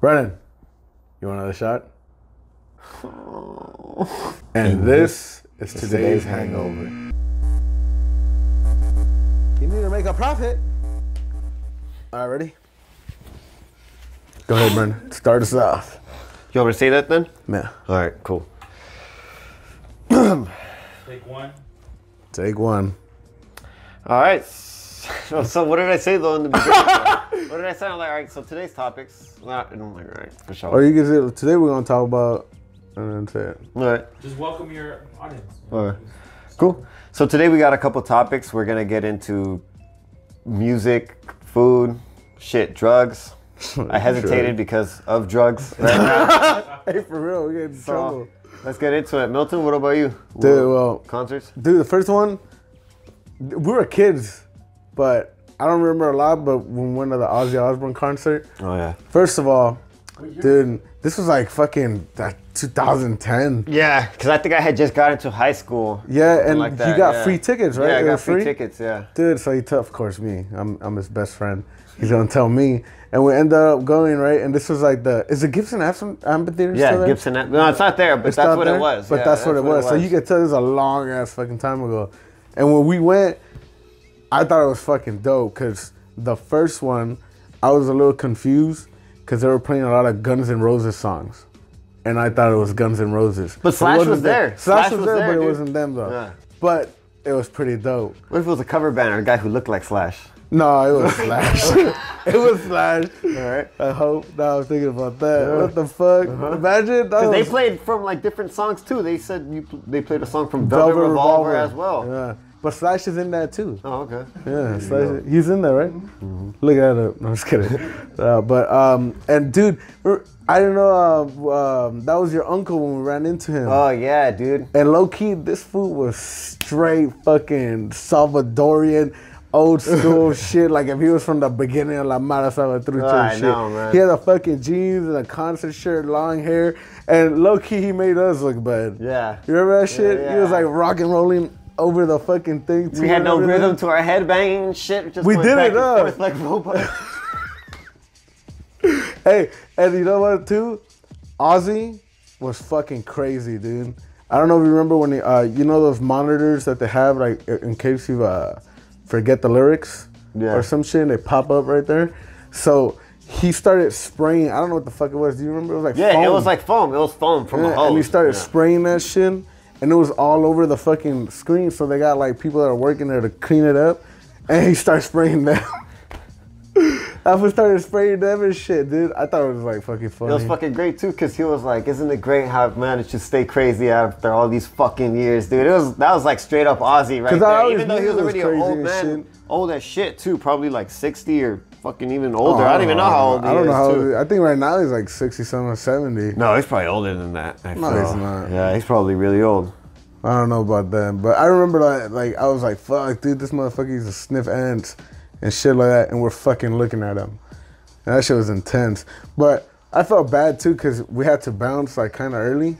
Brandon, 0.00 0.38
you 1.20 1.26
want 1.26 1.40
another 1.40 1.52
shot? 1.52 1.86
And 4.54 4.86
this 4.86 5.42
is 5.58 5.74
today's, 5.74 5.90
today's 5.90 6.24
hangover. 6.24 6.84
You 9.60 9.66
need 9.66 9.82
to 9.82 9.90
make 9.90 10.06
a 10.06 10.14
profit. 10.14 10.58
All 12.12 12.20
right, 12.20 12.26
ready? 12.26 12.54
Go 14.46 14.54
ahead, 14.54 14.72
Brandon. 14.72 15.10
Start 15.10 15.42
us 15.42 15.52
off. 15.52 15.98
You 16.52 16.60
want 16.60 16.68
me 16.68 16.72
to 16.72 16.78
say 16.78 16.90
that 16.90 17.08
then? 17.08 17.26
Yeah. 17.48 17.68
All 17.88 17.96
right, 17.96 18.14
cool. 18.22 18.46
Take 20.08 21.26
one. 21.26 21.52
Take 22.32 22.58
one. 22.58 22.94
All 24.06 24.20
right. 24.20 24.44
So, 25.28 25.42
so 25.54 25.64
what 25.64 25.76
did 25.76 25.90
I 25.90 25.98
say 25.98 26.16
though 26.16 26.36
in 26.36 26.44
the 26.44 26.48
beginning? 26.48 27.50
what 27.50 27.58
did 27.58 27.66
I 27.66 27.72
say? 27.72 27.86
I'm 27.86 27.98
like, 27.98 28.08
all 28.08 28.14
right. 28.14 28.32
So 28.32 28.42
today's 28.42 28.72
topics. 28.72 29.36
Not, 29.44 29.72
and 29.72 29.82
I'm 29.82 29.94
like, 29.94 30.06
all 30.06 30.22
right, 30.22 30.32
for 30.32 30.54
sure. 30.54 30.70
Or 30.70 30.82
you 30.82 30.94
can 30.94 31.06
say 31.30 31.36
today 31.36 31.56
we're 31.56 31.68
gonna 31.68 31.84
talk 31.84 32.06
about 32.06 32.48
and 32.96 33.12
then 33.12 33.28
say 33.28 33.50
it. 33.50 33.60
all 33.74 33.84
right. 33.84 34.20
Just 34.22 34.36
welcome 34.38 34.70
your 34.70 35.06
audience. 35.20 35.60
All 35.70 35.86
right. 35.86 35.98
Cool. 36.56 36.84
So 37.12 37.26
today 37.26 37.48
we 37.48 37.58
got 37.58 37.72
a 37.72 37.78
couple 37.78 38.00
topics. 38.02 38.52
We're 38.52 38.64
gonna 38.64 38.84
get 38.84 39.04
into 39.04 39.62
music, 40.44 41.16
food, 41.44 41.98
shit, 42.38 42.74
drugs. 42.74 43.34
I 43.90 43.98
hesitated 43.98 44.56
because 44.56 45.00
of 45.06 45.28
drugs. 45.28 45.74
Right. 45.78 46.64
Hey, 46.88 47.02
for 47.02 47.20
real, 47.20 47.48
we 47.48 47.52
get 47.52 47.62
in 47.64 47.82
trouble. 47.82 48.28
Let's 48.64 48.78
get 48.78 48.94
into 48.94 49.22
it. 49.22 49.26
Milton, 49.26 49.62
what 49.62 49.74
about 49.74 49.90
you? 49.90 50.08
Dude, 50.38 50.70
well, 50.70 51.00
Concerts? 51.06 51.52
Dude, 51.60 51.78
the 51.80 51.84
first 51.84 52.08
one, 52.08 52.38
we 53.38 53.56
were 53.56 53.84
kids, 53.84 54.40
but 54.98 55.34
I 55.60 55.66
don't 55.66 55.80
remember 55.80 56.10
a 56.10 56.16
lot. 56.16 56.44
But 56.44 56.58
when 56.58 56.92
we 56.92 56.98
went 56.98 57.12
to 57.12 57.16
the 57.18 57.26
Ozzy 57.26 57.58
Osbourne 57.60 57.94
concert, 57.94 58.46
Oh 58.60 58.74
yeah. 58.76 58.92
first 59.08 59.38
of 59.38 59.46
all, 59.46 59.78
dude, 60.40 60.82
this 61.00 61.16
was 61.16 61.28
like 61.28 61.48
fucking 61.48 62.06
like 62.18 62.36
2010. 62.54 63.64
Yeah, 63.68 64.10
because 64.10 64.28
I 64.28 64.38
think 64.38 64.54
I 64.54 64.60
had 64.60 64.76
just 64.76 64.92
got 64.94 65.12
into 65.12 65.30
high 65.30 65.52
school. 65.52 66.02
Yeah, 66.08 66.48
and 66.50 66.58
like 66.58 66.72
you 66.72 66.78
got 66.96 67.14
yeah. 67.14 67.24
free 67.24 67.38
tickets, 67.38 67.76
right? 67.78 67.88
Yeah, 67.88 67.96
I 67.96 68.00
It 68.00 68.04
got 68.04 68.12
was 68.12 68.24
free, 68.24 68.44
tickets. 68.44 68.80
Yeah. 68.80 69.04
Dude, 69.14 69.40
so 69.40 69.52
he 69.52 69.62
told, 69.62 69.86
of 69.86 69.92
course, 69.92 70.18
me. 70.18 70.44
I'm, 70.52 70.76
I'm 70.80 70.96
his 70.96 71.08
best 71.08 71.36
friend. 71.36 71.64
He's 72.00 72.10
gonna 72.10 72.28
tell 72.28 72.48
me, 72.48 72.84
and 73.10 73.24
we 73.24 73.34
ended 73.34 73.58
up 73.58 73.84
going 73.84 74.18
right. 74.18 74.40
And 74.40 74.54
this 74.54 74.68
was 74.68 74.82
like 74.82 75.02
the 75.02 75.26
is 75.28 75.42
it 75.42 75.50
Gibson 75.50 75.82
Amphi- 75.82 76.18
Amphitheater? 76.24 76.74
Yeah, 76.74 76.88
still 76.90 76.98
there? 77.00 77.08
Gibson. 77.08 77.32
No, 77.50 77.68
it's 77.68 77.78
not 77.80 77.96
there, 77.96 78.16
but 78.16 78.28
It's 78.28 78.36
that's 78.36 78.56
what 78.56 78.66
there? 78.66 78.76
it 78.76 78.80
was. 78.80 79.08
But 79.08 79.16
Yeah, 79.16 79.24
that's, 79.24 79.44
what 79.46 79.56
it 79.56 79.64
was. 79.64 79.88
So 79.88 79.94
you 79.96 80.08
could 80.08 80.24
tell 80.26 80.38
this 80.38 80.46
is 80.46 80.52
a 80.52 80.60
long 80.60 81.08
ass 81.10 81.34
fucking 81.34 81.58
time 81.58 81.82
ago. 81.82 82.10
And 82.56 82.72
when 82.72 82.86
we 82.86 82.98
went, 83.00 83.38
I 84.30 84.44
thought 84.44 84.62
it 84.62 84.68
was 84.68 84.80
fucking 84.80 85.18
dope 85.18 85.54
because 85.54 85.92
the 86.16 86.36
first 86.36 86.82
one, 86.82 87.18
I 87.62 87.70
was 87.70 87.88
a 87.88 87.94
little 87.94 88.12
confused 88.12 88.88
because 89.20 89.40
they 89.40 89.48
were 89.48 89.58
playing 89.58 89.84
a 89.84 89.90
lot 89.90 90.06
of 90.06 90.22
Guns 90.22 90.50
N' 90.50 90.60
Roses 90.60 90.96
songs. 90.96 91.46
And 92.04 92.18
I 92.18 92.30
thought 92.30 92.52
it 92.52 92.56
was 92.56 92.72
Guns 92.72 93.00
N' 93.00 93.12
Roses. 93.12 93.58
But 93.62 93.74
Slash 93.74 93.98
wasn't 93.98 94.22
there. 94.22 94.56
Slash, 94.56 94.88
Slash 94.88 94.90
was, 94.92 95.00
was 95.00 95.06
there, 95.06 95.16
there, 95.16 95.36
but 95.36 95.42
it 95.42 95.46
wasn't 95.46 95.72
them 95.72 95.94
though. 95.94 96.10
Yeah. 96.10 96.32
But 96.60 96.94
it 97.24 97.32
was 97.32 97.48
pretty 97.48 97.76
dope. 97.76 98.16
What 98.28 98.40
if 98.40 98.46
it 98.46 98.50
was 98.50 98.60
a 98.60 98.64
cover 98.64 98.90
band 98.90 99.14
or 99.14 99.18
a 99.18 99.24
guy 99.24 99.36
who 99.36 99.48
looked 99.48 99.68
like 99.68 99.84
Slash? 99.84 100.18
No, 100.50 100.82
it 100.84 101.02
was 101.02 101.14
Slash. 101.14 101.62
it 102.26 102.36
was 102.36 102.62
Slash. 102.62 103.04
All 103.24 103.30
right. 103.30 103.68
I 103.78 103.92
hope. 103.92 104.26
Now 104.36 104.54
I 104.54 104.56
was 104.56 104.66
thinking 104.66 104.88
about 104.88 105.18
that. 105.18 105.56
What 105.56 105.74
the 105.74 105.86
fuck? 105.86 106.28
Uh-huh. 106.28 106.52
Imagine. 106.52 107.10
That 107.10 107.10
Because 107.10 107.30
they 107.30 107.44
played 107.44 107.80
from 107.80 108.02
like 108.02 108.22
different 108.22 108.52
songs 108.52 108.82
too. 108.82 109.02
They 109.02 109.18
said 109.18 109.46
you, 109.50 109.66
they 109.86 110.00
played 110.00 110.22
a 110.22 110.26
song 110.26 110.48
from 110.48 110.68
Velvet, 110.68 110.94
Revolver, 110.94 111.56
as 111.56 111.72
well. 111.72 112.06
Yeah. 112.06 112.34
But 112.60 112.74
Slash 112.74 113.06
is 113.06 113.16
in 113.16 113.30
that 113.30 113.52
too. 113.52 113.78
Oh, 113.84 114.00
okay. 114.02 114.24
Yeah, 114.44 114.78
Slash, 114.80 115.22
he's 115.28 115.48
in 115.48 115.62
there, 115.62 115.74
right? 115.74 115.92
Look 116.60 116.76
at 116.76 116.96
it. 116.96 117.20
No, 117.20 117.28
I'm 117.28 117.34
just 117.34 117.46
kidding. 117.46 117.78
Uh, 118.18 118.40
but 118.40 118.68
um, 118.72 119.14
and 119.28 119.52
dude, 119.52 119.78
I 120.48 120.58
don't 120.58 120.74
know. 120.74 121.30
Uh, 121.38 121.86
um, 121.88 122.04
that 122.04 122.14
was 122.14 122.34
your 122.34 122.44
uncle 122.50 122.80
when 122.80 122.96
we 122.98 123.02
ran 123.04 123.26
into 123.26 123.52
him. 123.52 123.68
Oh 123.68 123.90
yeah, 123.90 124.32
dude. 124.32 124.66
and 124.74 124.90
low 124.90 125.06
key, 125.06 125.34
this 125.34 125.62
food 125.62 125.90
was 125.94 126.16
straight 126.16 127.10
fucking 127.24 127.90
Salvadorian. 127.90 129.14
Old 129.50 129.80
school 129.80 130.34
shit, 130.34 130.70
like 130.70 130.88
if 130.88 131.00
he 131.00 131.08
was 131.08 131.24
from 131.24 131.40
the 131.40 131.48
beginning 131.48 131.96
of 131.96 132.04
La 132.04 132.18
Mara 132.18 132.50
Salvatrucha 132.50 133.02
Oh, 133.02 133.16
I 133.16 133.32
shit. 133.32 133.42
know, 133.42 133.70
man. 133.70 133.92
He 133.92 133.98
had 133.98 134.10
a 134.10 134.18
fucking 134.18 134.60
jeans 134.60 135.06
and 135.06 135.16
a 135.16 135.24
concert 135.24 135.72
shirt, 135.72 136.04
long 136.04 136.42
hair, 136.42 136.76
and 137.08 137.42
low 137.42 137.58
key 137.58 137.80
he 137.80 137.92
made 137.92 138.18
us 138.18 138.42
look 138.42 138.62
bad. 138.62 138.98
Yeah. 139.00 139.38
You 139.46 139.54
remember 139.54 139.80
that 139.80 139.86
shit? 139.88 140.20
Yeah, 140.20 140.34
He 140.34 140.40
was 140.40 140.50
like 140.50 140.66
rock 140.66 141.00
and 141.00 141.10
rolling 141.10 141.57
over 141.78 142.04
the 142.06 142.18
fucking 142.18 142.62
thing. 142.62 142.90
too 142.90 143.02
We 143.02 143.08
had 143.08 143.24
no 143.24 143.38
rhythm 143.40 143.76
to 143.76 143.86
our 143.88 144.02
headbanging 144.02 144.66
and 144.66 144.76
shit. 144.76 145.14
Just 145.14 145.26
We 145.26 145.36
did 145.36 145.56
it 145.58 145.76
up. 145.76 146.18
like. 146.18 146.34
Hey, 149.24 149.50
and 149.76 149.92
you 149.94 150.04
know 150.04 150.20
what 150.20 150.46
too? 150.46 150.80
Ozzy 151.38 151.98
was 152.40 152.62
fucking 152.62 153.02
crazy, 153.02 153.58
dude. 153.58 153.94
I 154.30 154.38
don't 154.38 154.48
know 154.48 154.60
if 154.60 154.64
you 154.64 154.70
remember 154.70 154.96
when 154.96 155.12
he, 155.12 155.20
uh, 155.20 155.42
you 155.42 155.64
know 155.64 155.82
those 155.82 156.00
monitors 156.00 156.64
that 156.64 156.78
they 156.78 156.86
have, 156.86 157.16
like 157.16 157.46
in 157.48 157.74
case 157.74 158.08
you 158.08 158.24
uh, 158.24 158.60
forget 159.04 159.42
the 159.42 159.48
lyrics 159.48 160.08
Yeah. 160.34 160.54
or 160.54 160.62
some 160.62 160.82
shit, 160.82 161.02
and 161.02 161.10
they 161.10 161.16
pop 161.16 161.50
up 161.50 161.66
right 161.66 161.84
there. 161.86 162.14
So 162.52 162.98
he 163.26 163.52
started 163.52 163.92
spraying. 163.92 164.50
I 164.50 164.58
don't 164.60 164.68
know 164.70 164.76
what 164.76 164.84
the 164.84 164.90
fuck 164.90 165.10
it 165.12 165.16
was. 165.16 165.36
Do 165.36 165.44
you 165.44 165.50
remember? 165.50 165.74
It 165.74 165.76
was 165.78 165.84
like 165.84 165.96
yeah, 165.96 166.24
it 166.24 166.30
was 166.30 166.46
like 166.46 166.62
foam. 166.62 166.94
It 166.94 166.98
was 166.98 167.12
foam 167.12 167.46
from 167.46 167.64
Yeah, 167.64 167.74
hose. 167.74 167.88
and 167.88 167.96
he 167.96 168.02
started 168.02 168.34
Yeah. 168.34 168.40
spraying 168.40 168.82
that 168.84 169.02
shit, 169.02 169.42
and 169.80 169.92
it 169.92 169.94
was 169.94 170.10
all 170.12 170.44
over 170.44 170.66
the 170.66 170.76
fucking 170.76 171.30
screen. 171.30 171.70
So 171.70 171.86
they 171.86 171.98
got 171.98 172.18
like 172.18 172.38
people 172.40 172.60
that 172.60 172.66
are 172.66 172.76
working 172.76 173.08
there 173.08 173.20
to 173.20 173.30
clean 173.30 173.64
it 173.64 173.76
up, 173.76 174.02
and 174.48 174.66
he 174.66 174.74
started 174.74 175.02
spraying 175.02 175.44
them. 175.44 175.62
I 177.24 177.34
was 177.34 177.52
started 177.52 177.82
spraying 177.82 178.20
them 178.20 178.42
and 178.42 178.56
shit, 178.56 178.88
dude. 178.88 179.12
I 179.12 179.26
thought 179.26 179.42
it 179.42 179.52
was 179.52 179.62
like 179.62 179.82
fucking 179.82 180.08
funny. 180.10 180.30
It 180.30 180.34
was 180.34 180.44
fucking 180.44 180.72
great 180.72 180.98
too, 180.98 181.12
cause 181.12 181.36
he 181.36 181.44
was 181.44 181.62
like, 181.62 181.86
"Isn't 181.86 182.10
it 182.10 182.20
great 182.22 182.46
how 182.48 182.64
I've 182.64 182.78
managed 182.78 183.10
to 183.10 183.18
stay 183.18 183.44
crazy 183.44 183.90
after 183.90 184.32
all 184.32 184.48
these 184.48 184.66
fucking 184.66 185.14
years, 185.14 185.48
dude?" 185.48 185.66
It 185.66 185.70
was 185.70 185.96
that 185.96 186.14
was 186.14 186.24
like 186.24 186.40
straight 186.40 186.66
up 186.66 186.78
Ozzy 186.78 187.22
right 187.22 187.38
there. 187.38 187.44
always 187.48 187.74
Even 187.74 187.88
though 187.88 188.00
he 188.00 188.06
was 188.06 188.14
was 188.16 188.24
already 188.24 188.40
an 188.40 188.62
old 188.62 188.78
man, 188.78 189.24
shit. 189.24 189.26
Old 189.48 189.70
as 189.70 189.82
shit 189.82 190.18
too, 190.18 190.38
probably 190.38 190.68
like 190.70 190.90
sixty 190.90 191.42
or 191.42 191.62
fucking 191.82 192.10
even 192.10 192.34
older. 192.34 192.64
I 192.64 192.74
don't 192.74 192.82
even 192.84 192.96
know 192.96 193.04
how 193.04 193.26
old 193.28 193.42
he 193.44 193.46
is. 193.46 193.50
I 193.50 193.54
don't 193.54 193.66
know 193.66 193.72
how. 193.72 193.94
too. 193.94 194.16
I 194.16 194.24
think 194.24 194.40
right 194.40 194.58
now 194.58 194.80
he's 194.80 194.90
like 194.90 195.08
sixty 195.08 195.44
something, 195.44 195.74
seventy. 195.76 196.36
No, 196.36 196.54
he's 196.56 196.66
probably 196.66 196.86
older 196.86 197.14
than 197.14 197.32
that. 197.34 197.60
I 197.64 197.74
No, 197.74 197.90
feel. 197.90 198.06
he's 198.06 198.14
not. 198.16 198.50
Yeah, 198.50 198.74
he's 198.74 198.84
probably 198.84 199.14
really 199.14 199.42
old. 199.42 199.72
I 200.24 200.32
don't 200.38 200.48
know 200.48 200.62
about 200.62 200.90
that, 200.90 201.20
but 201.22 201.38
I 201.38 201.46
remember 201.46 201.80
like, 201.80 202.10
like 202.10 202.36
I 202.36 202.48
was 202.48 202.62
like, 202.62 202.78
"Fuck, 202.78 203.20
dude, 203.20 203.38
this 203.38 203.50
motherfucker 203.52 203.88
used 203.90 204.06
to 204.06 204.12
sniff 204.12 204.48
ants 204.48 204.96
and 205.42 205.52
shit 205.52 205.76
like 205.76 205.88
that," 205.88 206.10
and 206.10 206.20
we're 206.20 206.30
fucking 206.30 206.76
looking 206.76 207.02
at 207.04 207.16
him, 207.16 207.38
and 208.04 208.16
that 208.16 208.24
shit 208.24 208.36
was 208.36 208.50
intense. 208.50 209.04
But 209.36 209.68
I 209.92 210.02
felt 210.02 210.30
bad 210.30 210.58
too 210.58 210.72
because 210.72 211.02
we 211.08 211.24
had 211.24 211.40
to 211.42 211.52
bounce 211.52 211.96
like 211.96 212.12
kind 212.12 212.34
of 212.34 212.40
early, 212.40 212.76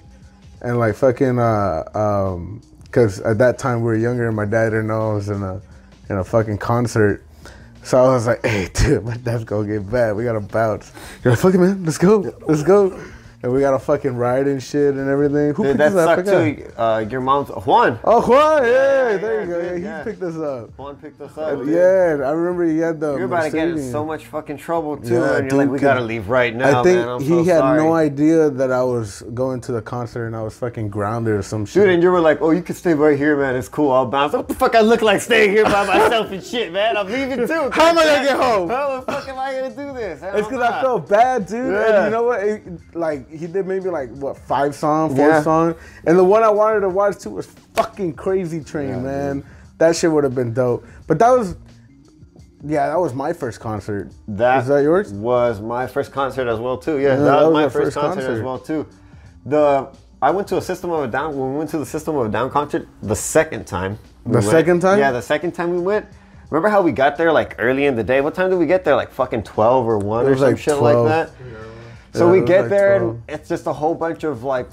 and 0.60 0.78
like 0.80 0.96
fucking 0.96 1.38
uh 1.38 1.84
um 1.94 2.60
because 2.82 3.20
at 3.20 3.38
that 3.38 3.58
time 3.58 3.80
we 3.80 3.84
were 3.84 3.96
younger 3.96 4.26
and 4.26 4.34
my 4.34 4.44
dad 4.46 4.70
didn't 4.70 4.86
know 4.88 5.10
I 5.10 5.14
was 5.14 5.28
in 5.28 5.42
a 5.42 5.60
in 6.08 6.16
a 6.16 6.24
fucking 6.24 6.58
concert. 6.58 7.22
So 7.82 7.98
I 7.98 8.12
was 8.12 8.26
like, 8.26 8.44
hey, 8.44 8.68
dude, 8.74 9.04
my 9.04 9.16
dad's 9.16 9.44
gonna 9.44 9.66
get 9.66 9.90
bad. 9.90 10.16
We 10.16 10.24
gotta 10.24 10.40
bounce. 10.40 10.92
You're 11.22 11.32
like, 11.32 11.40
fuck 11.40 11.54
it, 11.54 11.58
man. 11.58 11.84
Let's 11.84 11.98
go. 11.98 12.34
Let's 12.46 12.62
go. 12.62 12.98
And 13.40 13.52
we 13.52 13.60
got 13.60 13.72
a 13.72 13.78
fucking 13.78 14.16
ride 14.16 14.48
and 14.48 14.60
shit 14.60 14.94
and 14.94 15.08
everything. 15.08 15.54
Who 15.54 15.62
Dude, 15.62 15.76
picked 15.76 15.78
that 15.78 15.92
us 15.92 15.94
up? 15.94 16.08
I 16.08 16.16
sucked 16.16 16.28
forgot. 16.28 16.74
too. 16.74 16.82
Uh, 16.82 16.98
your 17.08 17.20
mom's 17.20 17.48
Juan. 17.50 18.00
Oh, 18.02 18.20
Juan, 18.20 18.64
yeah, 18.64 19.12
Yeah, 19.12 19.16
there 19.16 19.34
yeah, 19.34 19.40
you 19.40 19.46
go. 19.46 19.62
dude, 19.74 19.82
Yeah, 19.84 19.98
he 19.98 20.10
picked 20.10 20.22
us 20.24 20.36
up. 20.38 20.76
Juan 20.76 20.96
picked 20.96 21.20
us 21.20 21.38
up. 21.38 21.58
dude. 21.60 21.68
Yeah, 21.68 22.26
I 22.26 22.32
remember 22.32 22.64
he 22.64 22.78
had 22.78 22.98
the. 22.98 23.14
You're 23.14 23.26
about 23.26 23.44
to 23.44 23.50
get 23.50 23.68
in 23.68 23.92
so 23.92 24.04
much 24.04 24.26
fucking 24.26 24.56
trouble 24.56 24.96
too, 24.96 25.14
Yeah, 25.14 25.36
and 25.36 25.48
you're 25.48 25.56
like, 25.56 25.66
dude, 25.66 25.70
"We 25.70 25.78
'cause 25.78 25.82
gotta 25.82 26.00
leave 26.00 26.28
right 26.28 26.52
now, 26.52 26.80
I 26.80 26.82
think 26.82 26.98
man." 26.98 27.08
I'm 27.08 27.20
he 27.22 27.28
so 27.28 27.44
had 27.44 27.58
sorry. 27.58 27.78
no 27.80 27.92
idea 27.94 28.50
that 28.50 28.72
I 28.72 28.82
was 28.82 29.22
going 29.34 29.60
to 29.60 29.72
the 29.72 29.82
concert 29.82 30.26
and 30.26 30.34
I 30.34 30.42
was 30.42 30.54
fucking 30.58 30.88
grounded 30.88 31.34
or 31.34 31.42
some 31.42 31.64
shit. 31.64 31.84
Dude, 31.84 31.90
and 31.94 32.02
you 32.02 32.10
were 32.10 32.20
like, 32.20 32.42
"Oh, 32.42 32.50
you 32.50 32.62
can 32.62 32.74
stay 32.74 32.94
right 32.94 33.16
here, 33.16 33.36
man. 33.36 33.54
It's 33.54 33.68
cool. 33.68 33.92
I'll 33.92 34.04
bounce." 34.04 34.32
What 34.32 34.48
the 34.48 34.54
fuck? 34.54 34.74
I 34.74 34.80
look 34.80 35.00
like 35.02 35.20
staying 35.20 35.50
here 35.52 35.62
by 35.62 35.86
myself 35.86 36.32
and 36.32 36.42
shit, 36.42 36.72
man. 36.72 36.96
I'm 36.96 37.06
leaving 37.06 37.46
too. 37.46 37.70
How 37.72 37.86
am 37.90 37.98
I 38.00 38.04
gonna 38.04 38.24
get 38.24 38.36
home? 38.36 38.68
How 38.68 38.96
the 38.98 39.02
fuck 39.12 39.28
am 39.28 39.38
I 39.38 39.52
gonna 39.52 39.70
do 39.76 39.92
this? 39.96 40.20
It's 40.24 40.48
because 40.48 40.60
I 40.60 40.80
felt 40.82 41.08
bad, 41.08 41.46
dude. 41.46 41.70
Yeah. 41.72 41.86
And 41.94 42.04
you 42.06 42.10
know 42.10 42.24
what? 42.24 42.42
It- 42.42 42.62
like 42.94 43.26
he 43.30 43.46
did 43.46 43.66
maybe 43.66 43.88
like 43.90 44.10
what 44.10 44.36
five 44.36 44.74
songs, 44.74 45.14
four 45.16 45.28
Yeah. 45.28 45.42
songs, 45.42 45.76
and 46.06 46.18
the 46.18 46.24
one 46.24 46.42
I 46.42 46.48
wanted 46.50 46.80
to 46.80 46.88
watch 46.88 47.18
too 47.18 47.30
was 47.30 47.46
fucking 47.74 48.14
Crazy 48.14 48.62
Train, 48.62 49.02
man. 49.04 49.44
That 49.78 49.94
shit 49.96 50.10
would 50.10 50.24
have 50.24 50.34
been 50.34 50.52
dope. 50.52 50.84
But 51.06 51.18
that 51.20 51.30
was, 51.30 51.56
yeah, 52.64 52.88
that 52.88 52.98
was 52.98 53.14
my 53.14 53.32
first 53.32 53.60
concert. 53.60 54.10
That 54.26 54.62
is 54.62 54.68
that 54.68 54.82
yours? 54.82 55.12
Was 55.12 55.60
my 55.60 55.86
first 55.86 56.10
concert 56.12 56.48
as 56.48 56.58
well 56.58 56.76
too. 56.78 56.98
Yeah, 56.98 57.16
that 57.16 57.22
that, 57.24 57.42
was 57.44 57.52
my 57.52 57.62
first, 57.64 57.74
first 57.74 57.96
concert, 57.96 58.20
concert. 58.22 58.32
as 58.32 58.42
well 58.42 58.58
too. 58.58 58.86
The 59.46 59.88
I 60.20 60.30
went 60.32 60.48
to 60.48 60.56
a 60.56 60.60
System 60.62 60.90
of 60.90 61.04
a 61.04 61.06
Down. 61.06 61.36
When 61.38 61.52
we 61.52 61.58
went 61.58 61.70
to 61.70 61.78
the 61.78 61.86
System 61.86 62.16
of 62.16 62.26
a 62.26 62.28
Down 62.28 62.50
concert, 62.50 62.88
the 63.02 63.14
second 63.14 63.66
time. 63.68 63.98
we 64.24 64.32
The 64.32 64.38
went- 64.38 64.50
second 64.50 64.80
time? 64.80 64.98
Yeah, 64.98 65.12
the 65.12 65.22
second 65.22 65.52
time 65.52 65.70
we 65.70 65.78
went. 65.78 66.06
Remember 66.50 66.68
how 66.70 66.80
we 66.82 66.90
got 66.92 67.16
there 67.16 67.30
like 67.30 67.54
early 67.58 67.84
in 67.86 67.94
the 67.94 68.02
day? 68.02 68.20
What 68.20 68.34
time 68.34 68.50
did 68.50 68.58
we 68.58 68.66
get 68.66 68.82
there? 68.82 68.96
Like 68.96 69.10
fucking 69.12 69.42
twelve 69.44 69.86
or 69.86 69.98
one 69.98 70.26
or 70.26 70.34
some 70.34 70.48
like 70.48 70.58
shit 70.58 70.76
12. 70.76 71.06
like 71.06 71.28
that. 71.28 71.34
So 72.18 72.26
Yeah, 72.26 72.32
we 72.40 72.46
get 72.46 72.60
like 72.62 72.70
there 72.70 72.98
12. 72.98 73.14
and 73.14 73.22
it's 73.28 73.48
just 73.48 73.66
a 73.66 73.72
whole 73.72 73.94
bunch 73.94 74.24
of 74.24 74.42
like 74.42 74.68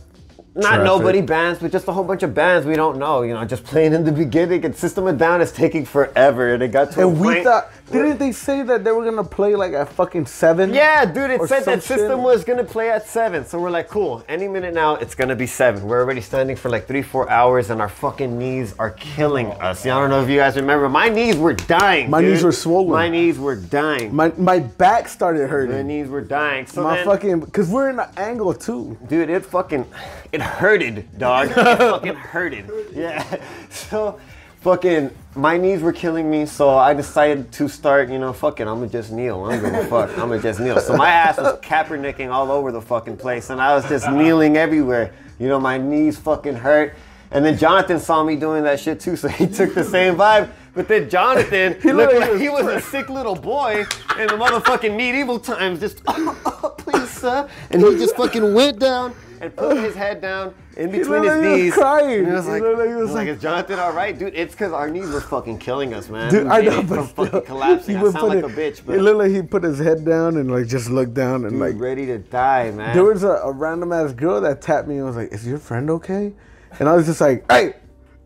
not 0.56 0.76
Traffic. 0.76 0.86
nobody 0.86 1.22
bands, 1.22 1.60
but 1.60 1.72
just 1.72 1.88
a 1.88 1.92
whole 1.92 2.04
bunch 2.06 2.24
of 2.24 2.34
bands 2.34 2.66
we 2.66 2.76
don't 2.76 2.98
know. 2.98 3.24
You 3.24 3.34
know, 3.34 3.44
just 3.44 3.64
playing 3.66 3.94
in 3.94 4.06
the 4.06 4.12
beginning, 4.12 4.64
and 4.64 4.76
System 4.76 5.06
of 5.08 5.16
a 5.16 5.18
Down 5.18 5.42
is 5.42 5.52
taking 5.52 5.86
forever, 5.86 6.54
and 6.54 6.64
it 6.64 6.70
got 6.72 6.92
to 6.94 7.02
a 7.02 7.08
And 7.08 7.20
we 7.20 7.28
point- 7.28 7.44
thought, 7.44 7.70
didn't 7.92 8.18
they 8.18 8.32
say 8.32 8.64
that 8.64 8.84
they 8.84 8.92
were 8.92 9.04
gonna 9.04 9.24
play 9.24 9.56
like 9.56 9.74
at 9.74 9.90
fucking 9.90 10.26
seven? 10.26 10.74
Yeah, 10.74 11.06
dude, 11.06 11.30
it 11.32 11.42
said 11.48 11.60
that 11.66 11.66
some 11.66 11.82
system 11.82 12.24
was 12.24 12.44
gonna 12.44 12.64
play 12.64 12.90
at 12.90 13.06
seven. 13.08 13.46
So 13.46 13.60
we're 13.60 13.70
like, 13.70 13.90
cool. 13.90 14.24
Any 14.28 14.48
minute 14.48 14.74
now, 14.74 14.96
it's 14.96 15.14
gonna 15.14 15.36
be 15.36 15.46
seven. 15.46 15.84
We're 15.88 16.02
already 16.02 16.22
standing 16.22 16.56
for 16.56 16.70
like 16.70 16.88
three, 16.88 17.04
four 17.04 17.30
hours, 17.30 17.70
and 17.70 17.82
our 17.82 17.90
fucking 17.90 18.38
knees 18.40 18.74
are 18.80 18.92
killing 18.92 19.48
oh. 19.48 19.68
us. 19.68 19.86
Yeah, 19.86 19.98
I 19.98 20.02
don't 20.02 20.10
know 20.10 20.24
if 20.24 20.30
you 20.30 20.38
guys 20.38 20.56
remember. 20.56 20.90
My 20.90 21.10
knees 21.10 21.38
were 21.38 21.54
dying. 21.54 22.10
My 22.10 22.22
dude. 22.22 22.32
knees 22.32 22.44
were 22.44 22.52
swollen. 22.52 22.92
My 22.92 23.10
knees 23.10 23.38
were 23.38 23.56
dying. 23.56 24.16
My 24.16 24.32
my 24.38 24.60
back 24.60 25.08
started 25.08 25.48
hurting. 25.50 25.76
My 25.76 25.82
knees 25.84 26.08
were 26.08 26.22
dying. 26.22 26.66
So 26.66 26.82
My 26.84 26.96
then, 26.96 27.06
fucking, 27.06 27.42
cause 27.52 27.70
we're 27.70 27.90
in 27.90 28.00
an 28.00 28.10
angle 28.18 28.54
too. 28.54 28.98
dude, 29.08 29.30
it 29.30 29.46
fucking, 29.46 29.86
it 30.32 30.42
hurted, 30.46 31.18
dog. 31.18 31.50
Fucking 31.54 32.16
hurted. 32.16 32.70
Yeah. 32.94 33.24
So, 33.70 34.20
fucking, 34.62 35.12
my 35.36 35.58
knees 35.58 35.82
were 35.82 35.92
killing 35.92 36.32
me. 36.32 36.46
So 36.46 36.70
I 36.70 36.94
decided 36.94 37.52
to 37.52 37.68
start. 37.68 38.10
You 38.10 38.20
know, 38.20 38.32
fucking, 38.32 38.68
I'm 38.68 38.80
gonna 38.80 38.88
just 38.88 39.12
kneel. 39.12 39.44
I'm 39.44 39.62
gonna 39.62 39.86
fuck. 39.86 40.12
I'm 40.12 40.30
gonna 40.30 40.42
just 40.42 40.60
kneel. 40.60 40.80
So 40.80 40.96
my 40.96 41.10
ass 41.10 41.38
was 41.38 41.60
Kaepernicking 41.60 42.32
all 42.32 42.52
over 42.52 42.72
the 42.72 42.82
fucking 42.82 43.18
place, 43.18 43.50
and 43.50 43.62
I 43.62 43.76
was 43.76 43.88
just 43.90 44.10
kneeling 44.10 44.56
everywhere. 44.56 45.14
You 45.40 45.50
know, 45.50 45.60
my 45.60 45.78
knees 45.78 46.18
fucking 46.18 46.56
hurt. 46.56 46.96
And 47.32 47.44
then 47.44 47.58
Jonathan 47.58 48.00
saw 48.00 48.24
me 48.24 48.38
doing 48.38 48.64
that 48.64 48.80
shit 48.80 49.00
too, 49.00 49.16
so 49.16 49.28
he 49.28 49.48
took 49.48 49.74
the 49.74 49.84
same 49.84 50.16
vibe. 50.16 50.50
But 50.74 50.88
then 50.88 51.10
Jonathan 51.10 51.80
He 51.82 51.92
looked 51.92 52.14
like 52.14 52.40
he 52.40 52.50
was 52.50 52.68
a 52.68 52.80
sick 52.80 53.10
little 53.10 53.36
boy 53.36 53.86
in 54.20 54.28
the 54.28 54.34
motherfucking 54.34 54.96
medieval 54.96 55.40
times, 55.40 55.80
just 55.80 56.02
oh, 56.08 56.76
please, 56.78 57.10
sir. 57.10 57.50
And 57.72 57.82
he 57.82 57.98
just 57.98 58.16
fucking 58.16 58.54
went 58.54 58.80
down 58.80 59.14
and 59.42 59.56
put 59.56 59.78
his 59.78 59.96
head 59.96 60.22
down 60.22 60.54
in 60.78 60.92
between 60.92 61.24
his 61.24 61.32
like 61.34 61.44
he 61.44 61.50
was 61.52 61.58
knees. 61.62 61.74
crying. 61.74 62.18
And 62.20 62.28
he 62.28 62.34
was 62.34 62.48
like, 62.48 62.62
like 62.64 62.88
he 62.88 62.94
was 62.96 63.12
like, 63.14 63.28
is 63.28 63.42
Jonathan 63.42 63.80
all 63.80 63.94
right, 63.94 64.18
dude? 64.18 64.34
It's 64.36 64.54
because 64.54 64.72
our 64.74 64.90
knees 64.90 65.10
were 65.10 65.22
fucking 65.22 65.60
killing 65.60 65.94
us, 65.94 66.10
man. 66.10 66.32
Dude, 66.32 66.44
We 66.46 66.50
I 66.50 66.62
know, 66.62 66.82
but 66.84 67.06
from 67.08 67.08
fucking 67.28 67.42
collapsing. 67.46 67.98
I 67.98 68.02
sound 68.12 68.28
like 68.28 68.44
a 68.44 68.48
it- 68.48 68.76
bitch, 68.76 68.90
It 68.94 69.02
looked 69.02 69.18
like 69.20 69.32
he 69.32 69.42
put 69.42 69.64
his 69.64 69.80
head 69.80 70.06
down 70.06 70.38
and 70.38 70.52
like 70.52 70.68
just 70.68 70.90
looked 70.90 71.14
down 71.14 71.46
and 71.46 71.60
like 71.60 71.74
like 71.74 71.82
ready 71.82 72.06
to 72.08 72.18
die, 72.20 72.72
man. 72.72 72.94
there 72.96 73.04
was 73.04 73.24
a, 73.24 73.30
a 73.30 73.52
random 73.52 73.92
ass 73.92 74.14
girl 74.14 74.42
that 74.42 74.62
tapped 74.62 74.88
me 74.88 74.98
and 74.98 75.06
was 75.06 75.16
like, 75.16 75.32
"Is 75.34 75.46
your 75.48 75.58
friend 75.60 75.90
okay?" 75.90 76.34
And 76.80 76.88
I 76.90 76.94
was 76.96 77.06
just 77.06 77.22
like, 77.22 77.50
"Hey," 77.52 77.74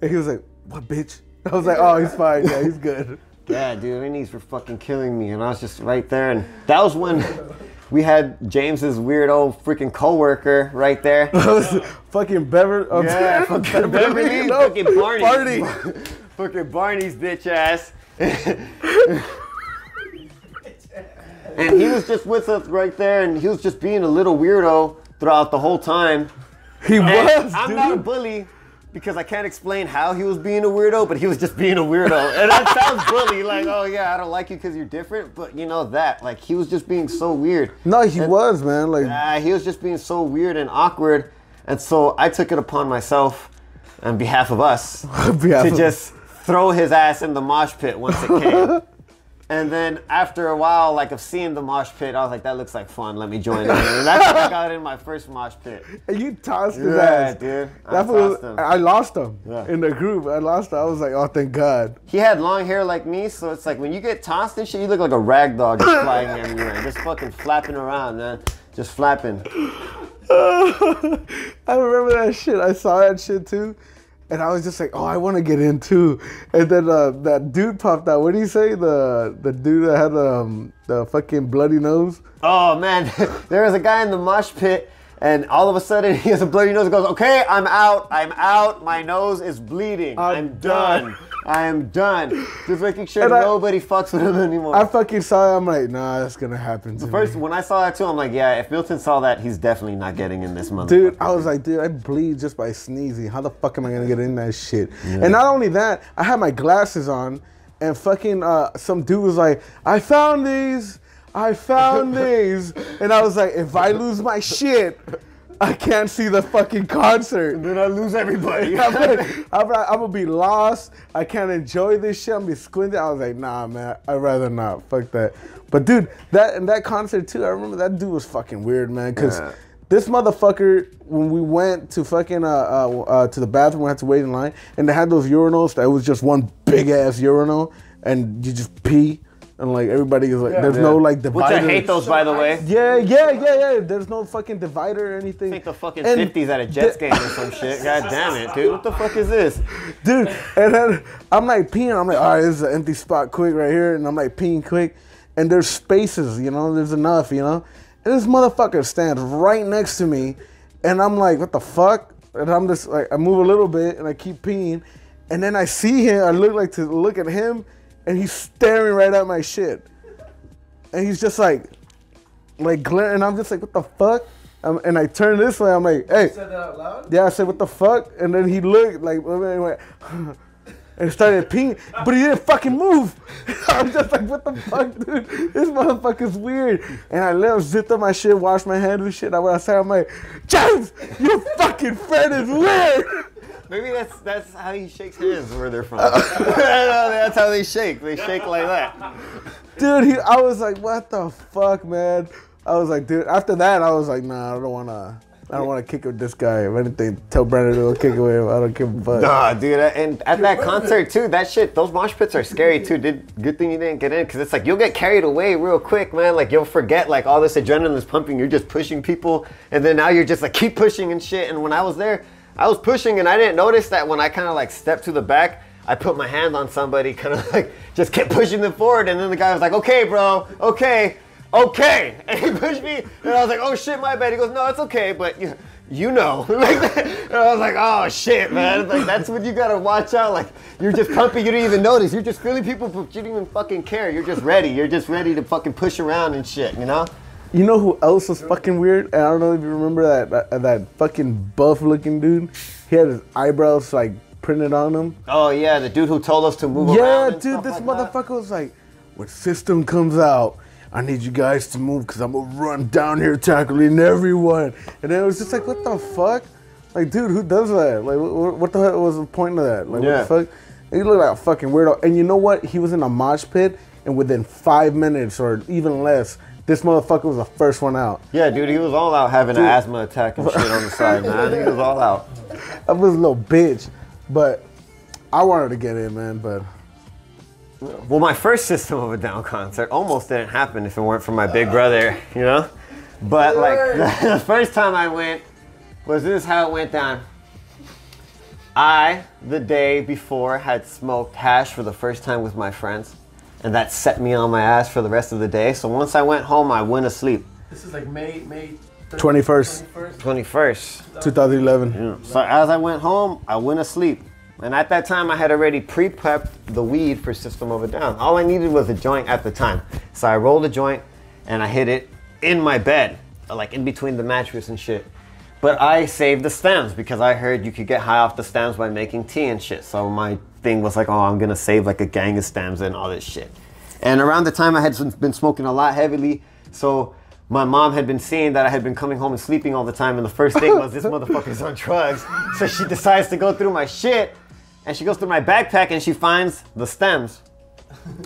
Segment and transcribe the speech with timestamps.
[0.01, 2.45] and he was like, "What, bitch?" I was like, "Oh, he's fine.
[2.47, 3.19] Yeah, he's good."
[3.49, 6.29] Yeah, dude, my knees were fucking killing me, and I was just right there.
[6.29, 7.21] And that was when
[7.91, 11.27] we had James's weird old freaking coworker right there.
[12.11, 12.89] Fucking Beverly.
[12.89, 15.21] um, Yeah, fucking Beverly, no, fucking Barney.
[15.21, 15.63] Barney.
[16.37, 17.91] fucking Barney's bitch ass.
[21.57, 24.37] and he was just with us right there, and he was just being a little
[24.37, 26.29] weirdo throughout the whole time.
[26.87, 27.75] He And was, I'm dude.
[27.77, 28.47] not a bully
[28.91, 31.77] because I can't explain how he was being a weirdo, but he was just being
[31.77, 32.41] a weirdo.
[32.41, 35.55] And that sounds bully, like, oh yeah, I don't like you because you're different, but
[35.57, 36.23] you know that.
[36.23, 37.71] Like, he was just being so weird.
[37.85, 38.89] no, he was, man.
[38.91, 41.31] Like, Uh, he was just being so weird and awkward.
[41.67, 43.51] And so I took it upon myself,
[44.01, 45.03] on behalf of us,
[45.41, 46.13] behalf to of- just
[46.43, 48.81] throw his ass in the mosh pit once it came.
[49.49, 52.55] and then after a while, like of seeing the mosh pit, I was like, that
[52.57, 53.15] looks like fun.
[53.15, 53.71] Let me join in.
[53.71, 55.83] And that's how I got in my first mosh pit.
[56.07, 57.35] and you tossed his Yeah, ass.
[57.35, 57.69] dude.
[57.85, 58.59] I That tossed him.
[58.59, 59.65] I lost him Yeah.
[59.67, 60.27] in the group.
[60.27, 60.77] I lost him.
[60.77, 61.95] I was like, oh, thank God.
[62.05, 64.81] He had long hair like me, so it's like when you get tossed and shit,
[64.81, 68.39] you look like a rag dog just flying everywhere, just fucking flapping around, man,
[68.75, 69.41] just flapping.
[70.31, 72.55] I remember that shit.
[72.59, 73.75] I saw that shit too.
[74.31, 76.19] And I was just like, oh, I want to get in too.
[76.53, 78.21] And then uh, that dude popped out.
[78.21, 78.75] What did he say?
[78.75, 82.21] The the dude that had um, the fucking bloody nose.
[82.43, 83.11] Oh man,
[83.49, 86.41] there was a guy in the mosh pit, and all of a sudden he has
[86.41, 86.83] a bloody nose.
[86.83, 88.07] and Goes, okay, I'm out.
[88.11, 88.83] I'm out.
[88.83, 90.17] My nose is bleeding.
[90.17, 91.03] I'm I'm, done.
[91.05, 92.45] done." I am done.
[92.67, 94.75] Just making sure And I- nobody fucks with him anymore.
[94.75, 95.57] I fucking saw it.
[95.57, 97.41] I'm like, nah, that's gonna happen to First, me.
[97.41, 100.15] when I saw that too, I'm like, yeah, if Milton saw that, he's definitely not
[100.17, 100.89] getting in this motherfucker.
[100.89, 103.27] Dude, I was like, dude, I bleed just by sneezing.
[103.29, 104.91] How the fuck am I gonna get in that shit?
[105.05, 107.41] And not only that, I had my glasses on,
[107.81, 110.99] and fucking uh, some dude was like, I found these.
[111.33, 112.71] I found these.
[112.99, 114.99] And I was like, if I lose my shit,
[115.61, 117.61] I can't see the fucking concert.
[117.61, 118.79] then I lose everybody.
[118.79, 120.93] I'm, like, I'm, gonna be lost.
[121.13, 122.33] I can't enjoy this shit.
[122.33, 122.99] I'm gonna be squinting.
[122.99, 124.83] I was like, nah, man, I'd rather not.
[124.83, 125.33] Fuck that.
[125.69, 127.43] But dude, that and that concert too.
[127.43, 129.13] I remember that dude was fucking weird, man.
[129.13, 129.51] Cause Yeah.
[129.89, 133.97] this motherfucker, when we went to fucking uh, uh, uh to the bathroom, we had
[133.99, 137.19] to wait in line, and they had those urinals that was just one big ass
[137.19, 137.73] urinal,
[138.03, 139.19] and you just pee,
[139.59, 141.35] and like everybody is like, there's no like divider.
[141.35, 141.67] Which divider.
[141.67, 142.61] I hate those, by the way.
[142.65, 143.79] Yeah, yeah, yeah, yeah.
[143.81, 145.49] There's no fucking divider or anything.
[145.49, 147.83] I think the fucking And 50s at a Jets the- game or some shit.
[147.83, 148.71] God damn it, dude.
[148.71, 149.61] What the fuck is this?
[150.03, 150.29] dude.
[150.55, 151.93] And then I'm like peeing.
[151.99, 153.95] I'm like, all right, this is an empty spot, quick right here.
[153.95, 154.95] And I'm like peeing quick,
[155.37, 157.63] and there's spaces, you know, there's enough, you know.
[158.05, 160.37] And this motherfucker stands right next to me,
[160.85, 162.13] and I'm like, what the fuck?
[162.33, 164.81] And I'm just like, I move a little bit, and I keep peeing,
[165.29, 166.23] and then I see him.
[166.23, 167.65] I look like to look at him,
[168.05, 169.85] and he's staring right at my shit,
[170.93, 171.65] and he's just like,
[172.57, 173.15] like glaring.
[173.15, 174.27] And I'm just like, what the fuck?
[174.63, 175.71] Um, and I turn this way.
[175.71, 176.29] I'm like, hey.
[176.29, 177.13] Said that out loud?
[177.13, 178.11] Yeah, I said, what the fuck?
[178.19, 179.79] And then he looked like, and went,
[180.99, 183.15] and started peeing, but he didn't fucking move.
[183.69, 185.53] I'm just like, what the fuck, dude?
[185.53, 186.83] This motherfucker's weird.
[187.09, 189.33] And I let him zip up my shit, wash my hands and shit.
[189.33, 190.09] I went outside, I'm like,
[190.45, 193.05] James, your fucking friend is weird.
[193.69, 195.97] Maybe that's that's how he shakes hands where they're from.
[195.99, 198.01] that's how they shake.
[198.01, 199.15] They shake like that.
[199.77, 202.27] Dude, he, I was like, what the fuck, man?
[202.65, 205.19] I was like, dude, after that, I was like, nah, I don't wanna.
[205.51, 206.67] I don't want to kick with this guy.
[206.67, 208.49] If anything, tell Brandon to go kick with him.
[208.49, 209.21] I don't give a fuck.
[209.23, 212.99] Nah, dude, and at that concert too, that shit, those mosh pits are scary too.
[212.99, 215.79] Did good thing you didn't get in because it's like you'll get carried away real
[215.79, 216.35] quick, man.
[216.35, 218.37] Like you'll forget like all this adrenaline is pumping.
[218.37, 221.49] You're just pushing people, and then now you're just like keep pushing and shit.
[221.49, 222.25] And when I was there,
[222.59, 225.13] I was pushing, and I didn't notice that when I kind of like stepped to
[225.13, 225.63] the back.
[225.87, 229.17] I put my hand on somebody, kind of like just kept pushing them forward, and
[229.17, 231.15] then the guy was like, "Okay, bro, okay,
[231.53, 234.51] okay," and he pushed me, and I was like, "Oh shit, my bad." He goes,
[234.51, 235.55] "No, it's okay, but you,
[235.89, 236.45] you know,".
[237.29, 240.33] And I was like, "Oh shit, man!" Like that's what you gotta watch out.
[240.33, 240.47] Like
[240.81, 242.11] you're just pumping, you didn't even notice.
[242.11, 244.09] You're just feeling people, but you didn't even fucking care.
[244.09, 244.67] You're just ready.
[244.67, 247.05] You're just ready to fucking push around and shit, you know?
[247.51, 249.05] You know who else was fucking weird?
[249.05, 252.49] And I don't know if you remember that that, that fucking buff looking dude.
[252.89, 255.15] He had his eyebrows like printed on him.
[255.27, 257.33] Oh yeah, the dude who told us to move Yeah, around.
[257.33, 258.13] and dude, this like that.
[258.13, 258.73] motherfucker was like,
[259.15, 260.57] when system comes out,
[260.93, 264.73] I need you guys to move because I'm gonna run down here tackling everyone.
[265.01, 266.43] And then it was just like, what the fuck?
[266.93, 268.03] Like, dude, who does that?
[268.03, 269.89] Like, what, what the hell was the point of that?
[269.89, 270.19] Like, Yeah.
[270.21, 270.55] what the fuck?
[270.91, 272.03] And He looked like a fucking weirdo.
[272.03, 272.63] And you know what?
[272.65, 276.39] He was in a mosh pit, and within five minutes or even less,
[276.69, 278.21] this motherfucker was the first one out.
[278.31, 281.23] Yeah, dude, he was all out having an asthma attack and shit on the side,
[281.23, 281.51] man.
[281.51, 282.29] He was all out.
[282.87, 283.89] I was a little bitch,
[284.29, 284.63] but
[285.33, 286.37] I wanted to get in, man.
[286.37, 286.61] But
[288.07, 291.31] Well, my first System of a Down concert almost didn't happen if it weren't for
[291.31, 291.71] my big uh.
[291.71, 292.69] brother, you know?
[293.23, 293.79] But like
[294.21, 295.41] the first time I went
[296.05, 297.23] was this how it went down.
[298.75, 303.15] I, the day before, had smoked hash for the first time with my friends,
[303.63, 305.73] and that set me on my ass for the rest of the day.
[305.73, 307.45] So once I went home, I went to sleep.
[307.69, 308.73] This is like May, May
[309.11, 309.83] 21st.
[310.17, 310.17] 21st.
[310.17, 311.21] 21st.
[311.21, 312.23] 2011.
[312.23, 314.21] So as I went home, I went to sleep.
[314.61, 318.15] And at that time, I had already pre-prepped the weed for System of a Down.
[318.17, 319.81] All I needed was a joint at the time.
[320.13, 321.01] So I rolled a joint
[321.47, 322.09] and I hit it
[322.41, 323.17] in my bed,
[323.49, 325.05] like in between the mattress and shit.
[325.61, 328.75] But I saved the stems because I heard you could get high off the stems
[328.75, 329.83] by making tea and shit.
[329.83, 332.95] So my thing was like, oh, I'm gonna save like a gang of stems and
[332.95, 333.51] all this shit.
[334.01, 337.15] And around the time I had been smoking a lot heavily, so
[337.49, 339.91] my mom had been seeing that I had been coming home and sleeping all the
[339.91, 342.23] time, and the first thing was this motherfucker's on drugs.
[342.57, 344.35] So she decides to go through my shit,
[344.85, 347.41] and she goes through my backpack and she finds the stems.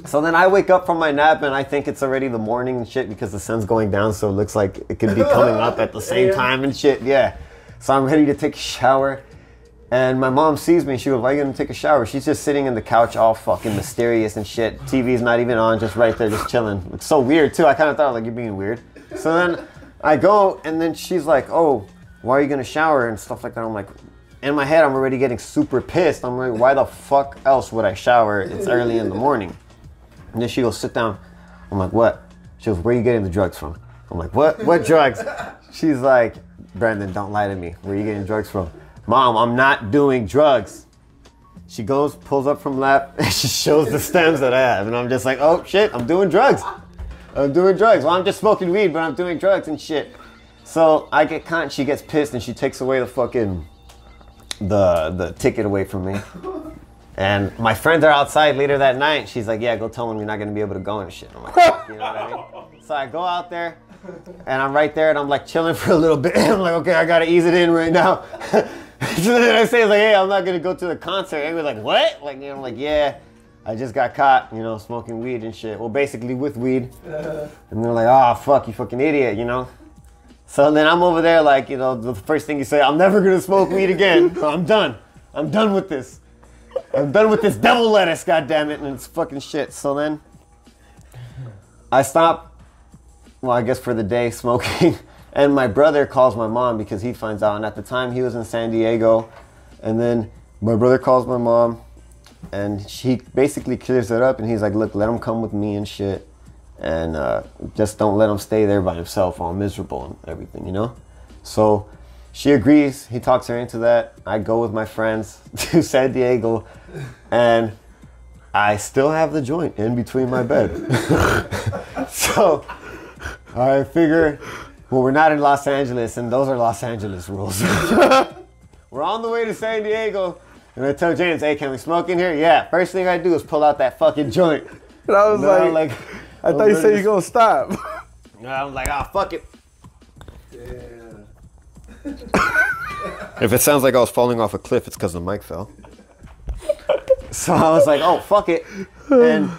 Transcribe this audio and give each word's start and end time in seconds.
So 0.05 0.21
then 0.21 0.35
I 0.35 0.47
wake 0.47 0.69
up 0.69 0.85
from 0.85 0.97
my 0.97 1.11
nap 1.11 1.41
and 1.41 1.55
I 1.55 1.63
think 1.63 1.87
it's 1.87 2.03
already 2.03 2.27
the 2.27 2.37
morning 2.37 2.77
and 2.77 2.87
shit 2.87 3.07
because 3.07 3.31
the 3.31 3.39
sun's 3.39 3.65
going 3.65 3.91
down, 3.91 4.13
so 4.13 4.29
it 4.29 4.33
looks 4.33 4.55
like 4.55 4.77
it 4.89 4.99
could 4.99 5.15
be 5.15 5.21
coming 5.21 5.55
up 5.55 5.79
at 5.79 5.93
the 5.93 6.01
same 6.01 6.33
time 6.35 6.63
and 6.63 6.75
shit. 6.75 7.01
Yeah. 7.01 7.37
So 7.79 7.93
I'm 7.93 8.03
ready 8.03 8.25
to 8.25 8.33
take 8.33 8.55
a 8.55 8.59
shower. 8.59 9.21
And 9.93 10.19
my 10.19 10.31
mom 10.31 10.57
sees 10.57 10.87
me. 10.87 10.97
She 10.97 11.11
goes, 11.11 11.21
"Why 11.21 11.29
are 11.29 11.35
you 11.35 11.43
gonna 11.43 11.53
take 11.53 11.69
a 11.69 11.73
shower?" 11.75 12.03
She's 12.07 12.25
just 12.25 12.41
sitting 12.41 12.65
in 12.65 12.73
the 12.73 12.81
couch, 12.81 13.15
all 13.15 13.35
fucking 13.35 13.75
mysterious 13.75 14.37
and 14.37 14.47
shit. 14.47 14.81
TV's 14.87 15.21
not 15.21 15.39
even 15.39 15.59
on, 15.59 15.77
just 15.77 15.95
right 15.95 16.17
there, 16.17 16.31
just 16.31 16.49
chilling. 16.49 16.81
It's 16.95 17.05
so 17.05 17.19
weird 17.19 17.53
too. 17.53 17.67
I 17.67 17.75
kind 17.75 17.91
of 17.91 17.95
thought 17.95 18.15
like 18.15 18.23
you're 18.23 18.33
being 18.33 18.57
weird. 18.57 18.79
So 19.15 19.31
then 19.35 19.67
I 20.01 20.17
go, 20.17 20.59
and 20.65 20.81
then 20.81 20.95
she's 20.95 21.27
like, 21.27 21.47
"Oh, 21.51 21.85
why 22.23 22.39
are 22.39 22.41
you 22.41 22.47
gonna 22.47 22.63
shower?" 22.63 23.07
and 23.07 23.19
stuff 23.19 23.43
like 23.43 23.53
that. 23.53 23.63
I'm 23.63 23.75
like, 23.75 23.87
in 24.41 24.55
my 24.55 24.65
head, 24.65 24.83
I'm 24.83 24.95
already 24.95 25.19
getting 25.19 25.37
super 25.37 25.79
pissed. 25.79 26.25
I'm 26.25 26.39
like, 26.39 26.59
"Why 26.59 26.73
the 26.73 26.85
fuck 26.85 27.37
else 27.45 27.71
would 27.71 27.85
I 27.85 27.93
shower? 27.93 28.41
It's 28.41 28.67
early 28.67 28.97
in 28.97 29.09
the 29.09 29.15
morning." 29.15 29.55
And 30.33 30.41
then 30.41 30.49
she 30.49 30.63
goes, 30.63 30.75
"Sit 30.75 30.95
down." 30.95 31.19
I'm 31.69 31.77
like, 31.77 31.93
"What?" 31.93 32.23
She 32.57 32.71
goes, 32.71 32.79
"Where 32.79 32.95
are 32.95 32.97
you 32.97 33.03
getting 33.03 33.21
the 33.21 33.29
drugs 33.29 33.59
from?" 33.59 33.75
I'm 34.09 34.17
like, 34.17 34.33
"What? 34.33 34.63
What 34.65 34.87
drugs?" 34.87 35.23
She's 35.71 35.99
like, 35.99 36.33
"Brandon, 36.73 37.13
don't 37.13 37.31
lie 37.31 37.47
to 37.47 37.55
me. 37.55 37.75
Where 37.83 37.93
are 37.93 37.97
you 37.99 38.05
getting 38.05 38.25
drugs 38.25 38.49
from?" 38.49 38.71
Mom, 39.05 39.35
I'm 39.35 39.55
not 39.55 39.91
doing 39.91 40.25
drugs. 40.25 40.85
She 41.67 41.83
goes, 41.83 42.15
pulls 42.15 42.47
up 42.47 42.61
from 42.61 42.79
lap, 42.79 43.15
and 43.17 43.31
she 43.33 43.47
shows 43.47 43.91
the 43.91 43.99
stems 43.99 44.39
that 44.39 44.53
I 44.53 44.59
have, 44.59 44.87
and 44.87 44.95
I'm 44.95 45.09
just 45.09 45.25
like, 45.25 45.39
"Oh 45.41 45.63
shit, 45.65 45.93
I'm 45.93 46.05
doing 46.05 46.29
drugs. 46.29 46.61
I'm 47.35 47.51
doing 47.51 47.75
drugs. 47.75 48.05
Well, 48.05 48.13
I'm 48.13 48.23
just 48.23 48.39
smoking 48.39 48.69
weed, 48.69 48.93
but 48.93 48.99
I'm 48.99 49.15
doing 49.15 49.37
drugs 49.37 49.67
and 49.67 49.79
shit." 49.79 50.15
So 50.63 51.09
I 51.11 51.25
get 51.25 51.45
caught, 51.45 51.71
she 51.71 51.83
gets 51.83 52.01
pissed, 52.01 52.33
and 52.33 52.41
she 52.41 52.53
takes 52.53 52.81
away 52.81 52.99
the 52.99 53.07
fucking 53.07 53.65
the 54.59 55.09
the 55.17 55.33
ticket 55.33 55.65
away 55.65 55.83
from 55.83 56.05
me. 56.05 56.19
And 57.15 57.57
my 57.59 57.73
friends 57.73 58.03
are 58.03 58.11
outside 58.11 58.55
later 58.55 58.77
that 58.77 58.97
night. 58.97 59.27
She's 59.27 59.47
like, 59.47 59.59
"Yeah, 59.59 59.75
go 59.75 59.89
tell 59.89 60.07
them 60.07 60.17
you're 60.17 60.27
not 60.27 60.37
gonna 60.37 60.51
be 60.51 60.61
able 60.61 60.75
to 60.75 60.79
go 60.79 60.99
and 60.99 61.11
shit." 61.11 61.29
I'm 61.35 61.43
like, 61.43 61.55
"You 61.89 61.95
know 61.95 62.01
what 62.01 62.17
I 62.17 62.67
mean?" 62.71 62.81
So 62.83 62.95
I 62.95 63.07
go 63.07 63.23
out 63.23 63.49
there, 63.49 63.77
and 64.45 64.61
I'm 64.61 64.73
right 64.73 64.93
there, 64.93 65.09
and 65.09 65.17
I'm 65.17 65.27
like 65.27 65.45
chilling 65.45 65.75
for 65.75 65.91
a 65.91 65.97
little 65.97 66.17
bit. 66.17 66.37
I'm 66.37 66.59
like, 66.59 66.73
"Okay, 66.73 66.93
I 66.93 67.05
gotta 67.05 67.29
ease 67.29 67.45
it 67.45 67.53
in 67.53 67.71
right 67.71 67.91
now." 67.91 68.23
so 69.17 69.39
then 69.39 69.55
I 69.55 69.65
say, 69.65 69.85
"Like, 69.85 69.99
hey, 69.99 70.15
I'm 70.15 70.29
not 70.29 70.45
gonna 70.45 70.59
go 70.59 70.75
to 70.75 70.87
the 70.87 70.95
concert." 70.95 71.37
And 71.37 71.55
we're 71.55 71.63
like, 71.63 71.77
"What?" 71.77 72.23
Like, 72.23 72.37
you 72.37 72.49
know, 72.49 72.55
I'm 72.55 72.61
like, 72.61 72.77
"Yeah." 72.77 73.17
I 73.65 73.75
just 73.75 73.93
got 73.93 74.13
caught, 74.13 74.49
you 74.51 74.61
know, 74.61 74.77
smoking 74.77 75.21
weed 75.21 75.43
and 75.43 75.55
shit. 75.55 75.79
Well, 75.79 75.87
basically 75.87 76.35
with 76.35 76.57
weed. 76.57 76.89
Uh-huh. 77.07 77.47
And 77.71 77.83
they're 77.83 77.93
like, 77.93 78.07
oh, 78.07 78.35
fuck, 78.35 78.67
you 78.67 78.73
fucking 78.73 78.99
idiot, 78.99 79.37
you 79.37 79.45
know? 79.45 79.69
So 80.47 80.69
then 80.69 80.85
I'm 80.85 81.01
over 81.01 81.21
there, 81.21 81.41
like, 81.41 81.69
you 81.69 81.77
know, 81.77 81.99
the 81.99 82.13
first 82.13 82.45
thing 82.45 82.57
you 82.57 82.65
say, 82.65 82.81
I'm 82.81 82.97
never 82.97 83.21
gonna 83.21 83.39
smoke 83.39 83.69
weed 83.69 83.89
again. 83.89 84.35
So 84.35 84.49
I'm 84.53 84.65
done. 84.65 84.97
I'm 85.33 85.49
done 85.49 85.73
with 85.73 85.87
this. 85.87 86.19
I'm 86.93 87.11
done 87.11 87.29
with 87.29 87.41
this 87.41 87.55
devil 87.55 87.89
lettuce, 87.89 88.23
goddammit, 88.25 88.83
and 88.83 88.87
it's 88.87 89.07
fucking 89.07 89.39
shit. 89.39 89.71
So 89.71 89.95
then 89.95 90.19
I 91.91 92.01
stop, 92.01 92.59
well, 93.41 93.51
I 93.51 93.61
guess 93.61 93.79
for 93.79 93.93
the 93.93 94.03
day 94.03 94.29
smoking. 94.29 94.97
And 95.33 95.53
my 95.53 95.67
brother 95.67 96.05
calls 96.05 96.35
my 96.35 96.47
mom 96.47 96.77
because 96.77 97.01
he 97.01 97.11
finds 97.11 97.43
out. 97.43 97.55
And 97.57 97.65
at 97.65 97.75
the 97.75 97.81
time, 97.81 98.13
he 98.13 98.21
was 98.21 98.35
in 98.35 98.45
San 98.45 98.71
Diego. 98.71 99.29
And 99.81 99.99
then 99.99 100.31
my 100.61 100.75
brother 100.75 100.97
calls 100.97 101.27
my 101.27 101.37
mom 101.37 101.81
and 102.51 102.89
she 102.89 103.15
basically 103.33 103.77
clears 103.77 104.11
it 104.11 104.21
up 104.21 104.39
and 104.39 104.49
he's 104.49 104.61
like 104.61 104.73
look 104.73 104.95
let 104.95 105.09
him 105.09 105.19
come 105.19 105.41
with 105.41 105.53
me 105.53 105.75
and 105.75 105.87
shit 105.87 106.27
and 106.79 107.15
uh, 107.15 107.43
just 107.75 107.97
don't 107.97 108.17
let 108.17 108.29
him 108.29 108.37
stay 108.37 108.65
there 108.65 108.81
by 108.81 108.93
himself 108.93 109.39
all 109.39 109.53
miserable 109.53 110.05
and 110.05 110.17
everything 110.27 110.65
you 110.65 110.71
know 110.71 110.95
so 111.43 111.87
she 112.31 112.51
agrees 112.51 113.07
he 113.07 113.19
talks 113.19 113.47
her 113.47 113.57
into 113.57 113.77
that 113.77 114.13
i 114.25 114.39
go 114.39 114.61
with 114.61 114.71
my 114.71 114.85
friends 114.85 115.41
to 115.57 115.81
san 115.81 116.11
diego 116.11 116.65
and 117.31 117.71
i 118.53 118.75
still 118.75 119.11
have 119.11 119.33
the 119.33 119.41
joint 119.41 119.77
in 119.77 119.95
between 119.95 120.29
my 120.29 120.43
bed 120.43 120.69
so 122.09 122.65
i 123.55 123.83
figure 123.83 124.39
well 124.93 125.01
we're 125.01 125.11
not 125.11 125.31
in 125.31 125.39
los 125.39 125.65
angeles 125.65 126.17
and 126.17 126.31
those 126.31 126.47
are 126.47 126.57
los 126.57 126.83
angeles 126.83 127.27
rules 127.27 127.61
we're 128.91 129.03
on 129.03 129.21
the 129.21 129.29
way 129.29 129.43
to 129.43 129.53
san 129.53 129.83
diego 129.83 130.37
and 130.75 130.85
I 130.85 130.93
tell 130.93 131.15
James, 131.15 131.41
hey, 131.41 131.55
can 131.55 131.69
we 131.69 131.77
smoke 131.77 132.09
in 132.09 132.17
here? 132.17 132.33
Yeah. 132.33 132.67
First 132.69 132.93
thing 132.93 133.07
I 133.07 133.19
do 133.19 133.35
is 133.35 133.43
pull 133.43 133.63
out 133.63 133.77
that 133.77 133.99
fucking 133.99 134.31
joint. 134.31 134.65
And 135.07 135.15
I 135.15 135.29
was 135.31 135.41
No, 135.41 135.69
like, 135.69 135.91
like, 135.91 135.91
I 136.43 136.51
thought 136.51 136.67
you 136.67 136.75
said 136.75 136.93
you're 136.93 137.03
gonna 137.03 137.21
stop. 137.21 137.71
And 138.39 138.51
I'm 138.51 138.73
like, 138.73 138.89
ah, 138.89 139.09
fuck 139.13 139.33
it. 139.33 139.45
If 143.41 143.51
it 143.51 143.61
sounds 143.61 143.83
like 143.83 143.95
I 143.95 143.99
was 143.99 144.09
falling 144.09 144.39
off 144.39 144.53
a 144.53 144.59
cliff, 144.59 144.87
it's 144.87 144.95
because 144.95 145.13
the 145.13 145.19
mic 145.19 145.43
fell. 145.43 145.69
So 147.31 147.53
I 147.53 147.69
was 147.71 147.87
like, 147.87 148.01
oh, 148.01 148.19
fuck 148.19 148.47
it. 148.49 148.65
And 149.09 149.49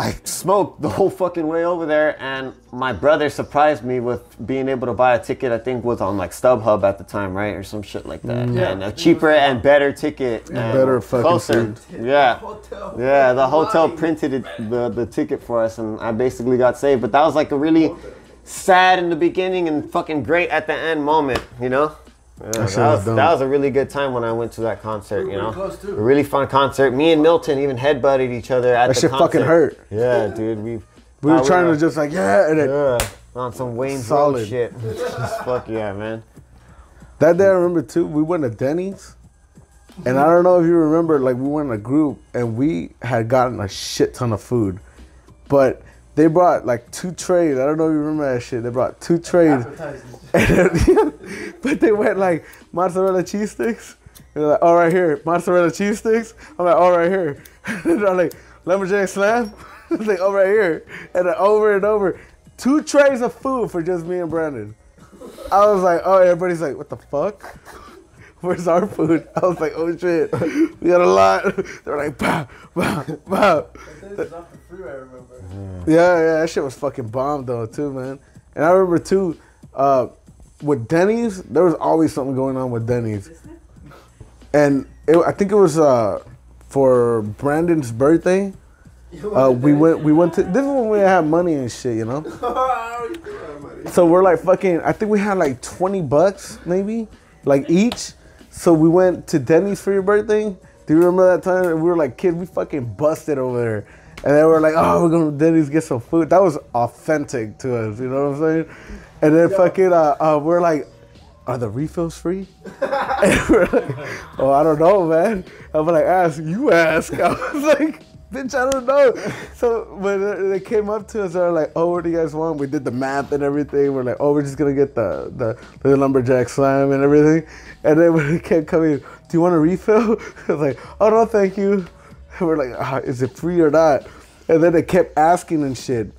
I 0.00 0.16
smoked 0.24 0.80
the 0.80 0.88
whole 0.88 1.10
fucking 1.10 1.46
way 1.46 1.66
over 1.66 1.84
there, 1.84 2.18
and 2.22 2.54
my 2.72 2.90
brother 2.90 3.28
surprised 3.28 3.84
me 3.84 4.00
with 4.00 4.22
being 4.46 4.66
able 4.66 4.86
to 4.86 4.94
buy 4.94 5.14
a 5.14 5.22
ticket. 5.22 5.52
I 5.52 5.58
think 5.58 5.84
was 5.84 6.00
on 6.00 6.16
like 6.16 6.30
StubHub 6.30 6.84
at 6.84 6.96
the 6.96 7.04
time, 7.04 7.34
right, 7.34 7.54
or 7.54 7.62
some 7.62 7.82
shit 7.82 8.06
like 8.06 8.22
that, 8.22 8.48
mm. 8.48 8.58
and 8.58 8.82
a 8.82 8.92
cheaper 8.92 9.30
and 9.30 9.60
better 9.60 9.92
ticket, 9.92 10.48
and 10.48 10.56
better 10.72 11.02
fucking 11.02 11.22
closer. 11.22 11.74
food. 11.74 12.06
Yeah, 12.06 12.38
Hotel. 12.38 12.96
yeah. 12.98 13.34
The 13.34 13.46
hotel 13.46 13.90
printed 13.90 14.32
it, 14.32 14.44
the 14.70 14.88
the 14.88 15.04
ticket 15.04 15.42
for 15.42 15.62
us, 15.62 15.76
and 15.76 16.00
I 16.00 16.12
basically 16.12 16.56
got 16.56 16.78
saved. 16.78 17.02
But 17.02 17.12
that 17.12 17.20
was 17.22 17.34
like 17.34 17.50
a 17.50 17.58
really 17.58 17.94
sad 18.44 18.98
in 18.98 19.10
the 19.10 19.16
beginning 19.16 19.68
and 19.68 19.90
fucking 19.90 20.22
great 20.22 20.48
at 20.48 20.66
the 20.66 20.72
end 20.74 21.04
moment, 21.04 21.42
you 21.60 21.68
know. 21.68 21.94
Yeah, 22.42 22.50
that, 22.52 22.70
shit 22.70 22.78
was 22.78 23.06
was, 23.06 23.16
that 23.16 23.32
was 23.32 23.40
a 23.42 23.46
really 23.46 23.70
good 23.70 23.90
time 23.90 24.14
when 24.14 24.24
I 24.24 24.32
went 24.32 24.52
to 24.52 24.62
that 24.62 24.80
concert, 24.82 25.26
We 25.26 25.32
you 25.32 25.38
know. 25.38 25.52
close, 25.52 25.78
too. 25.78 25.90
A 25.90 26.00
really 26.00 26.22
fun 26.24 26.48
concert. 26.48 26.92
Me 26.92 27.12
and 27.12 27.22
Milton 27.22 27.58
even 27.58 27.76
headbutted 27.76 28.30
each 28.32 28.50
other 28.50 28.74
at 28.74 28.86
That 28.88 28.94
the 28.94 29.00
shit 29.00 29.10
concert. 29.10 29.24
fucking 29.26 29.42
hurt. 29.46 29.78
Yeah, 29.90 30.28
dude. 30.28 30.58
We 30.58 30.70
We 31.22 31.32
were 31.32 31.38
thought 31.38 31.46
trying 31.46 31.72
to 31.72 31.78
just 31.78 31.96
like, 31.98 32.12
yeah, 32.12 32.48
and 32.50 32.58
then 32.58 32.68
yeah 32.70 32.98
on 33.36 33.52
some 33.52 33.76
Wayne's 33.76 34.06
Solid. 34.06 34.48
Shit. 34.48 34.72
Just 34.80 35.44
fuck 35.44 35.68
yeah, 35.68 35.92
man. 35.92 36.22
That 37.18 37.36
day 37.36 37.44
I 37.44 37.48
remember 37.48 37.82
too, 37.82 38.06
we 38.06 38.22
went 38.22 38.42
to 38.42 38.50
Denny's. 38.50 39.16
And 40.06 40.18
I 40.18 40.24
don't 40.26 40.44
know 40.44 40.58
if 40.58 40.64
you 40.66 40.72
remember, 40.74 41.18
like 41.18 41.36
we 41.36 41.46
went 41.46 41.68
in 41.68 41.74
a 41.74 41.78
group 41.78 42.22
and 42.32 42.56
we 42.56 42.90
had 43.02 43.28
gotten 43.28 43.60
a 43.60 43.68
shit 43.68 44.14
ton 44.14 44.32
of 44.32 44.40
food. 44.40 44.80
But 45.48 45.82
they 46.14 46.26
brought 46.26 46.66
like 46.66 46.90
two 46.90 47.12
trays. 47.12 47.58
I 47.58 47.66
don't 47.66 47.78
know 47.78 47.88
if 47.88 47.92
you 47.92 47.98
remember 47.98 48.34
that 48.34 48.42
shit. 48.42 48.62
They 48.62 48.70
brought 48.70 49.00
two 49.00 49.18
trays. 49.18 49.64
But 51.62 51.80
they 51.80 51.92
went 51.92 52.18
like 52.18 52.44
mozzarella 52.72 53.22
cheese 53.22 53.52
sticks. 53.52 53.96
And 54.34 54.42
they're 54.42 54.50
like, 54.52 54.62
all 54.62 54.76
right 54.76 54.92
here, 54.92 55.20
mozzarella 55.24 55.70
cheese 55.70 55.98
sticks. 55.98 56.34
I'm 56.58 56.64
like, 56.64 56.76
all 56.76 56.96
right 56.96 57.10
here. 57.10 57.42
And 57.66 58.00
they're 58.00 58.14
like, 58.14 58.32
lumberjack 58.64 59.08
slam. 59.08 59.52
It's 59.90 60.06
like, 60.06 60.20
all 60.20 60.32
right 60.32 60.46
here. 60.46 60.86
And 61.14 61.26
then 61.26 61.34
over 61.36 61.74
and 61.74 61.84
over, 61.84 62.18
two 62.56 62.82
trays 62.82 63.20
of 63.20 63.34
food 63.34 63.70
for 63.70 63.82
just 63.82 64.06
me 64.06 64.20
and 64.20 64.30
Brandon. 64.30 64.74
I 65.52 65.66
was 65.66 65.82
like, 65.82 66.00
oh, 66.04 66.18
everybody's 66.18 66.60
like, 66.60 66.76
what 66.76 66.88
the 66.88 66.96
fuck? 66.96 67.58
Where's 68.40 68.66
our 68.66 68.86
food? 68.86 69.28
I 69.36 69.46
was 69.46 69.60
like, 69.60 69.72
oh 69.76 69.96
shit, 69.96 70.32
we 70.80 70.88
got 70.88 71.00
a 71.00 71.06
lot. 71.06 71.56
They're 71.84 71.96
like, 71.96 72.18
pow, 72.18 72.48
pow, 72.74 73.02
pow. 73.28 73.66
This 74.00 74.30
the 74.30 74.44
freeway, 74.68 74.90
I 74.90 74.94
remember. 74.94 75.84
Yeah, 75.86 75.94
yeah, 75.94 76.40
that 76.40 76.50
shit 76.50 76.62
was 76.62 76.74
fucking 76.74 77.08
bomb 77.08 77.44
though 77.44 77.66
too, 77.66 77.92
man. 77.92 78.18
And 78.54 78.64
I 78.64 78.70
remember 78.70 78.98
too, 78.98 79.38
uh, 79.74 80.08
with 80.62 80.88
Denny's, 80.88 81.42
there 81.44 81.64
was 81.64 81.74
always 81.74 82.12
something 82.12 82.34
going 82.34 82.56
on 82.56 82.70
with 82.70 82.86
Denny's. 82.86 83.30
And 84.52 84.86
it, 85.06 85.16
I 85.16 85.32
think 85.32 85.52
it 85.52 85.56
was 85.56 85.78
uh, 85.78 86.22
for 86.68 87.22
Brandon's 87.22 87.92
birthday. 87.92 88.52
Uh, 89.34 89.50
we 89.50 89.72
went, 89.72 90.00
we 90.00 90.12
went 90.12 90.34
to. 90.34 90.42
This 90.44 90.62
is 90.62 90.68
when 90.68 90.88
we 90.88 90.98
had 90.98 91.26
money 91.26 91.54
and 91.54 91.70
shit, 91.70 91.96
you 91.96 92.04
know. 92.04 92.22
So 93.92 94.04
we're 94.04 94.22
like 94.22 94.40
fucking. 94.40 94.82
I 94.82 94.92
think 94.92 95.10
we 95.10 95.18
had 95.18 95.38
like 95.38 95.62
twenty 95.62 96.02
bucks 96.02 96.58
maybe, 96.66 97.08
like 97.44 97.68
each. 97.70 98.12
So 98.50 98.74
we 98.74 98.88
went 98.88 99.28
to 99.28 99.38
Denny's 99.38 99.80
for 99.80 99.92
your 99.92 100.02
birthday. 100.02 100.44
Do 100.44 100.94
you 100.94 100.96
remember 100.96 101.36
that 101.36 101.42
time? 101.42 101.66
We 101.76 101.82
were 101.82 101.96
like 101.96 102.16
kid, 102.16 102.34
We 102.34 102.46
fucking 102.46 102.94
busted 102.94 103.38
over 103.38 103.60
there, 103.60 103.76
and 104.24 104.36
then 104.36 104.44
we're 104.46 104.60
like, 104.60 104.74
oh, 104.76 105.04
we're 105.04 105.08
going 105.08 105.30
to 105.30 105.38
Denny's 105.38 105.70
get 105.70 105.84
some 105.84 106.00
food. 106.00 106.30
That 106.30 106.42
was 106.42 106.58
authentic 106.74 107.58
to 107.58 107.76
us. 107.76 108.00
You 108.00 108.08
know 108.08 108.30
what 108.30 108.42
I'm 108.42 108.66
saying? 108.66 108.76
And 109.22 109.36
then 109.36 109.50
fucking, 109.50 109.92
uh, 109.92 110.16
uh, 110.20 110.40
we're 110.42 110.60
like, 110.60 110.88
are 111.46 111.58
the 111.58 111.68
refills 111.68 112.18
free? 112.18 112.46
and 112.82 113.48
we're 113.48 113.66
like, 113.66 114.08
oh, 114.38 114.50
I 114.50 114.62
don't 114.62 114.78
know, 114.78 115.06
man. 115.06 115.44
I'm 115.72 115.86
like, 115.86 116.04
ask 116.04 116.42
you 116.42 116.72
ask. 116.72 117.12
I 117.20 117.28
was 117.52 117.62
like. 117.78 118.09
Bitch, 118.32 118.54
I 118.54 118.70
don't 118.70 118.86
know. 118.86 119.14
So 119.54 119.94
when 119.96 120.50
they 120.50 120.60
came 120.60 120.88
up 120.88 121.08
to 121.08 121.24
us, 121.24 121.32
they 121.32 121.40
were 121.40 121.50
like, 121.50 121.72
"Oh, 121.74 121.90
what 121.90 122.04
do 122.04 122.10
you 122.10 122.16
guys 122.16 122.34
want?" 122.34 122.58
We 122.58 122.68
did 122.68 122.84
the 122.84 122.90
math 122.92 123.32
and 123.32 123.42
everything. 123.42 123.92
We're 123.92 124.04
like, 124.04 124.18
"Oh, 124.20 124.32
we're 124.32 124.42
just 124.42 124.56
gonna 124.56 124.72
get 124.74 124.94
the 124.94 125.32
the, 125.36 125.58
the 125.82 125.96
lumberjack 125.96 126.48
slam 126.48 126.92
and 126.92 127.02
everything." 127.02 127.46
And 127.84 128.00
then 128.00 128.14
when 128.14 128.36
it 128.36 128.44
kept 128.44 128.68
coming, 128.68 128.98
"Do 128.98 129.04
you 129.32 129.40
want 129.40 129.54
a 129.54 129.58
refill?" 129.58 130.12
I 130.48 130.52
was 130.52 130.60
like, 130.60 130.78
"Oh 131.00 131.10
no, 131.10 131.26
thank 131.26 131.56
you." 131.56 131.86
And 132.38 132.48
we're 132.48 132.56
like, 132.56 132.78
ah, 132.78 132.98
"Is 132.98 133.20
it 133.22 133.36
free 133.36 133.60
or 133.60 133.70
not?" 133.70 134.06
And 134.48 134.62
then 134.62 134.72
they 134.72 134.82
kept 134.82 135.18
asking 135.18 135.62
and 135.64 135.76
shit. 135.76 136.12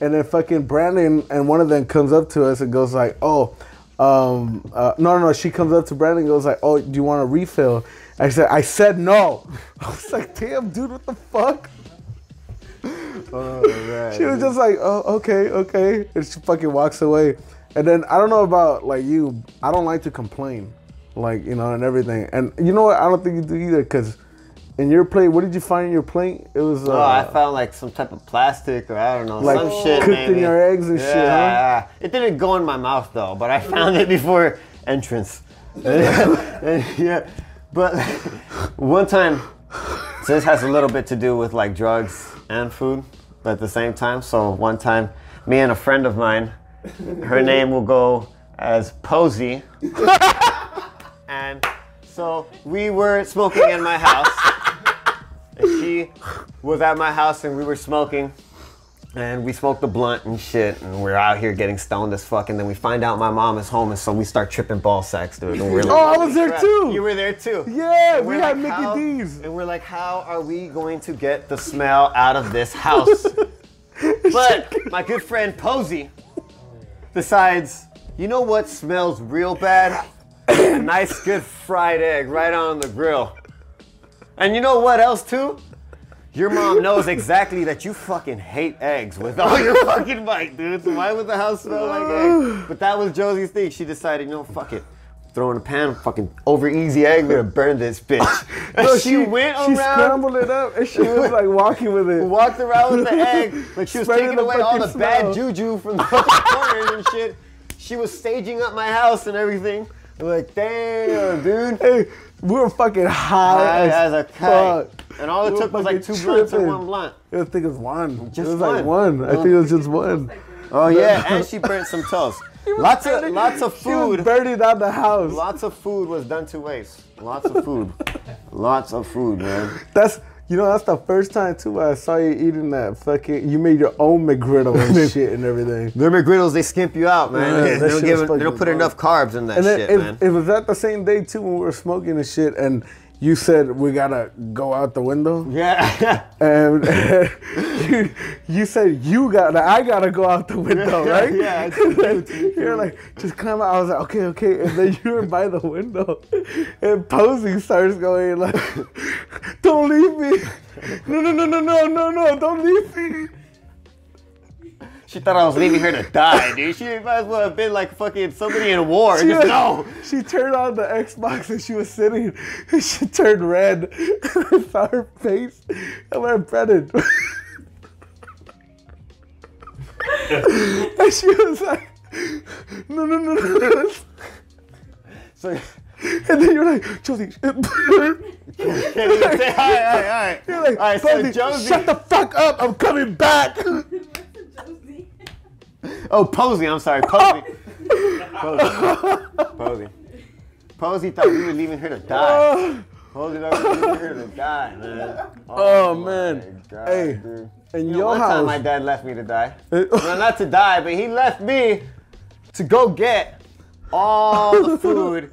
And 0.00 0.14
then 0.14 0.24
fucking 0.24 0.66
Brandon 0.66 1.24
and 1.30 1.48
one 1.48 1.60
of 1.60 1.68
them 1.68 1.84
comes 1.84 2.12
up 2.12 2.28
to 2.30 2.44
us 2.44 2.60
and 2.60 2.72
goes 2.72 2.94
like, 2.94 3.16
"Oh, 3.22 3.56
um, 3.98 4.70
uh, 4.72 4.94
no, 4.98 5.18
no, 5.18 5.26
no." 5.26 5.32
She 5.32 5.50
comes 5.50 5.72
up 5.72 5.86
to 5.86 5.96
Brandon 5.96 6.20
and 6.24 6.28
goes 6.28 6.44
like, 6.46 6.60
"Oh, 6.62 6.80
do 6.80 6.94
you 6.94 7.02
want 7.02 7.22
a 7.22 7.26
refill?" 7.26 7.84
I 8.18 8.28
said, 8.30 8.48
"I 8.48 8.60
said 8.62 8.98
no." 8.98 9.46
I 9.80 9.88
was 9.90 10.12
like, 10.12 10.34
"Damn, 10.38 10.70
dude, 10.70 10.90
what 10.90 11.04
the 11.06 11.14
fuck?" 11.14 11.70
She 12.82 14.24
was 14.24 14.40
just 14.40 14.56
like, 14.58 14.76
"Oh, 14.80 15.02
okay, 15.16 15.50
okay," 15.50 16.08
and 16.14 16.24
she 16.26 16.40
fucking 16.40 16.72
walks 16.72 17.02
away. 17.02 17.36
And 17.74 17.86
then 17.86 18.04
I 18.04 18.16
don't 18.18 18.30
know 18.30 18.44
about 18.44 18.84
like 18.84 19.04
you. 19.04 19.42
I 19.62 19.70
don't 19.72 19.84
like 19.84 20.02
to 20.04 20.10
complain, 20.10 20.72
like 21.14 21.44
you 21.44 21.54
know, 21.54 21.74
and 21.74 21.82
everything. 21.82 22.28
And 22.32 22.52
you 22.58 22.72
know 22.72 22.84
what? 22.84 22.96
I 22.98 23.08
don't 23.08 23.22
think 23.22 23.36
you 23.36 23.42
do 23.42 23.56
either, 23.56 23.84
cause 23.84 24.16
in 24.78 24.90
your 24.90 25.04
plate, 25.04 25.28
what 25.28 25.42
did 25.42 25.54
you 25.54 25.60
find 25.60 25.86
in 25.86 25.92
your 25.92 26.02
plate? 26.02 26.46
It 26.54 26.60
was 26.60 26.86
uh, 26.88 26.92
Oh, 26.92 27.00
I 27.00 27.24
found 27.32 27.54
like 27.54 27.72
some 27.72 27.90
type 27.90 28.12
of 28.12 28.24
plastic 28.26 28.90
or 28.90 28.98
I 28.98 29.16
don't 29.18 29.26
know, 29.26 29.40
Like 29.40 29.58
some 29.58 29.82
shit. 29.82 30.02
cooked 30.02 30.18
in 30.18 30.38
your 30.38 30.70
eggs 30.70 30.88
and 30.88 30.98
yeah, 30.98 31.12
shit, 31.12 31.28
huh? 31.28 31.86
It 32.00 32.12
didn't 32.12 32.36
go 32.36 32.56
in 32.56 32.64
my 32.64 32.76
mouth 32.76 33.10
though, 33.12 33.34
but 33.34 33.50
I 33.50 33.60
found 33.74 33.96
it 33.96 34.08
before 34.08 34.58
entrance. 34.86 35.42
And, 35.76 35.84
yeah, 36.98 37.28
but 37.76 37.94
one 38.76 39.06
time, 39.06 39.42
so 40.24 40.34
this 40.34 40.44
has 40.44 40.62
a 40.62 40.68
little 40.68 40.88
bit 40.88 41.06
to 41.08 41.14
do 41.14 41.36
with 41.36 41.52
like 41.52 41.76
drugs 41.76 42.34
and 42.48 42.72
food, 42.72 43.04
but 43.42 43.50
at 43.50 43.58
the 43.60 43.68
same 43.68 43.92
time. 43.92 44.22
So 44.22 44.50
one 44.52 44.78
time, 44.78 45.10
me 45.46 45.58
and 45.58 45.70
a 45.70 45.74
friend 45.74 46.06
of 46.06 46.16
mine, 46.16 46.50
her 47.22 47.42
name 47.42 47.70
will 47.70 47.84
go 47.84 48.28
as 48.58 48.92
Posey, 49.02 49.62
and 51.28 51.62
so 52.02 52.46
we 52.64 52.88
were 52.88 53.22
smoking 53.24 53.68
in 53.70 53.82
my 53.82 53.98
house. 53.98 54.28
She 55.58 56.10
was 56.60 56.82
at 56.82 56.98
my 56.98 57.10
house 57.10 57.44
and 57.44 57.56
we 57.56 57.64
were 57.64 57.76
smoking. 57.76 58.30
And 59.16 59.42
we 59.44 59.54
smoked 59.54 59.80
the 59.80 59.86
blunt 59.86 60.26
and 60.26 60.38
shit, 60.38 60.80
and 60.82 61.02
we're 61.02 61.14
out 61.14 61.38
here 61.38 61.54
getting 61.54 61.78
stoned 61.78 62.12
as 62.12 62.22
fuck. 62.22 62.50
And 62.50 62.58
then 62.58 62.66
we 62.66 62.74
find 62.74 63.02
out 63.02 63.18
my 63.18 63.30
mom 63.30 63.56
is 63.56 63.66
home, 63.66 63.88
and 63.88 63.98
so 63.98 64.12
we 64.12 64.24
start 64.24 64.50
tripping 64.50 64.78
ball 64.78 65.02
sacks, 65.02 65.38
dude. 65.38 65.58
And 65.58 65.72
we're 65.72 65.82
like, 65.84 65.90
Oh, 65.98 66.12
I 66.14 66.18
was 66.18 66.34
there 66.34 66.48
"Crap." 66.48 66.60
too. 66.60 66.90
You 66.92 67.00
were 67.00 67.14
there 67.14 67.32
too. 67.32 67.64
Yeah, 67.66 68.20
we 68.20 68.34
had 68.34 68.42
like, 68.42 68.56
Mickey 68.58 68.68
how- 68.70 68.94
D's. 68.94 69.38
And 69.40 69.54
we're 69.54 69.64
like, 69.64 69.80
how 69.80 70.22
are 70.28 70.42
we 70.42 70.68
going 70.68 71.00
to 71.00 71.14
get 71.14 71.48
the 71.48 71.56
smell 71.56 72.12
out 72.14 72.36
of 72.36 72.52
this 72.52 72.74
house? 72.74 73.24
but 74.32 74.70
my 74.90 75.02
good 75.02 75.22
friend 75.22 75.56
Posey 75.56 76.10
decides, 77.14 77.86
you 78.18 78.28
know 78.28 78.42
what 78.42 78.68
smells 78.68 79.22
real 79.22 79.54
bad? 79.54 80.04
A 80.48 80.78
nice 80.78 81.20
good 81.24 81.42
fried 81.42 82.02
egg 82.02 82.28
right 82.28 82.52
on 82.52 82.80
the 82.80 82.88
grill. 82.88 83.34
And 84.36 84.54
you 84.54 84.60
know 84.60 84.78
what 84.80 85.00
else 85.00 85.22
too? 85.22 85.58
Your 86.36 86.50
mom 86.50 86.82
knows 86.82 87.08
exactly 87.08 87.64
that 87.64 87.86
you 87.86 87.94
fucking 87.94 88.38
hate 88.38 88.76
eggs 88.82 89.18
with 89.18 89.40
all 89.40 89.58
your 89.58 89.74
fucking 89.86 90.22
might, 90.22 90.54
dude. 90.54 90.84
So 90.84 90.92
why 90.94 91.10
would 91.10 91.26
the 91.26 91.36
house 91.36 91.62
smell 91.62 91.86
like 91.86 92.02
eggs? 92.02 92.64
But 92.68 92.78
that 92.80 92.98
was 92.98 93.12
Josie's 93.12 93.50
thing. 93.50 93.70
She 93.70 93.86
decided, 93.86 94.24
you 94.24 94.34
know, 94.34 94.44
fuck 94.44 94.74
it. 94.74 94.84
Throw 95.32 95.50
in 95.50 95.56
a 95.56 95.60
pan, 95.60 95.94
fucking 95.94 96.30
over 96.46 96.68
easy 96.68 97.06
egg, 97.06 97.24
we're 97.26 97.36
gonna 97.42 97.50
burn 97.50 97.78
this 97.78 98.00
bitch. 98.00 98.46
And 98.76 98.86
No, 98.86 98.98
she, 98.98 99.16
went 99.16 99.56
around. 99.56 99.70
she 99.70 99.76
scrambled 99.76 100.36
it 100.36 100.50
up, 100.50 100.76
and 100.76 100.86
she 100.86 101.00
was 101.02 101.30
like 101.30 101.46
walking 101.46 101.94
with 101.94 102.10
it. 102.10 102.22
walked 102.22 102.60
around 102.60 102.96
with 102.96 103.04
the 103.04 103.12
egg, 103.12 103.54
like 103.74 103.88
she 103.88 103.98
was 103.98 104.06
Spreading 104.06 104.26
taking 104.26 104.38
away 104.38 104.56
all 104.60 104.78
the 104.78 104.86
fucking 104.88 104.98
bad 105.00 105.34
juju 105.34 105.78
from 105.78 105.96
the 105.96 106.04
fucking 106.04 106.44
corners 106.52 106.90
and 106.90 107.08
shit. 107.08 107.36
She 107.78 107.96
was 107.96 108.16
staging 108.18 108.60
up 108.60 108.74
my 108.74 108.92
house 108.92 109.26
and 109.26 109.36
everything. 109.36 109.86
We're 110.18 110.36
like, 110.36 110.54
damn, 110.54 111.42
dude. 111.42 111.78
Hey, 111.80 112.06
we 112.42 112.52
were 112.52 112.70
fucking 112.70 113.06
high, 113.06 113.10
High 113.64 113.86
as, 113.86 113.92
as 113.92 114.12
a 114.12 114.24
kite. 114.24 114.90
fuck. 114.90 115.20
And 115.20 115.30
all 115.30 115.46
it 115.46 115.54
We 115.54 115.58
took 115.60 115.72
was 115.72 115.84
like 115.84 116.02
two 116.04 116.14
blunts 116.22 116.52
and 116.52 116.66
one 116.66 116.86
blunt. 116.86 117.14
I 117.32 117.44
think 117.44 117.64
it 117.64 117.68
was 117.68 117.78
one. 117.78 118.30
Just 118.32 118.48
it 118.48 118.52
was 118.52 118.60
like 118.60 118.84
one. 118.84 119.18
one. 119.20 119.28
I 119.30 119.34
think 119.34 119.46
it 119.46 119.56
was 119.56 119.70
just 119.70 119.88
one. 119.88 120.30
Oh 120.70 120.88
yeah, 120.88 121.24
and 121.34 121.44
she 121.44 121.58
burnt 121.58 121.86
some 121.86 122.02
toast. 122.04 122.42
Lots 122.78 123.06
of 123.06 123.30
lots 123.32 123.62
of 123.62 123.76
She 123.76 123.84
food. 123.84 124.24
burning 124.24 124.58
down 124.58 124.80
the 124.80 124.90
house. 124.90 125.32
Lots 125.32 125.62
of 125.62 125.72
food 125.72 126.08
was 126.08 126.24
done 126.26 126.46
to 126.46 126.58
waste. 126.58 127.02
Lots 127.20 127.46
of 127.46 127.64
food. 127.64 127.92
Lots 128.50 128.92
of 128.92 129.06
food, 129.06 129.38
man. 129.38 129.80
That's 129.94 130.18
you 130.48 130.56
know 130.56 130.66
that's 130.66 130.84
the 130.84 130.96
first 130.96 131.32
time 131.32 131.56
too 131.56 131.80
I 131.80 131.94
saw 131.94 132.16
you 132.16 132.30
eating 132.30 132.70
that 132.70 132.98
fucking. 132.98 133.48
You 133.48 133.58
made 133.58 133.80
your 133.80 133.94
own 133.98 134.26
McGriddle 134.26 134.76
and 134.78 135.10
shit 135.12 135.32
and 135.32 135.44
everything. 135.44 135.90
Their 135.96 136.10
McGriddles, 136.10 136.52
they 136.52 136.62
skimp 136.62 136.94
you 136.94 137.08
out, 137.08 137.32
man. 137.32 137.64
Yeah, 137.64 137.74
they, 137.74 137.78
that 137.78 137.88
don't 137.88 138.04
give 138.04 138.28
they 138.28 138.44
don't 138.44 138.56
put 138.58 138.68
enough 138.68 138.96
carbs 138.96 139.34
in 139.34 139.46
that 139.46 139.58
And 139.58 139.66
then 139.66 139.78
shit, 139.80 139.90
it, 139.90 139.98
man. 139.98 140.18
it 140.20 140.28
was 140.30 140.48
at 140.48 140.66
the 140.66 140.74
same 140.74 141.04
day 141.04 141.24
too 141.24 141.42
when 141.42 141.54
we 141.54 141.60
were 141.60 141.72
smoking 141.72 142.12
and 142.12 142.26
shit, 142.26 142.56
and 142.56 142.84
you 143.18 143.34
said 143.34 143.70
we 143.70 143.92
gotta 143.92 144.30
go 144.52 144.74
out 144.74 144.94
the 144.94 145.02
window, 145.02 145.48
Yeah. 145.50 146.24
and 146.40 146.84
you, 147.90 148.10
you 148.48 148.66
said 148.66 149.02
you 149.02 149.32
gotta, 149.32 149.62
I 149.62 149.82
gotta 149.82 150.10
go 150.10 150.28
out 150.28 150.48
the 150.48 150.58
window, 150.60 151.04
Yeah, 151.06 151.10
right? 151.10 151.34
yeah, 151.34 151.62
I 151.64 151.70
told 151.70 151.96
you 151.96 152.22
to. 152.22 152.54
You're 152.60 152.76
like, 152.76 152.98
just 153.18 153.36
climb 153.36 153.62
out. 153.62 153.74
I 153.74 153.80
was 153.80 153.90
like, 153.90 154.00
okay, 154.00 154.22
okay, 154.26 154.60
and 154.60 154.78
then 154.78 154.98
you 155.02 155.12
were 155.12 155.22
by 155.22 155.48
the 155.48 155.60
window, 155.60 156.20
and 156.82 157.08
Posey 157.08 157.58
starts 157.60 157.96
going 157.96 158.38
like, 158.38 158.56
don't 159.62 159.88
leave 159.88 160.16
me, 160.18 160.42
no, 161.06 161.20
no, 161.22 161.32
no, 161.32 161.46
no, 161.46 161.60
no, 161.60 161.86
no, 161.86 162.10
no, 162.10 162.38
don't 162.38 162.64
leave 162.64 162.96
me. 162.96 163.28
She 165.06 165.20
thought 165.20 165.36
I 165.36 165.46
was 165.46 165.56
leaving 165.56 165.80
her 165.80 165.92
to 165.92 166.02
die, 166.12 166.54
dude. 166.54 166.74
She 166.76 166.84
might 166.98 167.18
as 167.20 167.26
well 167.26 167.40
have 167.42 167.56
been 167.56 167.72
like 167.72 167.94
fucking 167.96 168.32
somebody 168.32 168.70
in 168.70 168.88
war. 168.88 169.18
She, 169.18 169.26
Just 169.28 169.46
no. 169.46 169.86
she 170.02 170.22
turned 170.22 170.54
on 170.54 170.74
the 170.74 170.82
Xbox 170.82 171.48
and 171.50 171.60
she 171.62 171.74
was 171.74 171.88
sitting. 171.88 172.36
And 172.72 172.82
she 172.84 173.06
turned 173.06 173.48
red. 173.48 173.88
I 173.92 174.64
saw 174.70 174.88
her 174.88 175.08
face. 175.20 175.62
I 176.12 176.18
went, 176.18 176.48
Brandon. 176.48 176.90
and 180.30 181.12
she 181.12 181.26
was 181.28 181.60
like, 181.60 181.88
no, 182.88 183.04
no, 183.06 183.18
no, 183.18 183.34
no. 183.34 183.58
no." 183.58 183.90
So 185.34 185.50
And 185.50 186.40
then 186.42 186.52
you're 186.52 186.64
like, 186.64 187.02
Josie. 187.02 187.30
say 187.30 187.40
hi, 188.58 189.52
hi, 189.56 190.02
hi. 190.02 190.40
You're 190.48 190.62
like, 190.62 190.78
All 190.80 190.86
right, 190.86 191.00
so 191.00 191.30
Josie. 191.30 191.68
shut 191.68 191.86
the 191.86 191.94
fuck 191.94 192.34
up. 192.34 192.60
I'm 192.60 192.74
coming 192.74 193.14
back. 193.14 193.56
Oh, 196.10 196.24
Posey. 196.24 196.66
I'm 196.66 196.78
sorry, 196.78 197.02
Posey. 197.02 197.42
Posey. 198.34 199.24
Posey. 199.58 199.88
Posey 200.78 201.10
thought 201.10 201.26
we 201.26 201.44
were 201.44 201.52
leaving 201.52 201.78
her 201.78 201.88
to 201.88 201.98
die. 201.98 202.78
Posey 203.12 203.38
thought 203.40 203.58
we 203.58 203.64
were 203.68 203.74
leaving 203.92 203.94
her 204.08 204.14
to 204.14 204.26
die, 204.36 204.76
man. 204.76 205.16
Oh, 205.48 205.90
oh, 205.90 205.94
my 205.94 206.10
man. 206.10 206.62
God, 206.68 206.88
Hey, 206.88 207.12
dude. 207.22 207.50
in 207.74 207.86
You 207.86 207.92
know, 207.92 207.96
your 207.98 208.06
one 208.06 208.18
time 208.20 208.46
my 208.46 208.58
dad 208.58 208.82
left 208.84 209.04
me 209.04 209.14
to 209.14 209.22
die. 209.22 209.54
no, 209.72 209.84
not 210.18 210.36
to 210.38 210.46
die, 210.46 210.80
but 210.82 210.92
he 210.92 211.08
left 211.08 211.40
me 211.40 211.82
to 212.52 212.62
go 212.64 212.88
get 212.88 213.40
all 213.92 214.60
the 214.62 214.76
food 214.78 215.30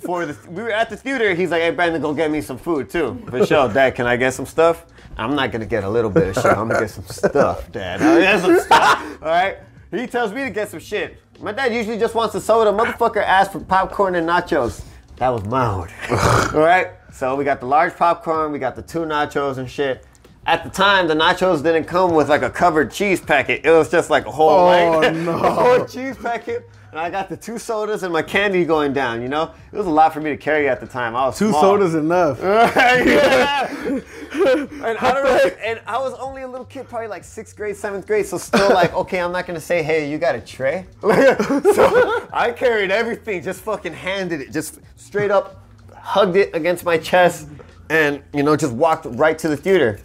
for 0.00 0.24
the. 0.26 0.36
We 0.48 0.62
were 0.62 0.70
at 0.72 0.88
the 0.90 0.96
theater. 0.96 1.34
He's 1.34 1.50
like, 1.50 1.60
"Hey, 1.62 1.70
Brandon, 1.70 2.00
go 2.00 2.14
get 2.14 2.30
me 2.30 2.40
some 2.40 2.56
food 2.58 2.88
too." 2.88 3.22
For 3.28 3.44
sure, 3.44 3.68
Dad. 3.72 3.94
Can 3.94 4.06
I 4.06 4.16
get 4.16 4.32
some 4.32 4.46
stuff? 4.46 4.86
I'm 5.18 5.34
not 5.36 5.52
gonna 5.52 5.66
get 5.66 5.84
a 5.84 5.88
little 5.90 6.10
bit 6.10 6.28
of 6.28 6.34
shit. 6.42 6.46
I'm 6.46 6.66
gonna 6.68 6.80
get 6.80 6.90
some 6.90 7.04
stuff, 7.04 7.70
Dad. 7.70 8.00
I'm 8.02 8.20
get 8.20 8.40
some 8.40 8.58
stuff. 8.58 9.18
All 9.22 9.28
right. 9.28 9.58
He 9.98 10.06
tells 10.06 10.32
me 10.32 10.44
to 10.44 10.50
get 10.50 10.70
some 10.70 10.80
shit. 10.80 11.18
My 11.40 11.52
dad 11.52 11.74
usually 11.74 11.98
just 11.98 12.14
wants 12.14 12.34
a 12.34 12.40
soda. 12.40 12.70
Motherfucker 12.70 13.22
asked 13.22 13.52
for 13.52 13.60
popcorn 13.60 14.14
and 14.14 14.28
nachos. 14.28 14.82
That 15.16 15.28
was 15.30 15.44
my 15.44 15.72
order. 15.74 15.92
All 16.54 16.60
right. 16.60 16.88
So 17.12 17.36
we 17.36 17.44
got 17.44 17.60
the 17.60 17.66
large 17.66 17.94
popcorn. 17.96 18.52
We 18.52 18.58
got 18.58 18.74
the 18.76 18.82
two 18.82 19.00
nachos 19.00 19.58
and 19.58 19.70
shit. 19.70 20.06
At 20.46 20.62
the 20.64 20.70
time, 20.70 21.08
the 21.08 21.14
nachos 21.14 21.62
didn't 21.62 21.84
come 21.84 22.14
with 22.14 22.28
like 22.28 22.42
a 22.42 22.50
covered 22.50 22.90
cheese 22.90 23.20
packet. 23.20 23.64
It 23.64 23.70
was 23.70 23.90
just 23.90 24.10
like 24.10 24.26
a 24.26 24.30
whole, 24.30 24.50
Oh, 24.50 24.98
like, 24.98 25.14
no. 25.14 25.32
a 25.38 25.50
whole 25.50 25.84
cheese 25.86 26.16
packet. 26.16 26.68
And 26.94 27.00
I 27.00 27.10
got 27.10 27.28
the 27.28 27.36
two 27.36 27.58
sodas 27.58 28.04
and 28.04 28.12
my 28.12 28.22
candy 28.22 28.64
going 28.64 28.92
down. 28.92 29.20
You 29.20 29.26
know, 29.26 29.50
it 29.72 29.76
was 29.76 29.88
a 29.88 29.90
lot 29.90 30.14
for 30.14 30.20
me 30.20 30.30
to 30.30 30.36
carry 30.36 30.68
at 30.68 30.78
the 30.78 30.86
time. 30.86 31.16
I 31.16 31.26
was 31.26 31.36
Two 31.36 31.48
small. 31.48 31.60
sodas 31.60 31.96
enough. 31.96 32.38
yeah. 32.42 33.66
and 33.68 34.96
I 34.98 35.12
don't 35.12 35.24
know. 35.24 35.50
And 35.64 35.80
I 35.88 35.98
was 35.98 36.14
only 36.20 36.42
a 36.42 36.46
little 36.46 36.66
kid, 36.66 36.88
probably 36.88 37.08
like 37.08 37.24
sixth 37.24 37.56
grade, 37.56 37.74
seventh 37.74 38.06
grade. 38.06 38.26
So 38.26 38.38
still 38.38 38.68
like, 38.68 38.94
okay, 39.02 39.18
I'm 39.18 39.32
not 39.32 39.44
gonna 39.44 39.60
say, 39.60 39.82
hey, 39.82 40.08
you 40.08 40.18
got 40.18 40.36
a 40.36 40.40
tray. 40.40 40.86
so 41.00 42.28
I 42.32 42.54
carried 42.56 42.92
everything, 42.92 43.42
just 43.42 43.62
fucking 43.62 43.92
handed 43.92 44.40
it, 44.40 44.52
just 44.52 44.78
straight 44.94 45.32
up, 45.32 45.64
hugged 45.92 46.36
it 46.36 46.54
against 46.54 46.84
my 46.84 46.96
chest, 46.96 47.48
and 47.90 48.22
you 48.32 48.44
know, 48.44 48.54
just 48.54 48.72
walked 48.72 49.06
right 49.06 49.36
to 49.40 49.48
the 49.48 49.56
theater. 49.56 49.98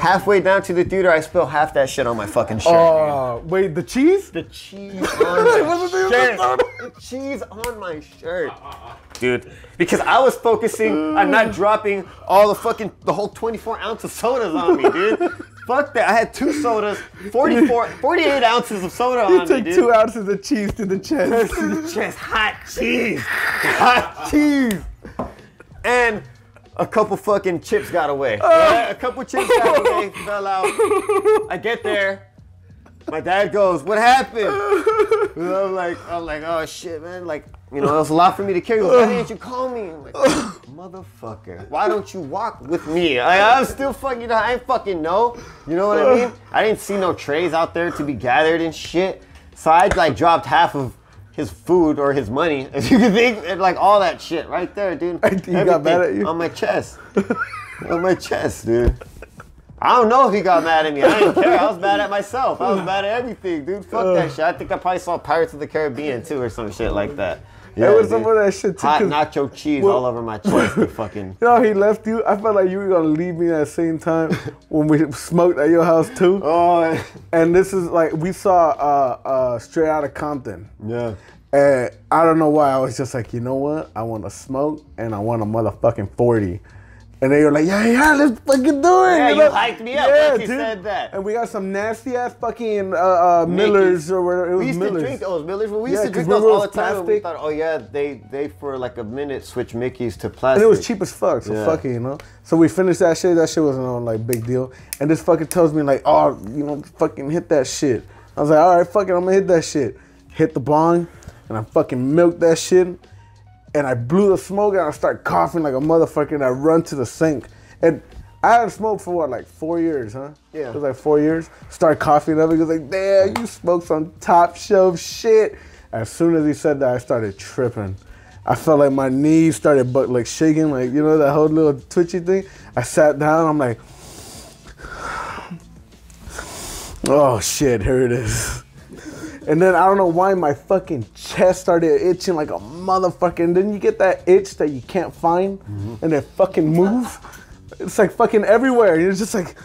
Halfway 0.00 0.40
down 0.40 0.62
to 0.62 0.72
the 0.72 0.82
theater, 0.84 1.10
I 1.10 1.20
spilled 1.20 1.50
half 1.50 1.74
that 1.74 1.90
shit 1.90 2.06
on 2.06 2.16
my 2.16 2.26
fucking 2.26 2.60
shirt. 2.60 2.72
Oh, 2.72 3.42
wait, 3.44 3.74
the 3.74 3.82
cheese? 3.82 4.30
The 4.30 4.44
cheese 4.44 4.94
on 5.02 5.44
my 5.44 5.88
shirt. 5.90 6.38
The 6.78 6.92
cheese 7.00 7.42
on 7.42 7.78
my 7.78 8.00
shirt. 8.00 8.50
Dude, 9.20 9.52
because 9.76 10.00
I 10.00 10.20
was 10.20 10.36
focusing 10.36 11.16
on 11.18 11.30
not 11.30 11.52
dropping 11.52 12.08
all 12.26 12.48
the 12.48 12.54
fucking, 12.54 12.92
the 13.04 13.12
whole 13.12 13.28
24 13.28 13.78
ounce 13.80 14.04
of 14.04 14.10
sodas 14.12 14.54
on 14.54 14.76
me, 14.78 14.88
dude. 14.90 15.18
Fuck 15.66 15.92
that. 15.92 16.08
I 16.08 16.12
had 16.14 16.32
two 16.32 16.50
sodas, 16.62 16.98
44, 17.30 17.88
48 18.00 18.42
ounces 18.42 18.82
of 18.82 18.90
soda 18.90 19.30
You 19.30 19.40
on 19.40 19.48
me, 19.48 19.54
took 19.54 19.64
dude. 19.64 19.74
two 19.74 19.92
ounces 19.92 20.26
of 20.26 20.42
cheese 20.42 20.72
to 20.74 20.86
the 20.86 20.98
chest. 20.98 21.94
Just 21.94 22.16
hot 22.16 22.54
cheese. 22.74 23.20
Hot 23.22 24.28
cheese. 24.30 24.80
And 25.84 26.22
a 26.78 26.86
couple 26.86 27.16
fucking 27.16 27.60
chips 27.60 27.90
got 27.90 28.10
away. 28.10 28.38
Oh. 28.48 28.48
Right? 28.48 28.90
A 28.90 28.94
couple 28.94 29.24
chips 29.24 29.48
got 29.48 29.78
away, 29.78 30.10
fell 30.24 30.46
out. 30.46 30.66
I 31.50 31.58
get 31.62 31.82
there. 31.82 32.28
My 33.10 33.20
dad 33.20 33.52
goes, 33.52 33.82
"What 33.82 33.96
happened?" 33.98 34.48
And 35.36 35.54
I'm 35.54 35.74
like, 35.74 35.96
I'm 36.10 36.26
like, 36.26 36.42
"Oh 36.44 36.66
shit, 36.66 37.02
man! 37.02 37.26
Like, 37.26 37.46
you 37.72 37.80
know, 37.80 37.94
it 37.94 37.98
was 37.98 38.10
a 38.10 38.14
lot 38.14 38.36
for 38.36 38.42
me 38.42 38.52
to 38.52 38.60
carry. 38.60 38.82
Why 38.82 39.06
didn't 39.06 39.30
you 39.30 39.36
call 39.36 39.70
me?" 39.70 39.88
I'm 39.88 40.04
like, 40.04 40.12
"Motherfucker, 40.12 41.68
why 41.70 41.88
don't 41.88 42.12
you 42.12 42.20
walk 42.20 42.60
with 42.60 42.86
me?" 42.86 43.18
I, 43.18 43.58
I'm 43.58 43.64
still 43.64 43.94
fucking, 43.94 44.30
I 44.30 44.52
ain't 44.54 44.66
fucking 44.66 45.00
know. 45.00 45.38
You 45.66 45.76
know 45.76 45.88
what 45.88 45.98
I 46.00 46.14
mean? 46.14 46.32
I 46.52 46.62
didn't 46.62 46.80
see 46.80 46.98
no 46.98 47.14
trays 47.14 47.54
out 47.54 47.72
there 47.72 47.90
to 47.90 48.04
be 48.04 48.12
gathered 48.12 48.60
and 48.60 48.74
shit. 48.74 49.22
So 49.54 49.70
I 49.70 49.88
like 49.96 50.14
dropped 50.14 50.44
half 50.44 50.74
of 50.74 50.94
his 51.38 51.52
food 51.52 52.00
or 52.00 52.12
his 52.12 52.28
money, 52.28 52.68
as 52.72 52.90
you 52.90 52.98
can 52.98 53.12
think, 53.12 53.44
and 53.46 53.60
like 53.60 53.76
all 53.76 54.00
that 54.00 54.20
shit 54.20 54.48
right 54.48 54.74
there, 54.74 54.96
dude. 54.96 55.20
I 55.22 55.30
think 55.30 55.46
he 55.46 55.52
got 55.52 55.84
mad 55.84 56.00
at 56.02 56.14
you. 56.14 56.26
on 56.26 56.36
my 56.36 56.48
chest, 56.48 56.98
on 57.88 58.02
my 58.02 58.14
chest, 58.14 58.66
dude. 58.66 58.94
I 59.80 59.96
don't 59.96 60.08
know 60.08 60.28
if 60.28 60.34
he 60.34 60.40
got 60.40 60.64
mad 60.64 60.86
at 60.86 60.92
me. 60.92 61.04
I 61.04 61.20
didn't 61.20 61.34
care. 61.34 61.56
I 61.56 61.70
was 61.70 61.78
mad 61.78 62.00
at 62.00 62.10
myself. 62.10 62.60
I 62.60 62.72
was 62.72 62.84
mad 62.84 63.04
at 63.04 63.20
everything, 63.20 63.64
dude. 63.64 63.84
Fuck 63.84 64.16
that 64.16 64.30
shit. 64.32 64.40
I 64.40 64.52
think 64.52 64.72
I 64.72 64.76
probably 64.76 64.98
saw 64.98 65.16
Pirates 65.16 65.52
of 65.52 65.60
the 65.60 65.68
Caribbean 65.68 66.24
too, 66.24 66.42
or 66.42 66.50
some 66.50 66.72
shit 66.72 66.92
like 66.92 67.14
that. 67.14 67.38
There 67.78 67.92
was 67.92 68.08
dude. 68.08 68.10
some 68.22 68.26
of 68.26 68.36
that 68.36 68.54
shit 68.54 68.78
too. 68.78 68.86
Hot 68.86 69.02
nacho 69.02 69.52
cheese 69.54 69.82
Well- 69.82 69.96
all 69.96 70.06
over 70.06 70.22
my 70.22 70.38
chest. 70.38 70.76
fucking. 70.96 71.36
You 71.40 71.46
know, 71.46 71.62
he 71.62 71.74
left 71.74 72.06
you. 72.06 72.24
I 72.26 72.36
felt 72.36 72.54
like 72.56 72.68
you 72.70 72.78
were 72.78 72.88
gonna 72.88 73.08
leave 73.08 73.36
me 73.36 73.48
at 73.50 73.60
the 73.60 73.66
same 73.66 73.98
time 73.98 74.32
when 74.68 74.86
we 74.88 75.10
smoked 75.12 75.58
at 75.58 75.70
your 75.70 75.84
house 75.84 76.10
too. 76.16 76.40
Oh, 76.42 77.02
And 77.32 77.54
this 77.54 77.72
is 77.72 77.88
like 77.88 78.12
we 78.12 78.32
saw 78.32 78.70
uh, 78.70 79.28
uh, 79.28 79.58
Straight 79.58 79.88
Outta 79.88 80.08
Compton, 80.08 80.68
yeah. 80.86 81.14
and 81.52 81.90
I 82.10 82.24
don't 82.24 82.38
know 82.38 82.50
why 82.50 82.70
I 82.72 82.78
was 82.78 82.96
just 82.96 83.14
like, 83.14 83.32
you 83.32 83.40
know 83.40 83.54
what? 83.56 83.90
I 83.94 84.02
want 84.02 84.24
to 84.24 84.30
smoke 84.30 84.84
and 84.98 85.14
I 85.14 85.18
want 85.18 85.42
a 85.42 85.46
motherfucking 85.46 86.10
forty. 86.16 86.60
And 87.20 87.32
they 87.32 87.42
were 87.42 87.50
like, 87.50 87.66
yeah, 87.66 87.84
yeah, 87.84 88.14
let's 88.14 88.38
fucking 88.40 88.62
do 88.62 89.04
it. 89.04 89.16
Yeah, 89.18 89.28
you 89.30 89.36
know? 89.38 89.50
hyped 89.50 89.80
me 89.80 89.96
up 89.96 90.08
once 90.08 90.40
you 90.42 90.46
said 90.46 90.84
that. 90.84 91.12
And 91.12 91.24
we 91.24 91.32
got 91.32 91.48
some 91.48 91.72
nasty 91.72 92.14
ass 92.14 92.32
fucking 92.40 92.94
uh, 92.94 92.96
uh, 92.96 93.46
Millers 93.48 94.08
or 94.12 94.22
whatever. 94.22 94.52
It 94.52 94.54
was 94.54 94.60
We 94.60 94.66
used 94.68 94.78
Millers. 94.78 95.02
to 95.02 95.06
drink 95.08 95.20
those 95.22 95.44
Millers. 95.44 95.70
Well, 95.72 95.80
we 95.80 95.90
Yeah, 95.90 96.02
used 96.02 96.02
to 96.04 96.08
'cause 96.10 96.26
drink 96.26 96.28
those 96.28 96.44
all 96.44 96.60
the 96.62 96.68
time. 96.68 96.96
And 96.98 97.06
we 97.08 97.18
plastic? 97.18 97.22
thought, 97.24 97.36
oh 97.40 97.48
yeah, 97.48 97.78
they 97.78 98.20
they 98.30 98.46
for 98.46 98.78
like 98.78 98.98
a 98.98 99.04
minute 99.04 99.44
switch 99.44 99.74
Mickey's 99.74 100.16
to 100.18 100.30
plastic. 100.30 100.62
And 100.62 100.64
it 100.64 100.68
was 100.70 100.86
cheap 100.86 101.02
as 101.02 101.12
fuck, 101.12 101.42
so 101.42 101.54
Yeah. 101.54 101.64
fuck 101.66 101.84
it, 101.84 101.92
you 101.94 101.98
know. 102.00 102.18
So 102.44 102.56
we 102.56 102.68
finished 102.68 103.00
that 103.00 103.18
shit. 103.18 103.34
That 103.34 103.48
shit 103.48 103.64
wasn't 103.64 103.86
on 103.86 104.04
like 104.04 104.24
big 104.24 104.46
deal. 104.46 104.70
And 105.00 105.10
this 105.10 105.20
fucking 105.20 105.48
tells 105.48 105.72
me 105.72 105.82
like, 105.82 106.02
oh, 106.04 106.38
you 106.54 106.62
know, 106.62 106.80
fucking 106.98 107.30
hit 107.32 107.48
that 107.48 107.66
shit. 107.66 108.04
I 108.36 108.42
was 108.42 108.50
like, 108.50 108.60
all 108.60 108.76
right, 108.78 108.86
fuck 108.86 109.08
it, 109.08 109.12
I'm 109.12 109.24
gonna 109.24 109.32
hit 109.32 109.48
that 109.48 109.64
shit. 109.64 109.98
Hit 110.34 110.54
the 110.54 110.60
bong, 110.60 111.08
and 111.48 111.58
I 111.58 111.62
fucking 111.64 112.14
milked 112.14 112.38
that 112.40 112.58
shit. 112.58 112.86
And 113.78 113.86
I 113.86 113.94
blew 113.94 114.30
the 114.30 114.36
smoke 114.36 114.74
and 114.74 114.82
I 114.82 114.90
start 114.90 115.22
coughing 115.22 115.62
like 115.62 115.72
a 115.72 115.78
motherfucker. 115.78 116.32
And 116.32 116.44
I 116.44 116.48
run 116.48 116.82
to 116.82 116.96
the 116.96 117.06
sink. 117.06 117.46
And 117.80 118.02
I 118.42 118.54
hadn't 118.54 118.70
smoked 118.70 119.02
for 119.02 119.14
what, 119.14 119.30
like 119.30 119.46
four 119.46 119.80
years, 119.80 120.14
huh? 120.14 120.30
Yeah. 120.52 120.70
It 120.70 120.74
was 120.74 120.82
like 120.82 120.96
four 120.96 121.20
years. 121.20 121.48
Start 121.70 122.00
coughing 122.00 122.40
up. 122.40 122.50
He 122.50 122.56
goes 122.56 122.68
like, 122.68 122.90
damn, 122.90 123.38
you 123.38 123.46
smoked 123.46 123.86
some 123.86 124.12
top 124.18 124.56
shelf 124.56 124.98
shit. 124.98 125.56
As 125.92 126.10
soon 126.10 126.34
as 126.34 126.44
he 126.44 126.54
said 126.54 126.80
that, 126.80 126.88
I 126.92 126.98
started 126.98 127.38
tripping. 127.38 127.94
I 128.44 128.56
felt 128.56 128.80
like 128.80 128.90
my 128.92 129.10
knees 129.10 129.54
started 129.54 129.92
but 129.92 130.08
like 130.08 130.26
shaking, 130.26 130.72
like 130.72 130.90
you 130.90 131.04
know 131.04 131.18
that 131.18 131.32
whole 131.32 131.46
little 131.46 131.78
twitchy 131.78 132.18
thing. 132.18 132.46
I 132.74 132.82
sat 132.82 133.16
down. 133.16 133.46
I'm 133.46 133.58
like, 133.58 133.78
oh 137.08 137.38
shit, 137.40 137.80
here 137.82 138.02
it 138.06 138.12
is. 138.12 138.64
And 139.48 139.60
then 139.62 139.74
I 139.74 139.86
don't 139.86 139.96
know 139.96 140.06
why 140.06 140.34
my 140.34 140.52
fucking 140.52 141.06
chest 141.14 141.62
started 141.62 142.06
itching 142.06 142.34
like 142.34 142.50
a 142.50 142.58
motherfucker. 142.58 143.42
And 143.42 143.56
then 143.56 143.72
you 143.72 143.78
get 143.78 143.98
that 143.98 144.28
itch 144.28 144.56
that 144.58 144.68
you 144.68 144.82
can't 144.82 145.14
find, 145.14 145.58
and 146.02 146.12
it 146.12 146.20
fucking 146.36 146.68
moves. 146.70 147.18
It's 147.80 147.98
like 147.98 148.12
fucking 148.12 148.44
everywhere. 148.44 149.00
You're 149.00 149.14
just 149.14 149.32
like, 149.32 149.58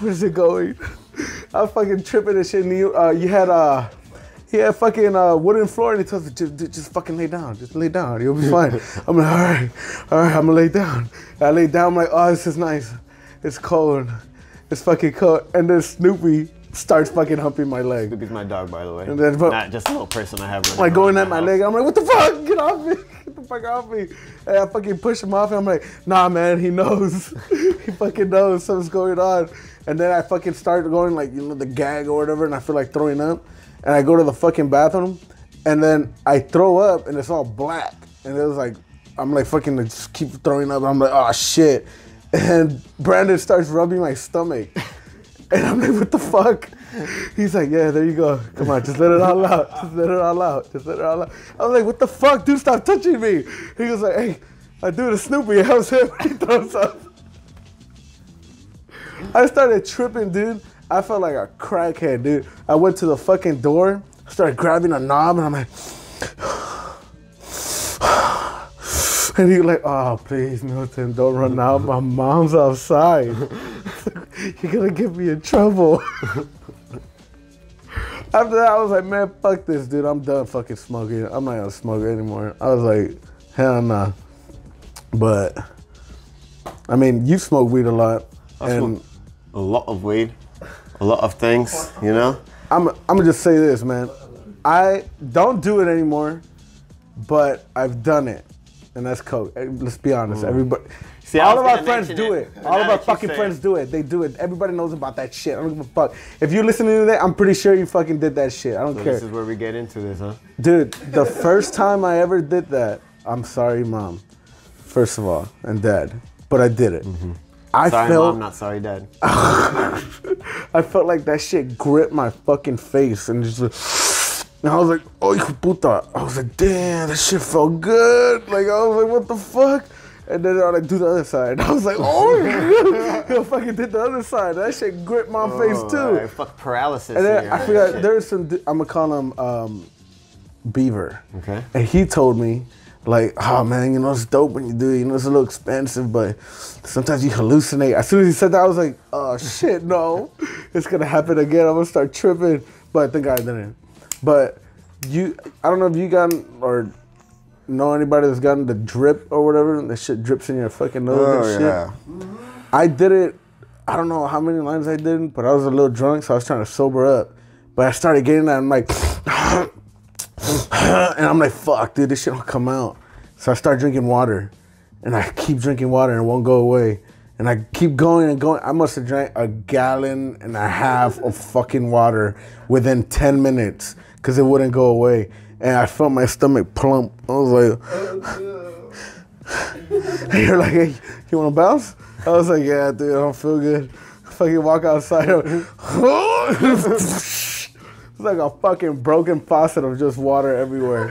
where's 0.00 0.22
it 0.22 0.34
going? 0.34 0.78
I'm 1.54 1.68
fucking 1.68 2.02
tripping 2.04 2.36
and 2.36 2.46
shit. 2.46 2.64
And 2.64 2.76
you, 2.76 2.94
uh, 2.94 3.10
you 3.10 3.28
had 3.28 3.48
uh, 3.48 3.88
he 4.50 4.58
had 4.58 4.76
fucking 4.76 5.16
uh, 5.16 5.34
wooden 5.34 5.66
floor, 5.66 5.94
and 5.94 6.02
he 6.02 6.08
told 6.08 6.24
me 6.24 6.30
just, 6.32 6.56
just, 6.56 6.72
just 6.72 6.92
fucking 6.92 7.16
lay 7.16 7.26
down, 7.26 7.56
just 7.56 7.74
lay 7.74 7.88
down, 7.88 8.20
you'll 8.20 8.34
be 8.34 8.50
fine. 8.50 8.78
I'm 9.06 9.16
like, 9.16 9.26
all 9.26 9.38
right, 9.38 9.70
all 10.10 10.18
right, 10.18 10.36
I'm 10.36 10.46
gonna 10.46 10.52
lay 10.52 10.68
down. 10.68 11.08
I 11.40 11.50
lay 11.50 11.66
down, 11.66 11.88
I'm 11.88 11.96
like, 11.96 12.08
oh, 12.12 12.30
this 12.30 12.46
is 12.46 12.56
nice. 12.56 12.92
It's 13.42 13.58
cold. 13.58 14.08
It's 14.70 14.82
fucking 14.82 15.12
cold. 15.12 15.50
And 15.54 15.68
then 15.70 15.82
Snoopy 15.82 16.48
starts 16.76 17.10
fucking 17.10 17.38
humping 17.38 17.68
my 17.68 17.80
leg. 17.82 18.08
Snoopy's 18.08 18.30
my 18.30 18.44
dog, 18.44 18.70
by 18.70 18.84
the 18.84 18.92
way. 18.94 19.04
And 19.06 19.18
then- 19.18 19.36
but- 19.38 19.50
Not 19.50 19.70
just 19.70 19.88
a 19.88 19.92
little 19.92 20.06
person 20.06 20.40
I 20.40 20.48
have. 20.48 20.78
Like 20.78 20.92
going 20.94 21.16
at 21.16 21.28
my 21.28 21.36
house. 21.36 21.46
leg. 21.46 21.60
I'm 21.62 21.72
like, 21.72 21.84
what 21.84 21.94
the 21.94 22.02
fuck? 22.02 22.44
Get 22.46 22.58
off 22.58 22.84
me. 22.86 22.94
Get 23.24 23.36
the 23.36 23.42
fuck 23.42 23.64
off 23.64 23.88
me. 23.90 24.06
And 24.46 24.56
I 24.58 24.66
fucking 24.66 24.98
push 24.98 25.22
him 25.22 25.34
off 25.34 25.50
and 25.50 25.58
I'm 25.58 25.64
like, 25.64 25.84
nah 26.06 26.28
man, 26.28 26.60
he 26.60 26.70
knows. 26.70 27.34
he 27.50 27.92
fucking 27.92 28.28
knows 28.30 28.64
something's 28.64 28.88
going 28.88 29.18
on. 29.18 29.48
And 29.86 29.98
then 29.98 30.10
I 30.12 30.22
fucking 30.22 30.54
start 30.54 30.88
going 30.90 31.14
like, 31.14 31.32
you 31.32 31.42
know, 31.42 31.54
the 31.54 31.66
gag 31.66 32.08
or 32.08 32.16
whatever, 32.18 32.44
and 32.44 32.54
I 32.54 32.58
feel 32.60 32.74
like 32.74 32.92
throwing 32.92 33.20
up. 33.20 33.44
And 33.84 33.94
I 33.94 34.02
go 34.02 34.16
to 34.16 34.24
the 34.24 34.32
fucking 34.32 34.68
bathroom 34.68 35.18
and 35.64 35.82
then 35.82 36.12
I 36.26 36.40
throw 36.40 36.78
up 36.78 37.06
and 37.06 37.16
it's 37.16 37.30
all 37.30 37.44
black. 37.44 37.94
And 38.24 38.36
it 38.36 38.44
was 38.44 38.56
like, 38.56 38.74
I'm 39.18 39.32
like 39.32 39.46
fucking 39.46 39.76
just 39.84 40.12
keep 40.12 40.28
throwing 40.42 40.70
up. 40.72 40.82
I'm 40.82 40.98
like, 40.98 41.10
oh 41.12 41.32
shit. 41.32 41.86
And 42.32 42.82
Brandon 42.98 43.38
starts 43.38 43.68
rubbing 43.70 44.00
my 44.00 44.12
stomach. 44.12 44.68
And 45.50 45.64
I'm 45.64 45.80
like, 45.80 45.92
what 45.92 46.10
the 46.10 46.18
fuck? 46.18 46.68
He's 47.36 47.54
like, 47.54 47.70
yeah, 47.70 47.90
there 47.90 48.04
you 48.04 48.14
go. 48.14 48.40
Come 48.56 48.70
on, 48.70 48.84
just 48.84 48.98
let 48.98 49.12
it 49.12 49.20
all 49.20 49.44
out. 49.44 49.70
Just 49.70 49.94
let 49.94 50.10
it 50.10 50.18
all 50.18 50.42
out. 50.42 50.72
Just 50.72 50.86
let 50.86 50.98
it 50.98 51.04
all 51.04 51.22
out. 51.22 51.32
I'm 51.60 51.72
like, 51.72 51.84
what 51.84 51.98
the 51.98 52.08
fuck, 52.08 52.44
dude? 52.44 52.58
Stop 52.58 52.84
touching 52.84 53.20
me. 53.20 53.44
He 53.76 53.84
was 53.84 54.00
like, 54.00 54.16
hey, 54.16 54.38
I 54.82 54.90
do 54.90 55.10
the 55.10 55.18
Snoopy. 55.18 55.62
Was 55.68 55.90
him. 55.90 56.10
He 56.22 56.30
throws 56.30 56.74
up. 56.74 57.00
I 59.34 59.46
started 59.46 59.84
tripping, 59.84 60.32
dude. 60.32 60.60
I 60.90 61.02
felt 61.02 61.20
like 61.20 61.34
a 61.34 61.50
crackhead, 61.58 62.22
dude. 62.22 62.46
I 62.68 62.74
went 62.74 62.96
to 62.98 63.06
the 63.06 63.16
fucking 63.16 63.60
door, 63.60 64.02
started 64.28 64.56
grabbing 64.56 64.92
a 64.92 65.00
knob, 65.00 65.38
and 65.38 65.46
I'm 65.46 65.52
like, 65.52 65.68
and 69.38 69.52
he 69.52 69.60
like, 69.60 69.82
oh, 69.84 70.18
please, 70.24 70.62
Milton, 70.62 71.12
don't 71.12 71.34
run 71.34 71.58
out. 71.58 71.82
My 71.82 72.00
mom's 72.00 72.54
outside. 72.54 73.34
You're 74.62 74.72
gonna 74.72 74.90
get 74.90 75.14
me 75.16 75.30
in 75.30 75.40
trouble. 75.40 76.02
After 78.34 78.56
that, 78.56 78.68
I 78.68 78.78
was 78.82 78.90
like, 78.90 79.04
man, 79.04 79.30
fuck 79.40 79.64
this, 79.64 79.86
dude. 79.86 80.04
I'm 80.04 80.20
done 80.20 80.46
fucking 80.46 80.76
smoking. 80.76 81.24
I'm 81.26 81.44
not 81.44 81.56
gonna 81.56 81.70
smoke 81.70 82.02
anymore. 82.04 82.54
I 82.60 82.74
was 82.74 82.82
like, 82.82 83.18
hell 83.54 83.80
nah. 83.80 84.12
But, 85.12 85.56
I 86.88 86.96
mean, 86.96 87.24
you 87.26 87.38
smoke 87.38 87.70
weed 87.70 87.86
a 87.86 87.92
lot. 87.92 88.26
I 88.60 88.70
and 88.72 89.02
a 89.54 89.60
lot 89.60 89.84
of 89.86 90.04
weed, 90.04 90.32
a 91.00 91.04
lot 91.04 91.20
of 91.20 91.34
things, 91.34 91.90
you 92.02 92.12
know. 92.12 92.38
I'm, 92.70 92.88
I'm 92.88 93.16
gonna 93.16 93.24
just 93.24 93.40
say 93.40 93.56
this, 93.56 93.82
man. 93.84 94.10
I 94.64 95.04
don't 95.32 95.62
do 95.62 95.80
it 95.80 95.88
anymore, 95.88 96.42
but 97.28 97.66
I've 97.76 98.02
done 98.02 98.28
it. 98.28 98.44
And 98.94 99.06
that's 99.06 99.20
coke. 99.22 99.52
Let's 99.56 99.98
be 99.98 100.12
honest. 100.12 100.44
Everybody, 100.44 100.82
Mm. 100.84 100.90
See, 101.26 101.40
all 101.40 101.58
of 101.58 101.66
our 101.66 101.82
friends 101.82 102.06
do 102.08 102.34
it, 102.34 102.52
it. 102.56 102.64
All 102.64 102.80
of 102.80 102.88
our 102.88 102.98
fucking 102.98 103.30
friends 103.30 103.58
it. 103.58 103.62
do 103.62 103.74
it. 103.74 103.86
They 103.86 104.02
do 104.02 104.22
it. 104.22 104.36
Everybody 104.36 104.74
knows 104.74 104.92
about 104.92 105.16
that 105.16 105.34
shit. 105.34 105.54
I 105.58 105.60
don't 105.60 105.70
give 105.70 105.80
a 105.80 105.84
fuck. 105.84 106.14
If 106.40 106.52
you're 106.52 106.62
listening 106.62 107.00
to 107.00 107.04
that, 107.06 107.20
I'm 107.20 107.34
pretty 107.34 107.54
sure 107.54 107.74
you 107.74 107.84
fucking 107.84 108.20
did 108.20 108.36
that 108.36 108.52
shit. 108.52 108.76
I 108.76 108.82
don't 108.82 108.94
So 108.96 109.02
care. 109.02 109.14
this 109.14 109.24
is 109.24 109.30
where 109.32 109.44
we 109.44 109.56
get 109.56 109.74
into 109.74 110.00
this, 110.00 110.20
huh? 110.20 110.34
Dude, 110.60 110.92
the 110.92 111.24
first 111.26 111.74
time 111.74 112.04
I 112.04 112.20
ever 112.20 112.40
did 112.40 112.68
that, 112.68 113.00
I'm 113.26 113.42
sorry, 113.42 113.82
mom. 113.82 114.20
First 114.84 115.18
of 115.18 115.24
all, 115.26 115.48
and 115.64 115.82
dad, 115.82 116.12
but 116.48 116.60
I 116.60 116.68
did 116.68 116.92
it. 116.92 117.04
I 117.04 117.08
Mm-hmm. 117.08 117.32
Sorry, 117.90 118.08
felt 118.08 118.26
mom, 118.34 118.38
not 118.38 118.54
sorry, 118.54 118.78
dad. 118.78 119.08
I 119.22 120.82
felt 120.82 121.06
like 121.06 121.24
that 121.24 121.40
shit 121.40 121.76
gripped 121.76 122.12
my 122.12 122.30
fucking 122.30 122.76
face 122.76 123.28
and 123.28 123.42
just. 123.42 124.46
And 124.62 124.72
I 124.72 124.76
was 124.76 124.88
like, 124.88 125.02
oh, 125.20 125.56
puta. 125.60 126.04
I 126.14 126.22
was 126.22 126.36
like, 126.36 126.56
damn, 126.56 127.08
that 127.08 127.18
shit 127.18 127.42
felt 127.42 127.80
good. 127.80 128.48
Like, 128.48 128.68
I 128.68 128.86
was 128.86 129.02
like, 129.02 129.12
what 129.12 129.28
the 129.28 129.36
fuck? 129.36 129.84
And 130.28 130.44
then 130.44 130.56
I 130.60 130.70
like 130.70 130.86
do 130.86 130.98
the 130.98 131.06
other 131.06 131.24
side. 131.24 131.60
I 131.60 131.70
was 131.72 131.84
like, 131.84 131.96
oh, 131.98 133.24
I 133.28 133.44
fucking 133.44 133.74
did 133.76 133.92
the 133.92 134.00
other 134.00 134.22
side. 134.22 134.56
That 134.56 134.74
shit 134.74 135.04
gripped 135.04 135.30
my 135.30 135.48
face 135.50 135.76
Oh, 135.78 135.88
too. 135.88 135.96
alright, 135.96 136.30
fuck 136.30 136.56
paralysis. 136.56 137.16
And 137.16 137.24
then 137.24 137.44
here. 137.44 137.52
I 137.52 137.66
forgot 137.66 138.02
there's 138.02 138.26
some. 138.28 138.48
I'm 138.66 138.78
gonna 138.78 138.86
call 138.86 139.18
him 139.18 139.38
um, 139.38 139.86
Beaver. 140.72 141.22
Okay. 141.38 141.62
And 141.74 141.86
he 141.86 142.04
told 142.06 142.38
me, 142.38 142.64
like, 143.04 143.34
oh 143.36 143.62
man, 143.62 143.92
you 143.92 144.00
know 144.00 144.10
it's 144.10 144.26
dope 144.26 144.50
when 144.50 144.66
you 144.66 144.72
do 144.72 144.90
it. 144.90 144.98
You 144.98 145.04
know 145.04 145.14
it's 145.14 145.24
a 145.24 145.30
little 145.30 145.44
expensive, 145.44 146.12
but 146.12 146.40
sometimes 146.42 147.24
you 147.24 147.30
hallucinate. 147.30 147.94
As 147.94 148.08
soon 148.08 148.20
as 148.22 148.26
he 148.26 148.32
said 148.32 148.50
that, 148.52 148.60
I 148.62 148.66
was 148.66 148.76
like, 148.76 148.98
oh 149.12 149.38
shit, 149.38 149.84
no, 149.84 150.32
it's 150.74 150.86
gonna 150.88 151.06
happen 151.06 151.38
again. 151.38 151.66
I'm 151.66 151.74
gonna 151.74 151.86
start 151.86 152.12
tripping. 152.12 152.64
But 152.92 153.12
thank 153.12 153.24
God 153.26 153.40
I 153.40 153.44
didn't. 153.44 153.76
But 154.22 154.58
you, 155.08 155.36
I 155.62 155.70
don't 155.70 155.78
know 155.78 155.86
if 155.86 155.96
you 155.96 156.08
got 156.08 156.32
or 156.60 156.90
know 157.68 157.92
anybody 157.94 158.26
that's 158.26 158.40
gotten 158.40 158.66
the 158.66 158.74
drip 158.74 159.26
or 159.30 159.44
whatever. 159.44 159.78
and 159.78 159.90
The 159.90 159.96
shit 159.96 160.22
drips 160.22 160.48
in 160.50 160.56
your 160.56 160.68
fucking 160.70 161.04
nose 161.04 161.18
Oh, 161.20 161.42
and 161.42 161.52
shit. 161.52 161.60
yeah. 161.60 161.90
I 162.72 162.86
did 162.86 163.12
it. 163.12 163.34
I 163.88 163.96
don't 163.96 164.08
know 164.08 164.26
how 164.26 164.40
many 164.40 164.58
lines 164.58 164.88
I 164.88 164.96
did, 164.96 165.32
but 165.32 165.44
I 165.44 165.52
was 165.52 165.64
a 165.64 165.70
little 165.70 165.88
drunk, 165.88 166.24
so 166.24 166.34
I 166.34 166.36
was 166.36 166.44
trying 166.46 166.58
to 166.64 166.70
sober 166.70 167.06
up. 167.06 167.30
But 167.76 167.86
I 167.86 167.90
started 167.92 168.24
getting 168.24 168.46
that, 168.46 168.58
and 168.58 168.64
I'm 168.64 168.68
like, 168.68 168.90
and 171.18 171.26
I'm 171.26 171.38
like, 171.38 171.52
fuck, 171.52 171.94
dude, 171.94 172.08
this 172.08 172.22
shit 172.22 172.34
don't 172.34 172.46
come 172.46 172.68
out. 172.68 172.96
So 173.36 173.52
I 173.52 173.54
start 173.54 173.78
drinking 173.78 174.06
water, 174.06 174.50
and 175.02 175.14
I 175.14 175.30
keep 175.32 175.58
drinking 175.58 175.90
water, 175.90 176.12
and 176.14 176.22
it 176.22 176.24
won't 176.24 176.44
go 176.44 176.54
away. 176.56 177.00
And 177.38 177.48
I 177.48 177.66
keep 177.74 177.96
going 177.96 178.30
and 178.30 178.40
going. 178.40 178.62
I 178.64 178.72
must 178.72 178.96
have 178.96 179.06
drank 179.06 179.32
a 179.36 179.46
gallon 179.46 180.38
and 180.40 180.56
a 180.56 180.66
half 180.68 181.18
of 181.20 181.36
fucking 181.36 181.90
water 181.90 182.34
within 182.68 183.02
10 183.04 183.42
minutes 183.42 183.94
because 184.16 184.38
it 184.38 184.42
wouldn't 184.42 184.72
go 184.72 184.86
away. 184.86 185.30
And 185.60 185.76
I 185.76 185.86
felt 185.86 186.12
my 186.12 186.26
stomach 186.26 186.74
plump. 186.74 187.12
I 187.28 187.32
was 187.32 187.70
like, 187.70 187.78
oh, 187.90 188.92
and 190.30 190.46
you're 190.46 190.58
like, 190.58 190.72
hey, 190.72 190.94
you 191.30 191.38
want 191.38 191.54
to 191.54 191.56
bounce? 191.56 191.96
I 192.26 192.30
was 192.30 192.48
like, 192.48 192.64
yeah, 192.64 192.90
dude, 192.92 193.10
I 193.10 193.14
don't 193.20 193.36
feel 193.36 193.58
good. 193.58 193.90
I 194.26 194.30
Fucking 194.30 194.62
walk 194.62 194.84
outside. 194.84 195.28
it's 195.28 195.70
like 198.18 198.38
a 198.38 198.50
fucking 198.50 199.02
broken 199.02 199.40
faucet 199.40 199.84
of 199.84 199.98
just 199.98 200.18
water 200.18 200.54
everywhere. 200.54 201.10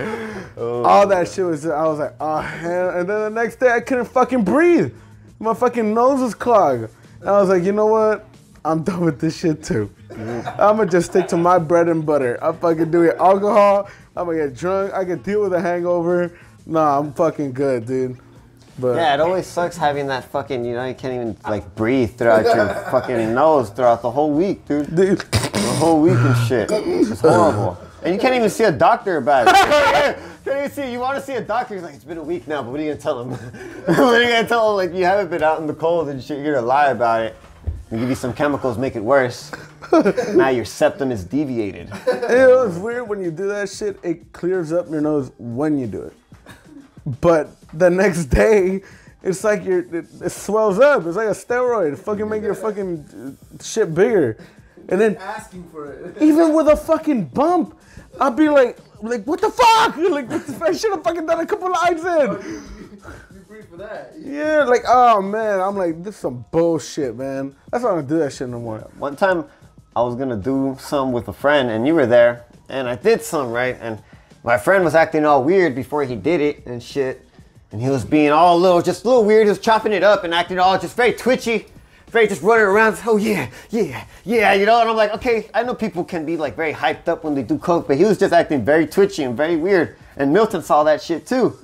Oh, 0.57 0.83
All 0.83 1.07
that 1.07 1.27
shit 1.29 1.45
was. 1.45 1.65
I 1.65 1.85
was 1.85 1.99
like, 1.99 2.13
oh 2.19 2.39
hell. 2.39 2.89
And 2.91 3.09
then 3.09 3.19
the 3.21 3.29
next 3.29 3.59
day, 3.59 3.71
I 3.71 3.79
couldn't 3.79 4.05
fucking 4.05 4.43
breathe. 4.43 4.93
My 5.39 5.53
fucking 5.53 5.93
nose 5.93 6.21
was 6.21 6.35
clogged. 6.35 6.89
And 7.21 7.29
I 7.29 7.39
was 7.39 7.49
like, 7.49 7.63
you 7.63 7.71
know 7.71 7.87
what? 7.87 8.27
I'm 8.63 8.83
done 8.83 9.01
with 9.01 9.19
this 9.19 9.37
shit 9.37 9.63
too. 9.63 9.89
Mm. 10.09 10.47
I'm 10.59 10.77
gonna 10.77 10.89
just 10.89 11.11
stick 11.11 11.27
to 11.29 11.37
my 11.37 11.59
bread 11.59 11.87
and 11.87 12.05
butter. 12.05 12.37
I 12.43 12.51
fucking 12.51 12.91
do 12.91 13.03
it. 13.03 13.15
Alcohol. 13.17 13.89
I'm 14.15 14.25
gonna 14.25 14.37
get 14.37 14.55
drunk. 14.55 14.93
I 14.93 15.03
can 15.03 15.21
deal 15.21 15.41
with 15.41 15.53
a 15.53 15.61
hangover. 15.61 16.37
Nah, 16.65 16.99
I'm 16.99 17.13
fucking 17.13 17.53
good, 17.53 17.85
dude. 17.85 18.17
But 18.79 18.95
Yeah, 18.95 19.13
it 19.13 19.19
always 19.19 19.45
sucks 19.45 19.77
having 19.77 20.07
that 20.07 20.25
fucking, 20.25 20.65
you 20.65 20.73
know, 20.73 20.85
you 20.85 20.93
can't 20.93 21.13
even 21.13 21.37
like 21.43 21.75
breathe 21.75 22.15
throughout 22.17 22.45
your 22.45 22.67
fucking 22.91 23.33
nose 23.33 23.69
throughout 23.69 24.01
the 24.01 24.11
whole 24.11 24.31
week, 24.31 24.65
dude. 24.65 24.93
dude. 24.95 25.19
The 25.19 25.75
whole 25.79 26.01
week 26.01 26.17
and 26.17 26.47
shit. 26.47 26.69
It's 26.71 27.21
horrible. 27.21 27.77
And 28.03 28.13
you 28.13 28.19
can't 28.19 28.35
even 28.35 28.49
see 28.49 28.65
a 28.65 28.71
doctor 28.71 29.17
about 29.17 29.47
it. 29.47 29.55
can't 30.45 30.57
even 30.59 30.71
see. 30.71 30.91
You 30.91 30.99
want 30.99 31.17
to 31.17 31.25
see 31.25 31.33
a 31.33 31.41
doctor? 31.41 31.73
He's 31.73 31.83
like, 31.83 31.95
it's 31.95 32.03
been 32.03 32.17
a 32.17 32.23
week 32.23 32.47
now, 32.47 32.61
but 32.61 32.71
what 32.71 32.79
are 32.79 32.83
you 32.83 32.91
gonna 32.91 33.01
tell 33.01 33.21
him? 33.21 33.31
what 33.85 33.99
are 33.99 34.21
you 34.21 34.29
gonna 34.29 34.47
tell 34.47 34.71
him? 34.71 34.89
Like, 34.89 34.97
you 34.97 35.05
haven't 35.05 35.29
been 35.29 35.43
out 35.43 35.59
in 35.59 35.67
the 35.67 35.73
cold 35.73 36.09
and 36.09 36.23
shit. 36.23 36.43
You're 36.43 36.55
gonna 36.55 36.67
lie 36.67 36.91
about 36.91 37.23
it. 37.25 37.35
And 37.89 37.99
give 37.99 38.09
you 38.09 38.15
some 38.15 38.33
chemicals, 38.33 38.77
make 38.77 38.95
it 38.95 39.03
worse. 39.03 39.51
now 40.35 40.49
your 40.49 40.65
septum 40.65 41.11
is 41.11 41.23
deviated. 41.23 41.91
You 42.05 42.41
know, 42.41 42.67
it's 42.67 42.77
weird 42.77 43.07
when 43.07 43.21
you 43.21 43.31
do 43.31 43.47
that 43.47 43.69
shit. 43.69 43.99
It 44.03 44.33
clears 44.33 44.73
up 44.73 44.89
your 44.89 45.01
nose 45.01 45.31
when 45.37 45.77
you 45.77 45.87
do 45.87 46.01
it, 46.01 46.13
but 47.21 47.49
the 47.71 47.89
next 47.89 48.25
day, 48.25 48.81
it's 49.23 49.43
like 49.43 49.63
your 49.63 49.79
it, 49.79 50.07
it 50.21 50.31
swells 50.31 50.79
up. 50.79 51.05
It's 51.05 51.15
like 51.15 51.27
a 51.27 51.31
steroid. 51.31 51.93
It 51.93 51.97
fucking 51.97 52.27
make 52.27 52.41
your 52.43 52.55
fucking 52.55 53.37
uh, 53.59 53.63
shit 53.63 53.93
bigger, 53.93 54.37
and 54.89 54.99
then 54.99 55.17
Asking 55.17 55.63
for 55.69 55.91
it. 55.91 56.17
even 56.21 56.53
with 56.53 56.67
a 56.67 56.75
fucking 56.75 57.25
bump, 57.25 57.77
I'll 58.19 58.31
be 58.31 58.49
like, 58.49 58.77
like 59.01 59.23
what 59.25 59.41
the 59.41 59.49
fuck? 59.49 59.97
Like 59.97 60.29
what 60.29 60.45
the 60.45 60.53
fuck? 60.53 60.69
I 60.69 60.73
should 60.73 60.91
have 60.91 61.03
fucking 61.03 61.25
done 61.25 61.39
a 61.39 61.45
couple 61.45 61.71
lines 61.71 62.03
in. 62.03 62.61
You 63.33 63.39
breathe 63.47 63.69
for 63.69 63.77
that. 63.77 64.13
Yeah, 64.17 64.63
like 64.63 64.83
oh 64.87 65.21
man, 65.21 65.59
I'm 65.59 65.75
like 65.75 66.03
this 66.03 66.15
is 66.15 66.21
some 66.21 66.45
bullshit, 66.51 67.15
man. 67.15 67.55
That's 67.71 67.83
why 67.83 67.91
I 67.91 67.95
don't 67.95 68.07
do 68.07 68.17
that 68.19 68.33
shit 68.33 68.49
no 68.49 68.59
more. 68.59 68.79
One 68.97 69.15
time, 69.15 69.45
I 69.95 70.01
was 70.01 70.15
gonna 70.15 70.35
do 70.35 70.75
some 70.79 71.11
with 71.11 71.27
a 71.27 71.33
friend, 71.33 71.69
and 71.69 71.87
you 71.87 71.95
were 71.95 72.05
there, 72.05 72.45
and 72.69 72.87
I 72.87 72.95
did 72.95 73.21
some 73.21 73.51
right, 73.51 73.77
and 73.79 74.01
my 74.43 74.57
friend 74.57 74.83
was 74.83 74.93
acting 74.93 75.25
all 75.25 75.43
weird 75.43 75.73
before 75.73 76.03
he 76.03 76.15
did 76.15 76.41
it 76.41 76.65
and 76.65 76.83
shit, 76.83 77.25
and 77.71 77.81
he 77.81 77.89
was 77.89 78.03
being 78.05 78.31
all 78.31 78.59
little, 78.59 78.81
just 78.81 79.05
a 79.05 79.07
little 79.07 79.23
weird. 79.23 79.45
He 79.45 79.49
was 79.49 79.59
chopping 79.59 79.93
it 79.93 80.03
up 80.03 80.23
and 80.23 80.33
acting 80.33 80.59
all 80.59 80.77
just 80.77 80.95
very 80.95 81.13
twitchy, 81.13 81.67
very 82.07 82.27
just 82.27 82.41
running 82.41 82.65
around. 82.65 82.97
Oh 83.05 83.17
yeah, 83.17 83.49
yeah, 83.69 84.05
yeah, 84.23 84.53
you 84.53 84.65
know. 84.65 84.79
And 84.81 84.89
I'm 84.89 84.95
like, 84.95 85.11
okay, 85.13 85.49
I 85.53 85.63
know 85.63 85.73
people 85.73 86.03
can 86.03 86.25
be 86.25 86.37
like 86.37 86.55
very 86.55 86.73
hyped 86.73 87.07
up 87.07 87.23
when 87.23 87.33
they 87.33 87.43
do 87.43 87.57
coke, 87.57 87.87
but 87.87 87.97
he 87.97 88.03
was 88.03 88.17
just 88.17 88.33
acting 88.33 88.63
very 88.63 88.85
twitchy 88.85 89.23
and 89.23 89.35
very 89.35 89.55
weird. 89.55 89.95
And 90.17 90.31
Milton 90.31 90.61
saw 90.61 90.83
that 90.83 91.01
shit 91.01 91.25
too. 91.25 91.57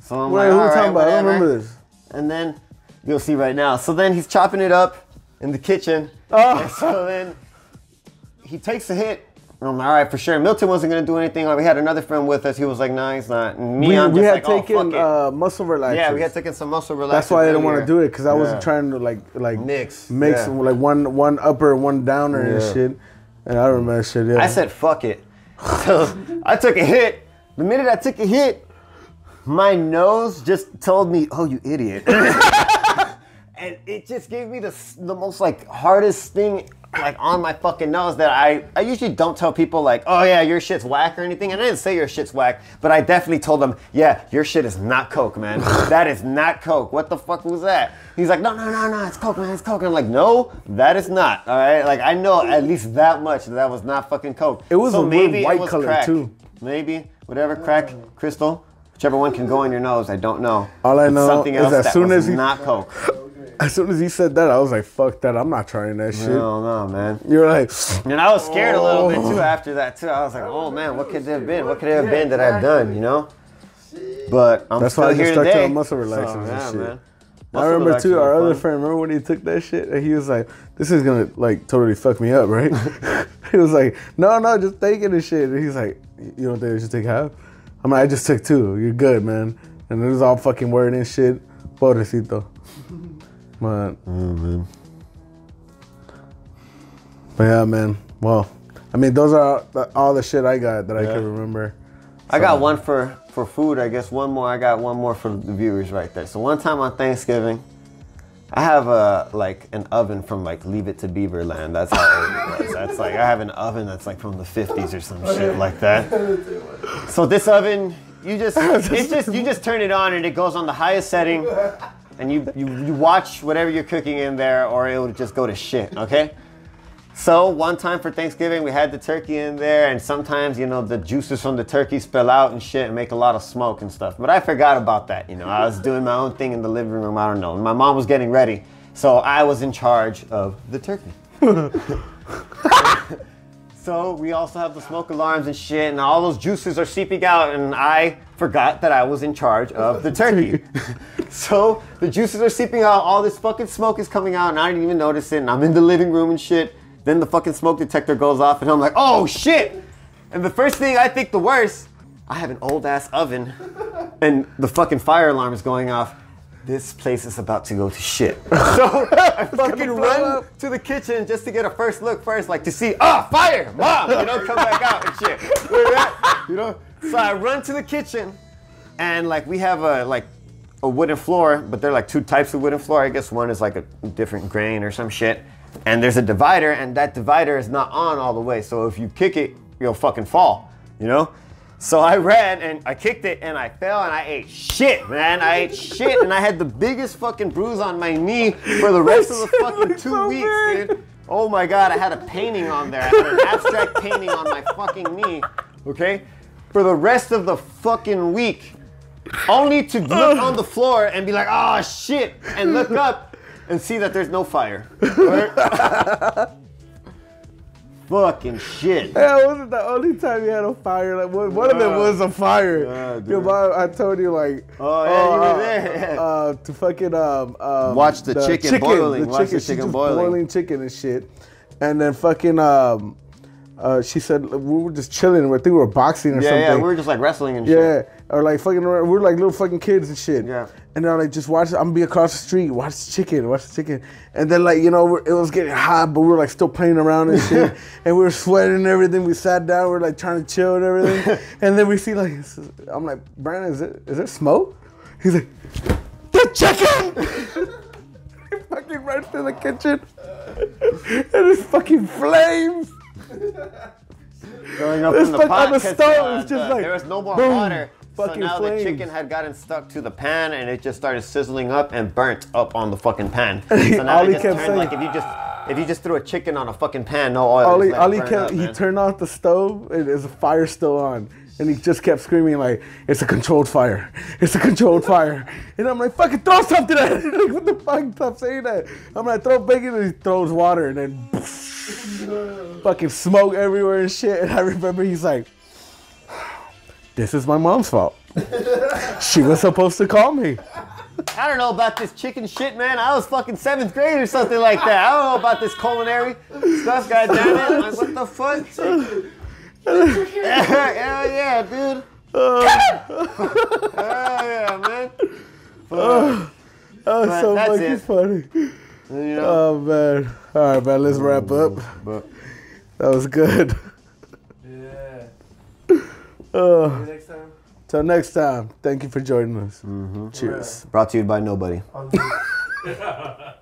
So 0.00 0.20
I'm 0.20 0.32
Wait, 0.32 0.44
like, 0.44 0.52
who 0.52 0.58
all 0.58 0.64
you 0.64 0.68
right, 0.70 0.74
talking 0.74 0.90
about? 0.90 1.08
I 1.08 1.10
don't 1.10 1.24
remember 1.24 1.58
this. 1.58 1.76
And 2.12 2.30
then 2.30 2.60
you'll 3.06 3.20
see 3.20 3.34
right 3.34 3.54
now. 3.54 3.76
So 3.76 3.92
then 3.92 4.14
he's 4.14 4.26
chopping 4.26 4.60
it 4.60 4.72
up 4.72 5.06
in 5.40 5.52
the 5.52 5.58
kitchen. 5.58 6.10
Oh. 6.30 6.58
And 6.58 6.70
so 6.70 7.06
then 7.06 7.36
he 8.52 8.58
takes 8.58 8.90
a 8.90 8.94
hit. 8.94 9.26
I'm 9.60 9.78
like, 9.78 9.86
all 9.86 9.92
right, 9.94 10.10
for 10.10 10.18
sure. 10.18 10.38
Milton 10.40 10.68
wasn't 10.68 10.90
gonna 10.92 11.06
do 11.06 11.16
anything. 11.18 11.46
We 11.56 11.62
had 11.62 11.78
another 11.78 12.02
friend 12.02 12.26
with 12.26 12.44
us. 12.46 12.56
He 12.56 12.64
was 12.64 12.80
like, 12.80 12.90
nah, 12.90 13.14
he's 13.14 13.28
not. 13.28 13.56
And 13.56 13.78
me, 13.78 13.88
We, 13.88 13.96
I'm 13.96 14.10
we 14.12 14.20
had 14.20 14.34
like, 14.34 14.48
oh, 14.48 14.60
taken 14.60 14.88
it. 14.92 14.98
uh, 14.98 15.30
muscle 15.30 15.64
relaxers. 15.64 15.94
yeah, 15.96 16.12
we 16.12 16.20
had 16.20 16.34
taken 16.34 16.52
some 16.52 16.68
muscle 16.68 16.96
relaxers. 16.96 17.10
That's 17.12 17.30
why 17.30 17.44
I 17.44 17.46
didn't 17.46 17.62
want 17.62 17.78
to 17.80 17.86
do 17.86 18.00
it 18.00 18.08
because 18.08 18.26
I 18.26 18.32
wasn't 18.34 18.60
trying 18.60 18.90
to 18.90 18.98
like 18.98 19.20
like 19.34 19.60
Mix, 19.60 20.10
mix 20.10 20.40
yeah. 20.40 20.48
like 20.48 20.76
one 20.76 21.14
one 21.14 21.38
upper 21.38 21.76
one 21.76 22.04
downer 22.04 22.42
Yeah. 22.44 22.54
and 22.54 22.74
shit. 22.74 22.98
And 23.46 23.58
I 23.58 23.66
don't 23.66 23.76
remember 23.76 24.02
shit. 24.02 24.26
Yeah. 24.26 24.42
I 24.42 24.48
said, 24.48 24.70
fuck 24.70 25.04
it. 25.04 25.24
So 25.84 26.12
I 26.44 26.56
took 26.56 26.76
a 26.76 26.84
hit. 26.84 27.26
The 27.56 27.62
minute 27.62 27.86
I 27.86 27.94
took 27.96 28.18
a 28.18 28.26
hit, 28.26 28.66
my 29.44 29.76
nose 29.76 30.42
just 30.42 30.80
told 30.80 31.10
me, 31.12 31.28
"Oh, 31.30 31.44
you 31.44 31.60
idiot," 31.64 32.02
and 33.62 33.76
it 33.86 34.06
just 34.06 34.28
gave 34.28 34.48
me 34.48 34.58
the 34.58 34.74
the 34.98 35.14
most 35.14 35.40
like 35.40 35.66
hardest 35.68 36.32
thing 36.32 36.68
like 36.92 37.16
on 37.18 37.40
my 37.40 37.52
fucking 37.54 37.90
nose 37.90 38.16
that 38.16 38.28
I 38.30 38.64
I 38.76 38.80
usually 38.80 39.14
don't 39.14 39.36
tell 39.36 39.52
people 39.52 39.82
like, 39.82 40.02
"Oh 40.06 40.24
yeah, 40.24 40.42
your 40.42 40.60
shit's 40.60 40.84
whack" 40.84 41.18
or 41.18 41.22
anything. 41.22 41.52
And 41.52 41.60
I 41.60 41.64
didn't 41.64 41.78
say 41.78 41.94
your 41.94 42.08
shit's 42.08 42.34
whack, 42.34 42.60
but 42.82 42.90
I 42.90 43.00
definitely 43.00 43.38
told 43.38 43.62
them, 43.62 43.76
"Yeah, 43.92 44.20
your 44.30 44.44
shit 44.44 44.64
is 44.64 44.76
not 44.78 45.10
coke, 45.10 45.38
man. 45.38 45.60
that 45.88 46.06
is 46.06 46.22
not 46.22 46.60
coke. 46.60 46.92
What 46.92 47.08
the 47.08 47.16
fuck 47.16 47.44
was 47.44 47.62
that?" 47.62 47.92
He's 48.16 48.28
like, 48.28 48.40
"No, 48.40 48.54
no, 48.54 48.70
no, 48.70 48.90
no, 48.90 49.06
it's 49.06 49.16
coke, 49.16 49.38
man. 49.38 49.50
It's 49.50 49.62
coke." 49.62 49.80
And 49.80 49.86
I'm 49.86 49.94
like, 49.94 50.06
"No, 50.06 50.52
that 50.70 50.96
is 50.96 51.08
not. 51.08 51.46
All 51.46 51.56
right, 51.56 51.84
like 51.84 52.00
I 52.00 52.14
know 52.14 52.44
at 52.44 52.64
least 52.64 52.94
that 52.94 53.22
much 53.22 53.46
that 53.46 53.54
that 53.54 53.70
was 53.70 53.84
not 53.84 54.10
fucking 54.10 54.34
coke. 54.34 54.62
It 54.68 54.76
was 54.76 54.92
so 54.92 55.02
a 55.02 55.06
maybe 55.08 55.38
it 55.38 55.44
white 55.44 55.66
color, 55.68 55.86
crack. 55.86 56.04
too. 56.04 56.30
Maybe 56.60 57.08
whatever 57.26 57.56
crack, 57.56 57.94
crystal, 58.16 58.66
whichever 58.92 59.16
one 59.16 59.32
can 59.32 59.46
go 59.46 59.62
in 59.62 59.72
your 59.72 59.80
nose. 59.80 60.10
I 60.10 60.16
don't 60.16 60.42
know. 60.42 60.68
All 60.84 61.00
I 61.00 61.08
know 61.08 61.26
something 61.26 61.54
is 61.54 61.62
else 61.62 61.72
as 61.72 61.84
that 61.84 61.92
soon 61.94 62.08
was 62.08 62.24
as 62.24 62.26
he- 62.26 62.34
not 62.34 62.58
coke. 62.58 62.92
As 63.66 63.74
soon 63.74 63.90
as 63.90 64.00
he 64.00 64.08
said 64.08 64.34
that, 64.34 64.50
I 64.50 64.58
was 64.58 64.72
like, 64.72 64.84
"Fuck 64.84 65.20
that! 65.20 65.36
I'm 65.36 65.48
not 65.48 65.68
trying 65.68 65.96
that 65.98 66.14
shit." 66.14 66.30
No, 66.30 66.60
no, 66.60 66.92
man. 66.92 67.20
You're 67.28 67.48
like, 67.48 67.70
And 68.04 68.20
I 68.20 68.32
was 68.32 68.44
scared 68.44 68.74
a 68.74 68.82
little 68.82 69.08
bit 69.08 69.16
too 69.16 69.38
oh. 69.38 69.40
after 69.40 69.74
that 69.74 69.96
too. 69.96 70.08
I 70.08 70.24
was 70.24 70.34
like, 70.34 70.42
oh 70.42 70.72
man, 70.72 70.96
what 70.96 71.10
could 71.10 71.22
it 71.22 71.30
have 71.30 71.46
been? 71.46 71.66
What 71.66 71.78
could 71.78 71.88
it 71.88 71.94
have 71.94 72.10
been 72.10 72.28
that 72.30 72.40
I've 72.40 72.60
done? 72.60 72.92
You 72.92 73.00
know. 73.00 73.28
But 74.30 74.66
I'm 74.68 74.80
That's 74.80 74.94
still 74.94 75.04
why 75.04 75.10
I 75.10 75.12
just 75.12 75.22
here 75.22 75.32
stuck 75.34 75.44
to 75.44 75.50
today. 75.50 75.68
the 75.68 75.74
muscle 75.74 75.98
relaxers 75.98 76.38
and 76.38 76.46
yeah, 76.48 76.70
shit. 76.70 76.80
man. 76.80 77.00
I 77.54 77.66
remember 77.66 78.00
too. 78.00 78.18
Our 78.18 78.34
are 78.34 78.42
other 78.42 78.54
friend, 78.56 78.82
remember 78.82 78.96
when 78.96 79.10
he 79.10 79.20
took 79.20 79.44
that 79.44 79.62
shit? 79.62 79.88
And 79.88 80.04
he 80.04 80.12
was 80.14 80.28
like, 80.28 80.48
"This 80.74 80.90
is 80.90 81.04
gonna 81.04 81.30
like 81.36 81.68
totally 81.68 81.94
fuck 81.94 82.20
me 82.20 82.32
up, 82.32 82.48
right?" 82.48 82.72
he 83.52 83.58
was 83.58 83.72
like, 83.72 83.96
"No, 84.16 84.40
no, 84.40 84.58
just 84.58 84.80
take 84.80 85.02
it 85.02 85.12
and 85.12 85.22
shit." 85.22 85.50
And 85.50 85.62
he's 85.62 85.76
like, 85.76 86.02
"You 86.36 86.48
don't 86.48 86.58
think 86.58 86.74
I 86.74 86.78
should 86.80 86.90
take 86.90 87.04
half?" 87.04 87.30
I'm 87.84 87.92
like, 87.92 88.02
"I 88.02 88.06
just 88.08 88.26
took 88.26 88.42
two. 88.42 88.78
You're 88.78 88.92
good, 88.92 89.22
man." 89.22 89.56
And 89.88 90.02
it 90.02 90.08
was 90.08 90.20
all 90.20 90.36
fucking 90.36 90.70
word 90.70 90.94
and 90.94 91.06
shit. 91.06 91.40
Pobrecito. 91.76 92.46
Man. 93.62 93.96
Oh, 94.08 94.66
But 97.36 97.44
yeah, 97.44 97.64
man. 97.64 97.96
Well, 98.20 98.50
I 98.92 98.96
mean, 98.96 99.14
those 99.14 99.32
are 99.32 99.64
all, 99.74 99.90
all 99.94 100.14
the 100.14 100.22
shit 100.22 100.44
I 100.44 100.58
got 100.58 100.88
that 100.88 100.96
I 100.96 101.04
can 101.04 101.24
remember. 101.24 101.74
I 102.28 102.40
got 102.40 102.58
one 102.60 102.76
for 102.76 103.16
for 103.30 103.46
food. 103.46 103.78
I 103.78 103.88
guess 103.88 104.10
one 104.10 104.30
more. 104.32 104.48
I 104.48 104.58
got 104.58 104.80
one 104.80 104.96
more 104.96 105.14
for 105.14 105.28
the 105.30 105.52
viewers 105.52 105.92
right 105.92 106.12
there. 106.12 106.26
So 106.26 106.40
one 106.40 106.58
time 106.58 106.80
on 106.80 106.96
Thanksgiving, 106.96 107.62
I 108.52 108.62
have 108.62 108.88
a 108.88 109.30
like 109.32 109.68
an 109.72 109.86
oven 109.92 110.24
from 110.24 110.42
like 110.42 110.64
Leave 110.64 110.88
It 110.88 110.98
to 110.98 111.08
Beaverland. 111.08 111.72
That's 111.72 111.92
how 111.92 112.22
old 112.22 112.60
it 112.60 112.66
was. 112.66 112.74
That's 112.74 112.98
like 112.98 113.14
I 113.14 113.24
have 113.24 113.40
an 113.40 113.50
oven 113.50 113.86
that's 113.86 114.06
like 114.06 114.18
from 114.18 114.38
the 114.38 114.44
50s 114.44 114.92
or 114.92 115.00
some 115.00 115.24
shit 115.26 115.56
like 115.56 115.78
that. 115.80 116.10
So 117.08 117.26
this 117.26 117.46
oven, 117.46 117.94
you 118.24 118.38
just 118.38 118.56
it's 118.60 119.08
just 119.08 119.32
you 119.32 119.44
just 119.44 119.62
turn 119.62 119.80
it 119.80 119.92
on 119.92 120.14
and 120.14 120.26
it 120.26 120.34
goes 120.34 120.56
on 120.56 120.66
the 120.66 120.72
highest 120.72 121.10
setting, 121.10 121.44
and 122.22 122.32
you 122.32 122.50
you, 122.54 122.86
you 122.86 122.94
watch 122.94 123.42
whatever 123.42 123.68
you're 123.68 123.84
cooking 123.84 124.18
in 124.18 124.36
there, 124.36 124.66
or 124.66 124.88
it 124.88 124.96
will 124.98 125.12
just 125.12 125.34
go 125.34 125.46
to 125.46 125.54
shit. 125.54 125.94
Okay. 125.96 126.30
So 127.14 127.50
one 127.50 127.76
time 127.76 128.00
for 128.00 128.10
Thanksgiving, 128.10 128.62
we 128.62 128.70
had 128.70 128.90
the 128.90 128.96
turkey 128.98 129.36
in 129.36 129.56
there, 129.56 129.88
and 129.88 130.00
sometimes 130.00 130.58
you 130.58 130.66
know 130.66 130.80
the 130.80 130.96
juices 130.96 131.42
from 131.42 131.56
the 131.56 131.64
turkey 131.64 131.98
spill 131.98 132.30
out 132.30 132.52
and 132.52 132.62
shit, 132.62 132.86
and 132.86 132.94
make 132.94 133.10
a 133.10 133.16
lot 133.16 133.34
of 133.34 133.42
smoke 133.42 133.82
and 133.82 133.92
stuff. 133.92 134.16
But 134.18 134.30
I 134.30 134.40
forgot 134.40 134.78
about 134.78 135.08
that. 135.08 135.28
You 135.28 135.36
know, 135.36 135.46
I 135.46 135.66
was 135.66 135.78
doing 135.80 136.04
my 136.04 136.14
own 136.14 136.34
thing 136.36 136.52
in 136.52 136.62
the 136.62 136.68
living 136.68 136.92
room. 136.92 137.18
I 137.18 137.26
don't 137.26 137.40
know. 137.40 137.56
My 137.58 137.74
mom 137.74 137.96
was 137.96 138.06
getting 138.06 138.30
ready, 138.30 138.62
so 138.94 139.16
I 139.18 139.42
was 139.42 139.60
in 139.62 139.72
charge 139.72 140.24
of 140.30 140.56
the 140.70 140.78
turkey. 140.78 141.12
so 143.82 144.12
we 144.12 144.30
also 144.30 144.60
have 144.60 144.74
the 144.74 144.80
smoke 144.80 145.10
alarms 145.10 145.48
and 145.48 145.56
shit, 145.56 145.90
and 145.90 145.98
all 145.98 146.22
those 146.22 146.38
juices 146.38 146.78
are 146.78 146.84
seeping 146.84 147.24
out, 147.24 147.52
and 147.52 147.74
I 147.74 148.16
forgot 148.36 148.80
that 148.80 148.92
I 148.92 149.02
was 149.02 149.24
in 149.24 149.34
charge 149.34 149.72
of 149.72 150.04
the 150.04 150.12
turkey. 150.12 150.62
so 151.30 151.82
the 151.98 152.08
juices 152.08 152.40
are 152.40 152.48
seeping 152.48 152.82
out, 152.82 153.02
all 153.02 153.22
this 153.22 153.38
fucking 153.40 153.66
smoke 153.66 153.98
is 153.98 154.06
coming 154.06 154.36
out, 154.36 154.50
and 154.50 154.60
I 154.60 154.68
didn't 154.68 154.84
even 154.84 154.98
notice 154.98 155.32
it, 155.32 155.38
and 155.38 155.50
I'm 155.50 155.64
in 155.64 155.74
the 155.74 155.80
living 155.80 156.12
room 156.12 156.30
and 156.30 156.40
shit. 156.40 156.76
Then 157.04 157.18
the 157.18 157.26
fucking 157.26 157.54
smoke 157.54 157.78
detector 157.78 158.14
goes 158.14 158.38
off, 158.38 158.62
and 158.62 158.70
I'm 158.70 158.78
like, 158.78 158.92
oh 158.94 159.26
shit! 159.26 159.82
And 160.30 160.44
the 160.44 160.50
first 160.50 160.76
thing 160.76 160.96
I 160.96 161.08
think 161.08 161.32
the 161.32 161.40
worst, 161.40 161.88
I 162.28 162.38
have 162.38 162.50
an 162.50 162.58
old 162.62 162.86
ass 162.86 163.08
oven, 163.12 163.52
and 164.20 164.46
the 164.60 164.68
fucking 164.68 165.00
fire 165.00 165.30
alarm 165.30 165.52
is 165.54 165.62
going 165.62 165.90
off. 165.90 166.14
This 166.64 166.92
place 166.92 167.24
is 167.24 167.38
about 167.38 167.64
to 167.66 167.74
go 167.74 167.90
to 167.90 168.00
shit. 168.00 168.38
So 168.50 169.08
I 169.12 169.46
fucking 169.56 169.90
run 169.90 170.44
to 170.58 170.68
the 170.68 170.78
kitchen 170.78 171.26
just 171.26 171.44
to 171.44 171.52
get 171.52 171.64
a 171.64 171.70
first 171.70 172.02
look 172.02 172.22
first, 172.22 172.48
like 172.48 172.64
to 172.64 172.72
see, 172.72 172.94
ah, 173.00 173.28
fire, 173.30 173.72
mom, 173.72 174.10
you 174.10 174.24
know, 174.24 174.44
come 174.46 174.56
back 174.56 174.80
out 174.82 175.04
and 175.06 175.16
shit. 175.16 175.40
You 176.48 176.56
know? 176.56 176.76
So 177.10 177.18
I 177.18 177.32
run 177.32 177.62
to 177.64 177.72
the 177.72 177.82
kitchen, 177.82 178.36
and 178.98 179.28
like 179.28 179.46
we 179.46 179.58
have 179.58 179.82
a 179.82 180.04
like 180.04 180.26
a 180.82 180.88
wooden 180.88 181.16
floor, 181.16 181.58
but 181.58 181.80
they're 181.80 181.92
like 181.92 182.08
two 182.08 182.20
types 182.20 182.54
of 182.54 182.62
wooden 182.62 182.78
floor. 182.78 183.02
I 183.02 183.08
guess 183.08 183.30
one 183.32 183.50
is 183.50 183.60
like 183.60 183.76
a 183.76 183.82
different 184.14 184.48
grain 184.48 184.82
or 184.82 184.90
some 184.90 185.08
shit. 185.08 185.42
And 185.86 186.02
there's 186.02 186.16
a 186.16 186.22
divider, 186.22 186.72
and 186.72 186.96
that 186.96 187.14
divider 187.14 187.58
is 187.58 187.68
not 187.68 187.90
on 187.90 188.18
all 188.18 188.34
the 188.34 188.40
way. 188.40 188.62
So 188.62 188.86
if 188.86 188.98
you 188.98 189.08
kick 189.08 189.36
it, 189.36 189.54
you'll 189.80 189.94
fucking 189.94 190.26
fall, 190.26 190.70
you 191.00 191.06
know? 191.06 191.30
So 191.82 191.98
I 191.98 192.16
ran 192.16 192.62
and 192.62 192.80
I 192.86 192.94
kicked 192.94 193.24
it 193.24 193.40
and 193.42 193.58
I 193.58 193.68
fell 193.68 194.04
and 194.04 194.12
I 194.12 194.24
ate 194.24 194.48
shit, 194.48 195.10
man. 195.10 195.40
I 195.40 195.62
ate 195.62 195.74
shit 195.74 196.22
and 196.22 196.32
I 196.32 196.38
had 196.38 196.56
the 196.56 196.64
biggest 196.64 197.16
fucking 197.16 197.50
bruise 197.50 197.80
on 197.80 197.98
my 197.98 198.14
knee 198.14 198.52
for 198.52 198.92
the 198.92 199.02
rest 199.02 199.32
of 199.32 199.38
the 199.38 199.46
fucking 199.60 199.96
two 199.96 200.28
weeks, 200.28 200.48
dude. 200.72 201.02
Oh 201.28 201.48
my 201.48 201.66
god, 201.66 201.90
I 201.90 201.96
had 201.96 202.12
a 202.12 202.18
painting 202.18 202.68
on 202.68 202.92
there. 202.92 203.02
I 203.02 203.06
had 203.06 203.26
an 203.26 203.40
abstract 203.48 203.96
painting 204.00 204.30
on 204.30 204.44
my 204.44 204.62
fucking 204.76 205.12
knee, 205.16 205.42
okay? 205.84 206.22
For 206.70 206.84
the 206.84 206.94
rest 206.94 207.32
of 207.32 207.46
the 207.46 207.56
fucking 207.56 208.32
week. 208.32 208.74
Only 209.48 209.84
to 209.86 210.00
look 210.02 210.38
on 210.38 210.54
the 210.54 210.62
floor 210.62 211.06
and 211.06 211.26
be 211.26 211.32
like, 211.32 211.48
oh 211.50 211.82
shit, 211.82 212.34
and 212.54 212.74
look 212.74 212.92
up 212.92 213.36
and 213.68 213.80
see 213.80 213.98
that 213.98 214.12
there's 214.12 214.28
no 214.28 214.44
fire. 214.44 214.86
Fucking 218.12 218.58
shit. 218.58 219.12
Yeah, 219.14 219.46
wasn't 219.46 219.70
the 219.70 219.82
only 219.88 220.14
time 220.16 220.44
you 220.44 220.50
had 220.50 220.64
a 220.64 220.74
fire? 220.74 221.16
Like 221.16 221.34
one, 221.34 221.54
one 221.54 221.70
of 221.70 221.78
them 221.78 221.96
was 221.96 222.20
a 222.20 222.28
fire. 222.28 222.84
Yeah, 222.84 223.14
dude. 223.20 223.28
Your 223.28 223.40
mom, 223.40 223.72
I 223.74 223.86
told 223.86 224.18
you 224.18 224.30
like. 224.32 224.66
Oh, 224.78 225.04
yeah, 225.04 225.24
you 225.24 225.30
were 225.30 225.40
uh, 225.42 225.56
there. 225.56 226.20
Uh, 226.20 226.52
to 226.52 226.74
fucking 226.74 227.14
um, 227.14 227.56
um 227.58 227.94
Watch 227.94 228.22
the 228.22 228.34
chicken 228.46 228.80
boiling, 228.80 229.22
The 229.22 229.28
watch 229.28 229.38
the 229.38 229.44
chicken, 229.46 229.60
she 229.60 229.66
chicken 229.66 229.84
just 229.84 229.92
boiling. 229.92 230.46
chicken 230.46 230.82
and 230.82 230.92
shit, 230.92 231.30
and 231.80 231.98
then 231.98 232.12
fucking 232.12 232.58
um, 232.58 233.16
uh, 233.78 234.02
she 234.02 234.20
said 234.20 234.44
we 234.44 234.58
were 234.82 234.92
just 234.92 235.10
chilling. 235.10 235.46
I 235.46 235.56
think 235.56 235.64
we 235.64 235.70
were 235.72 235.86
boxing 235.86 236.32
or 236.32 236.42
Yeah, 236.42 236.50
something. 236.50 236.60
yeah, 236.60 236.76
we 236.76 236.82
were 236.82 236.94
just 236.94 237.08
like 237.08 237.18
wrestling 237.18 237.56
and 237.56 237.66
shit. 237.66 237.78
Yeah, 237.78 238.02
or 238.32 238.42
like 238.42 238.60
fucking, 238.60 238.82
around- 238.82 239.10
we 239.10 239.16
are 239.18 239.20
like 239.20 239.34
little 239.34 239.52
fucking 239.52 239.78
kids 239.78 240.08
and 240.08 240.16
shit. 240.16 240.46
Yeah. 240.46 240.66
And 240.94 241.04
they're 241.04 241.18
like, 241.18 241.30
just 241.30 241.48
watch. 241.48 241.68
I'm 241.68 241.74
gonna 241.74 241.92
be 241.92 242.02
across 242.02 242.32
the 242.32 242.38
street. 242.38 242.70
Watch 242.70 243.04
the 243.04 243.12
chicken. 243.12 243.46
Watch 243.48 243.66
the 243.66 243.74
chicken. 243.74 244.02
And 244.34 244.50
then 244.50 244.64
like 244.64 244.78
you 244.78 244.90
know, 244.90 245.04
we're, 245.04 245.26
it 245.26 245.34
was 245.34 245.50
getting 245.50 245.72
hot, 245.72 246.14
but 246.14 246.20
we 246.20 246.28
were 246.28 246.38
like 246.38 246.48
still 246.48 246.68
playing 246.68 246.96
around 246.96 247.28
and 247.28 247.40
shit. 247.42 247.76
and 248.06 248.16
we 248.16 248.22
were 248.22 248.30
sweating 248.30 248.76
and 248.76 248.86
everything. 248.86 249.24
We 249.24 249.34
sat 249.34 249.66
down. 249.66 249.90
We 249.90 249.96
are 249.96 250.00
like 250.00 250.16
trying 250.16 250.44
to 250.44 250.54
chill 250.54 250.76
and 250.76 250.84
everything. 250.84 251.38
and 251.60 251.78
then 251.78 251.88
we 251.88 251.98
see 251.98 252.14
like, 252.14 252.32
I'm 252.88 253.04
like, 253.04 253.22
Brandon, 253.36 253.70
is 253.70 253.82
it 253.82 254.02
is 254.06 254.16
there 254.16 254.26
smoke? 254.26 254.76
He's 255.22 255.34
like, 255.34 255.48
the 256.32 256.50
chicken. 256.54 257.68
he 258.50 258.64
fucking 258.68 259.04
runs 259.04 259.26
to 259.28 259.42
the 259.42 259.52
kitchen. 259.52 260.00
and 261.34 261.48
it's 261.48 261.62
fucking 261.64 262.06
flames. 262.06 262.90
Going 264.78 265.04
up 265.04 265.14
in 265.14 265.32
the 265.32 265.38
pot 265.46 265.66
on 265.66 265.72
the 265.72 265.80
stove, 265.80 266.48
just 266.48 266.70
like, 266.70 266.82
there 266.82 266.92
was 266.92 267.04
no 267.04 267.20
more 267.20 267.36
boom, 267.36 267.56
water. 267.56 267.90
So 268.16 268.34
now 268.34 268.58
flames. 268.58 268.84
the 268.84 268.90
chicken 268.90 269.08
had 269.08 269.28
gotten 269.30 269.54
stuck 269.54 269.88
to 269.90 270.00
the 270.00 270.10
pan 270.10 270.52
and 270.52 270.68
it 270.68 270.82
just 270.82 270.98
started 270.98 271.22
sizzling 271.22 271.70
up 271.70 271.92
and 271.92 272.14
burnt 272.14 272.46
up 272.54 272.74
on 272.74 272.90
the 272.90 272.96
fucking 272.96 273.30
pan. 273.30 273.62
So 273.68 274.02
now 274.02 274.18
all 274.18 274.24
it 274.24 274.28
he 274.28 274.32
just 274.34 274.42
turned 274.42 274.58
saying- 274.58 274.76
like 274.78 274.92
if 274.92 275.00
you 275.00 275.12
just 275.12 275.26
if 275.68 275.78
you 275.78 275.84
just 275.86 276.02
threw 276.02 276.16
a 276.16 276.20
chicken 276.20 276.56
on 276.56 276.68
a 276.68 276.72
fucking 276.72 277.04
pan, 277.04 277.34
no 277.34 277.48
oil. 277.48 277.66
all 277.66 277.78
just 277.78 277.84
he, 277.86 277.92
let 277.92 278.00
all 278.00 278.12
it 278.12 278.14
he 278.14 278.20
burn 278.20 278.28
kept, 278.28 278.52
up, 278.52 278.58
he 278.58 278.66
turned 278.72 278.98
off 278.98 279.18
the 279.18 279.26
stove 279.28 279.90
and 279.92 280.08
there's 280.08 280.24
a 280.24 280.28
fire 280.28 280.66
still 280.66 280.98
on. 280.98 281.28
And 281.58 281.68
he 281.70 281.76
just 281.76 282.02
kept 282.02 282.20
screaming 282.22 282.58
like, 282.58 282.82
it's 283.06 283.22
a 283.22 283.26
controlled 283.26 283.68
fire. 283.68 284.10
It's 284.40 284.54
a 284.56 284.58
controlled 284.58 285.04
fire. 285.04 285.46
And 285.78 285.86
I'm 285.86 285.98
like, 285.98 286.14
fucking 286.14 286.40
throw 286.40 286.62
something 286.62 286.98
at 286.98 287.12
it. 287.12 287.24
like, 287.24 287.52
what 287.52 287.64
the 287.64 287.74
fuck? 287.76 288.12
Stop 288.16 288.38
saying 288.38 288.64
that. 288.64 288.86
I'm 289.14 289.24
like, 289.24 289.44
throw 289.44 289.60
bacon 289.60 289.94
and 289.94 290.04
he 290.06 290.10
throws 290.12 290.50
water 290.50 290.88
and 290.88 290.96
then 290.98 291.42
fucking 292.82 293.10
smoke 293.10 293.54
everywhere 293.54 294.00
and 294.00 294.10
shit. 294.10 294.42
And 294.42 294.50
I 294.52 294.60
remember 294.60 295.04
he's 295.04 295.22
like, 295.22 295.46
this 297.14 297.34
is 297.34 297.46
my 297.46 297.58
mom's 297.58 297.88
fault. 297.90 298.16
she 299.20 299.42
was 299.42 299.60
supposed 299.60 299.98
to 299.98 300.06
call 300.06 300.32
me. 300.32 300.58
I 301.36 301.46
don't 301.46 301.58
know 301.58 301.70
about 301.70 301.96
this 301.96 302.12
chicken 302.12 302.46
shit, 302.46 302.76
man. 302.76 302.98
I 302.98 303.14
was 303.14 303.26
fucking 303.26 303.56
seventh 303.56 303.92
grade 303.94 304.18
or 304.18 304.26
something 304.26 304.58
like 304.58 304.78
that. 304.80 305.04
I 305.06 305.10
don't 305.12 305.34
know 305.34 305.38
about 305.48 305.60
this 305.60 305.74
culinary 305.74 306.36
stuff, 306.82 307.08
goddamn 307.08 307.56
it. 307.56 307.80
Like, 307.80 307.96
what 307.96 308.14
the 308.14 308.26
fuck? 308.26 308.66
Hell 309.84 311.28
yeah, 311.28 311.62
dude. 311.62 312.02
Hell 312.32 312.62
yeah, 313.94 314.76
man. 314.88 315.10
That 315.90 316.48
was 317.06 317.40
so 317.40 317.56
fucking 317.56 317.82
it. 317.82 318.00
funny. 318.00 318.44
You 319.10 319.34
know? 319.36 319.44
Oh 319.44 319.78
man. 319.80 320.30
All 320.54 320.62
right, 320.74 320.84
man. 320.86 321.02
Let's 321.02 321.18
wrap 321.18 321.50
up. 321.50 321.74
But 322.04 322.26
That 322.98 323.10
was 323.10 323.26
good. 323.26 323.74
Yeah. 326.54 326.60
Uh, 326.60 327.04
Next 327.06 327.26
time. 327.26 327.52
Till 327.88 328.02
next 328.02 328.32
time, 328.32 328.70
thank 328.82 329.02
you 329.02 329.08
for 329.10 329.20
joining 329.20 329.56
us. 329.58 329.82
Cheers. 330.38 330.86
Brought 330.86 331.10
to 331.10 331.18
you 331.18 331.24
by 331.24 331.40
nobody. 331.40 331.82
On 331.94 332.08
the- 332.08 333.54